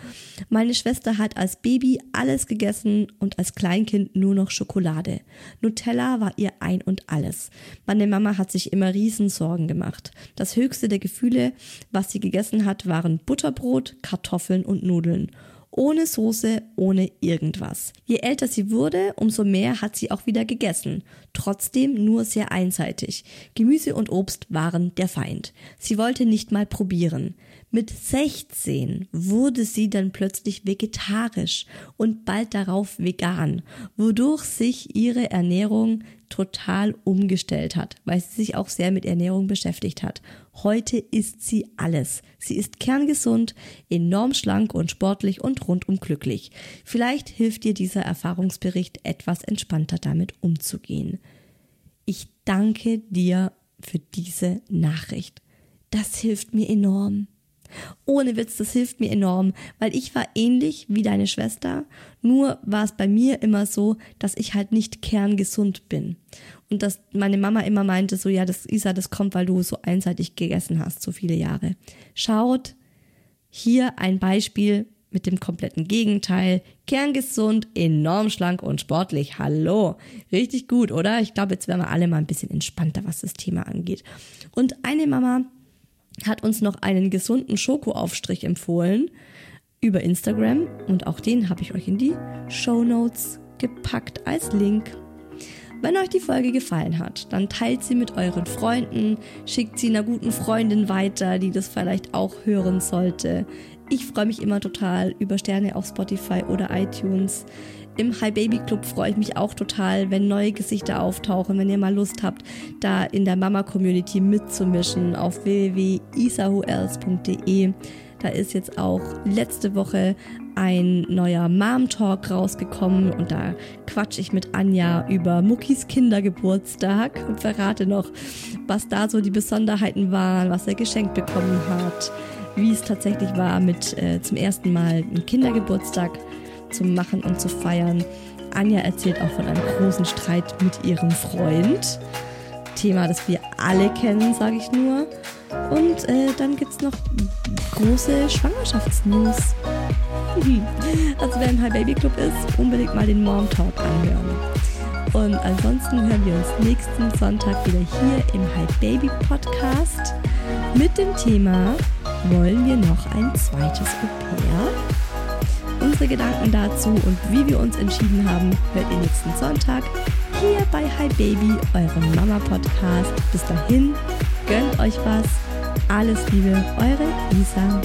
Meine 0.49 0.75
Schwester 0.75 1.19
hat 1.19 1.37
als 1.37 1.57
Baby 1.57 2.01
alles 2.13 2.47
gegessen 2.47 3.13
und 3.19 3.39
als 3.39 3.55
Kleinkind 3.55 4.15
nur 4.17 4.35
noch 4.35 4.51
Schokolade. 4.51 5.21
Nutella 5.61 6.21
war 6.21 6.33
ihr 6.37 6.53
ein 6.61 6.83
und 6.83 7.09
alles. 7.09 7.51
Meine 7.87 8.07
Mama 8.07 8.39
hat 8.39 8.51
sich 8.51 8.73
immer 8.73 8.93
Riesensorgen 8.93 9.69
gemacht. 9.69 10.11
Das 10.35 10.57
höchste 10.57 10.89
der 10.89 10.99
Gefühle, 10.99 11.53
was 11.93 12.11
sie 12.11 12.21
gegessen 12.21 12.65
hat, 12.65 12.87
waren 12.87 13.19
Butterbrot, 13.25 13.97
Kartoffeln 14.03 14.65
und 14.65 14.83
Nudeln 14.83 15.31
ohne 15.77 16.07
Soße, 16.07 16.63
ohne 16.75 17.13
irgendwas. 17.21 17.93
Je 18.07 18.17
älter 18.17 18.49
sie 18.49 18.71
wurde, 18.71 19.13
umso 19.17 19.45
mehr 19.45 19.81
hat 19.81 19.95
sie 19.95 20.11
auch 20.11 20.27
wieder 20.27 20.45
gegessen. 20.45 21.05
Trotzdem 21.33 22.05
nur 22.05 22.25
sehr 22.25 22.51
einseitig. 22.51 23.25
Gemüse 23.55 23.95
und 23.95 24.11
Obst 24.11 24.47
waren 24.49 24.95
der 24.97 25.09
Feind. 25.09 25.53
Sie 25.79 25.99
wollte 25.99 26.27
nicht 26.27 26.51
mal 26.51 26.67
probieren. 26.67 27.35
Mit 27.71 27.91
16 27.91 29.09
wurde 29.13 29.65
sie 29.65 29.91
dann 29.91 30.13
plötzlich 30.13 30.67
vegetarisch 30.67 31.67
und 31.97 32.25
bald 32.25 32.55
darauf 32.55 32.99
vegan, 32.99 33.63
wodurch 33.97 34.45
sich 34.45 34.95
ihre 34.95 35.31
Ernährung 35.31 36.05
total 36.29 36.95
umgestellt 37.05 37.77
hat, 37.77 37.97
weil 38.05 38.21
sie 38.21 38.37
sich 38.37 38.55
auch 38.55 38.69
sehr 38.69 38.93
mit 38.93 39.05
Ernährung 39.05 39.47
beschäftigt 39.49 40.03
hat. 40.03 40.23
Heute 40.55 40.99
isst 40.99 41.43
sie 41.43 41.67
alles. 41.77 42.23
Sie 42.39 42.57
ist 42.57 42.81
kerngesund, 42.81 43.55
enorm 43.91 44.33
schlank 44.33 44.73
und 44.73 44.91
sportlich 44.91 45.43
und 45.43 45.67
rundum 45.67 45.99
glücklich. 45.99 46.53
Vielleicht 46.85 47.29
hilft 47.29 47.65
dir 47.65 47.75
dieser 47.75 48.03
Erfahrungsbericht 48.03 49.01
etwas 49.05 49.43
entspannter 49.43 49.99
damit 49.99 50.35
umzugehen. 50.41 51.19
Ich 52.05 52.29
danke 52.45 52.99
dir 53.11 53.53
für 53.81 53.99
diese 53.99 54.63
Nachricht. 54.71 55.43
Das 55.91 56.17
hilft 56.17 56.55
mir 56.55 56.69
enorm. 56.69 57.27
Ohne 58.05 58.37
Witz, 58.37 58.57
das 58.57 58.73
hilft 58.73 59.01
mir 59.01 59.11
enorm, 59.11 59.53
weil 59.79 59.95
ich 59.95 60.15
war 60.15 60.25
ähnlich 60.35 60.87
wie 60.89 61.03
deine 61.03 61.27
Schwester, 61.27 61.85
nur 62.23 62.59
war 62.63 62.85
es 62.85 62.93
bei 62.93 63.09
mir 63.09 63.43
immer 63.43 63.67
so, 63.67 63.97
dass 64.19 64.37
ich 64.37 64.55
halt 64.55 64.73
nicht 64.73 65.03
kerngesund 65.03 65.89
bin. 65.89 66.17
Und 66.69 66.83
dass 66.83 67.01
meine 67.13 67.39
Mama 67.39 67.61
immer 67.61 67.85
meinte, 67.85 68.17
so 68.17 68.29
ja, 68.29 68.45
das 68.45 68.67
Isa, 68.67 68.93
das 68.93 69.11
kommt, 69.11 69.35
weil 69.35 69.47
du 69.47 69.63
so 69.63 69.79
einseitig 69.83 70.35
gegessen 70.35 70.85
hast, 70.85 71.03
so 71.03 71.13
viele 71.13 71.35
Jahre. 71.35 71.77
Schaut, 72.15 72.75
hier 73.49 73.99
ein 73.99 74.19
Beispiel 74.19 74.87
mit 75.11 75.27
dem 75.27 75.41
kompletten 75.41 75.89
Gegenteil. 75.89 76.63
Kerngesund, 76.87 77.69
enorm 77.75 78.29
schlank 78.29 78.63
und 78.63 78.81
sportlich. 78.81 79.39
Hallo. 79.39 79.97
Richtig 80.31 80.69
gut, 80.69 80.93
oder? 80.93 81.21
Ich 81.21 81.33
glaube, 81.33 81.55
jetzt 81.55 81.69
werden 81.69 81.81
wir 81.81 81.91
alle 81.91 82.09
mal 82.09 82.19
ein 82.19 82.27
bisschen 82.27 82.51
entspannter, 82.51 83.03
was 83.05 83.21
das 83.21 83.33
Thema 83.33 83.63
angeht. 83.63 84.05
Und 84.51 84.75
eine 84.85 85.07
Mama 85.07 85.47
hat 86.25 86.43
uns 86.43 86.61
noch 86.63 86.77
einen 86.83 87.11
gesunden 87.11 87.57
Schokoaufstrich 87.57 88.45
empfohlen 88.45 89.11
über 89.81 90.01
Instagram 90.01 90.67
und 90.89 91.07
auch 91.07 91.21
den 91.21 91.49
habe 91.49 91.63
ich 91.63 91.75
euch 91.75 91.89
in 91.89 91.99
die 91.99 92.15
Show 92.49 92.83
Notes 92.83 93.41
gepackt 93.59 94.27
als 94.27 94.53
Link. 94.53 94.97
Wenn 95.83 95.97
euch 95.99 96.09
die 96.09 96.21
Folge 96.21 96.53
gefallen 96.53 96.99
hat, 96.99 97.33
dann 97.33 97.49
teilt 97.49 97.85
sie 97.85 97.95
mit 97.95 98.17
euren 98.17 98.47
Freunden, 98.47 99.19
schickt 99.45 99.79
sie 99.79 99.89
einer 99.89 100.03
guten 100.03 100.33
Freundin 100.33 100.89
weiter, 100.89 101.39
die 101.39 101.51
das 101.51 101.69
vielleicht 101.69 102.15
auch 102.15 102.35
hören 102.45 102.81
sollte. 102.81 103.47
Ich 103.91 104.07
freue 104.07 104.27
mich 104.27 104.43
immer 104.43 104.59
total 104.59 105.15
über 105.19 105.39
Sterne 105.39 105.77
auf 105.77 105.87
Spotify 105.87 106.43
oder 106.49 106.71
iTunes. 106.71 107.45
Im 107.99 108.13
Hi 108.21 108.31
Baby 108.31 108.59
Club 108.59 108.85
freue 108.85 109.13
ich 109.13 109.17
mich 109.17 109.39
auch 109.39 109.55
total, 109.55 110.11
wenn 110.11 110.29
neue 110.29 110.53
Gesichter 110.53 111.03
auftauchen, 111.03 111.59
wenn 111.59 111.71
ihr 111.71 111.79
mal 111.79 111.95
Lust 111.95 112.23
habt, 112.23 112.43
da 112.81 113.05
in 113.05 113.25
der 113.25 113.37
Mama 113.37 113.63
Community 113.63 114.21
mitzumischen 114.21 115.17
auf 115.17 115.47
www.isahuels.de. 115.47 117.73
Da 118.19 118.29
ist 118.29 118.53
jetzt 118.53 118.79
auch 118.79 119.01
letzte 119.25 119.75
Woche 119.75 120.15
ein 120.57 121.07
neuer 121.09 121.49
Mom 121.49 121.89
Talk 121.89 122.31
rausgekommen 122.31 123.13
und 123.13 123.31
da 123.31 123.55
quatsch 123.87 124.19
ich 124.19 124.31
mit 124.31 124.55
Anja 124.55 125.09
über 125.09 125.41
Muckis 125.41 125.87
Kindergeburtstag 125.87 127.25
und 127.27 127.41
verrate 127.41 127.87
noch, 127.87 128.11
was 128.67 128.89
da 128.89 129.09
so 129.09 129.23
die 129.23 129.31
Besonderheiten 129.31 130.13
waren, 130.13 130.51
was 130.51 130.67
er 130.67 130.75
geschenkt 130.75 131.15
bekommen 131.15 131.59
hat, 131.69 132.13
wie 132.57 132.73
es 132.73 132.83
tatsächlich 132.83 133.35
war, 133.37 133.59
mit 133.61 133.97
äh, 133.97 134.21
zum 134.21 134.37
ersten 134.37 134.75
Mal 134.75 134.97
einen 134.97 135.25
Kindergeburtstag 135.25 136.11
zu 136.71 136.85
machen 136.85 137.23
und 137.23 137.41
zu 137.41 137.49
feiern. 137.49 138.05
Anja 138.55 138.81
erzählt 138.81 139.21
auch 139.21 139.31
von 139.31 139.47
einem 139.47 139.63
großen 139.79 140.05
Streit 140.05 140.63
mit 140.63 140.85
ihrem 140.85 141.11
Freund. 141.11 141.99
Thema, 142.75 143.09
das 143.09 143.27
wir 143.29 143.41
alle 143.57 143.89
kennen, 143.91 144.35
sage 144.35 144.57
ich 144.57 144.71
nur. 144.71 145.07
Und 145.71 146.09
äh, 146.09 146.29
dann 146.37 146.57
gibt 146.57 146.73
es 146.73 146.81
noch 146.81 146.93
große 147.73 148.29
Schwangerschaftsnews. 148.29 149.37
Also 151.19 151.41
wer 151.41 151.49
im 151.49 151.63
High 151.63 151.73
Baby 151.73 151.95
Club 151.95 152.13
ist, 152.19 152.59
unbedingt 152.59 152.95
mal 152.95 153.07
den 153.07 153.25
Mom 153.25 153.49
Talk 153.49 153.73
anhören. 153.81 154.37
Und 155.15 155.35
ansonsten 155.35 156.03
hören 156.03 156.27
wir 156.27 156.35
uns 156.35 156.47
nächsten 156.61 157.19
Sonntag 157.19 157.67
wieder 157.67 157.79
hier 157.79 158.35
im 158.35 158.43
High 158.55 158.79
Baby 158.81 159.11
Podcast 159.27 160.15
mit 160.75 160.97
dem 160.99 161.17
Thema 161.17 161.75
Wollen 162.31 162.67
wir 162.67 162.77
noch 162.77 163.07
ein 163.15 163.35
zweites 163.35 163.89
Au 163.89 164.09
pair? 164.21 165.06
Unsere 165.87 166.09
Gedanken 166.09 166.51
dazu 166.51 166.89
und 166.89 167.17
wie 167.31 167.47
wir 167.47 167.61
uns 167.61 167.77
entschieden 167.77 168.29
haben, 168.29 168.51
hört 168.75 168.91
ihr 168.91 168.99
nächsten 168.99 169.31
Sonntag 169.39 169.85
hier 170.41 170.67
bei 170.73 170.83
Hi 170.99 171.07
Baby, 171.11 171.55
eurem 171.75 172.15
Mama 172.17 172.41
Podcast. 172.41 173.13
Bis 173.31 173.45
dahin, 173.45 173.95
gönnt 174.49 174.81
euch 174.81 174.99
was. 175.05 175.27
Alles 175.87 176.19
Liebe, 176.33 176.61
eure 176.79 177.41
Isa. 177.41 177.81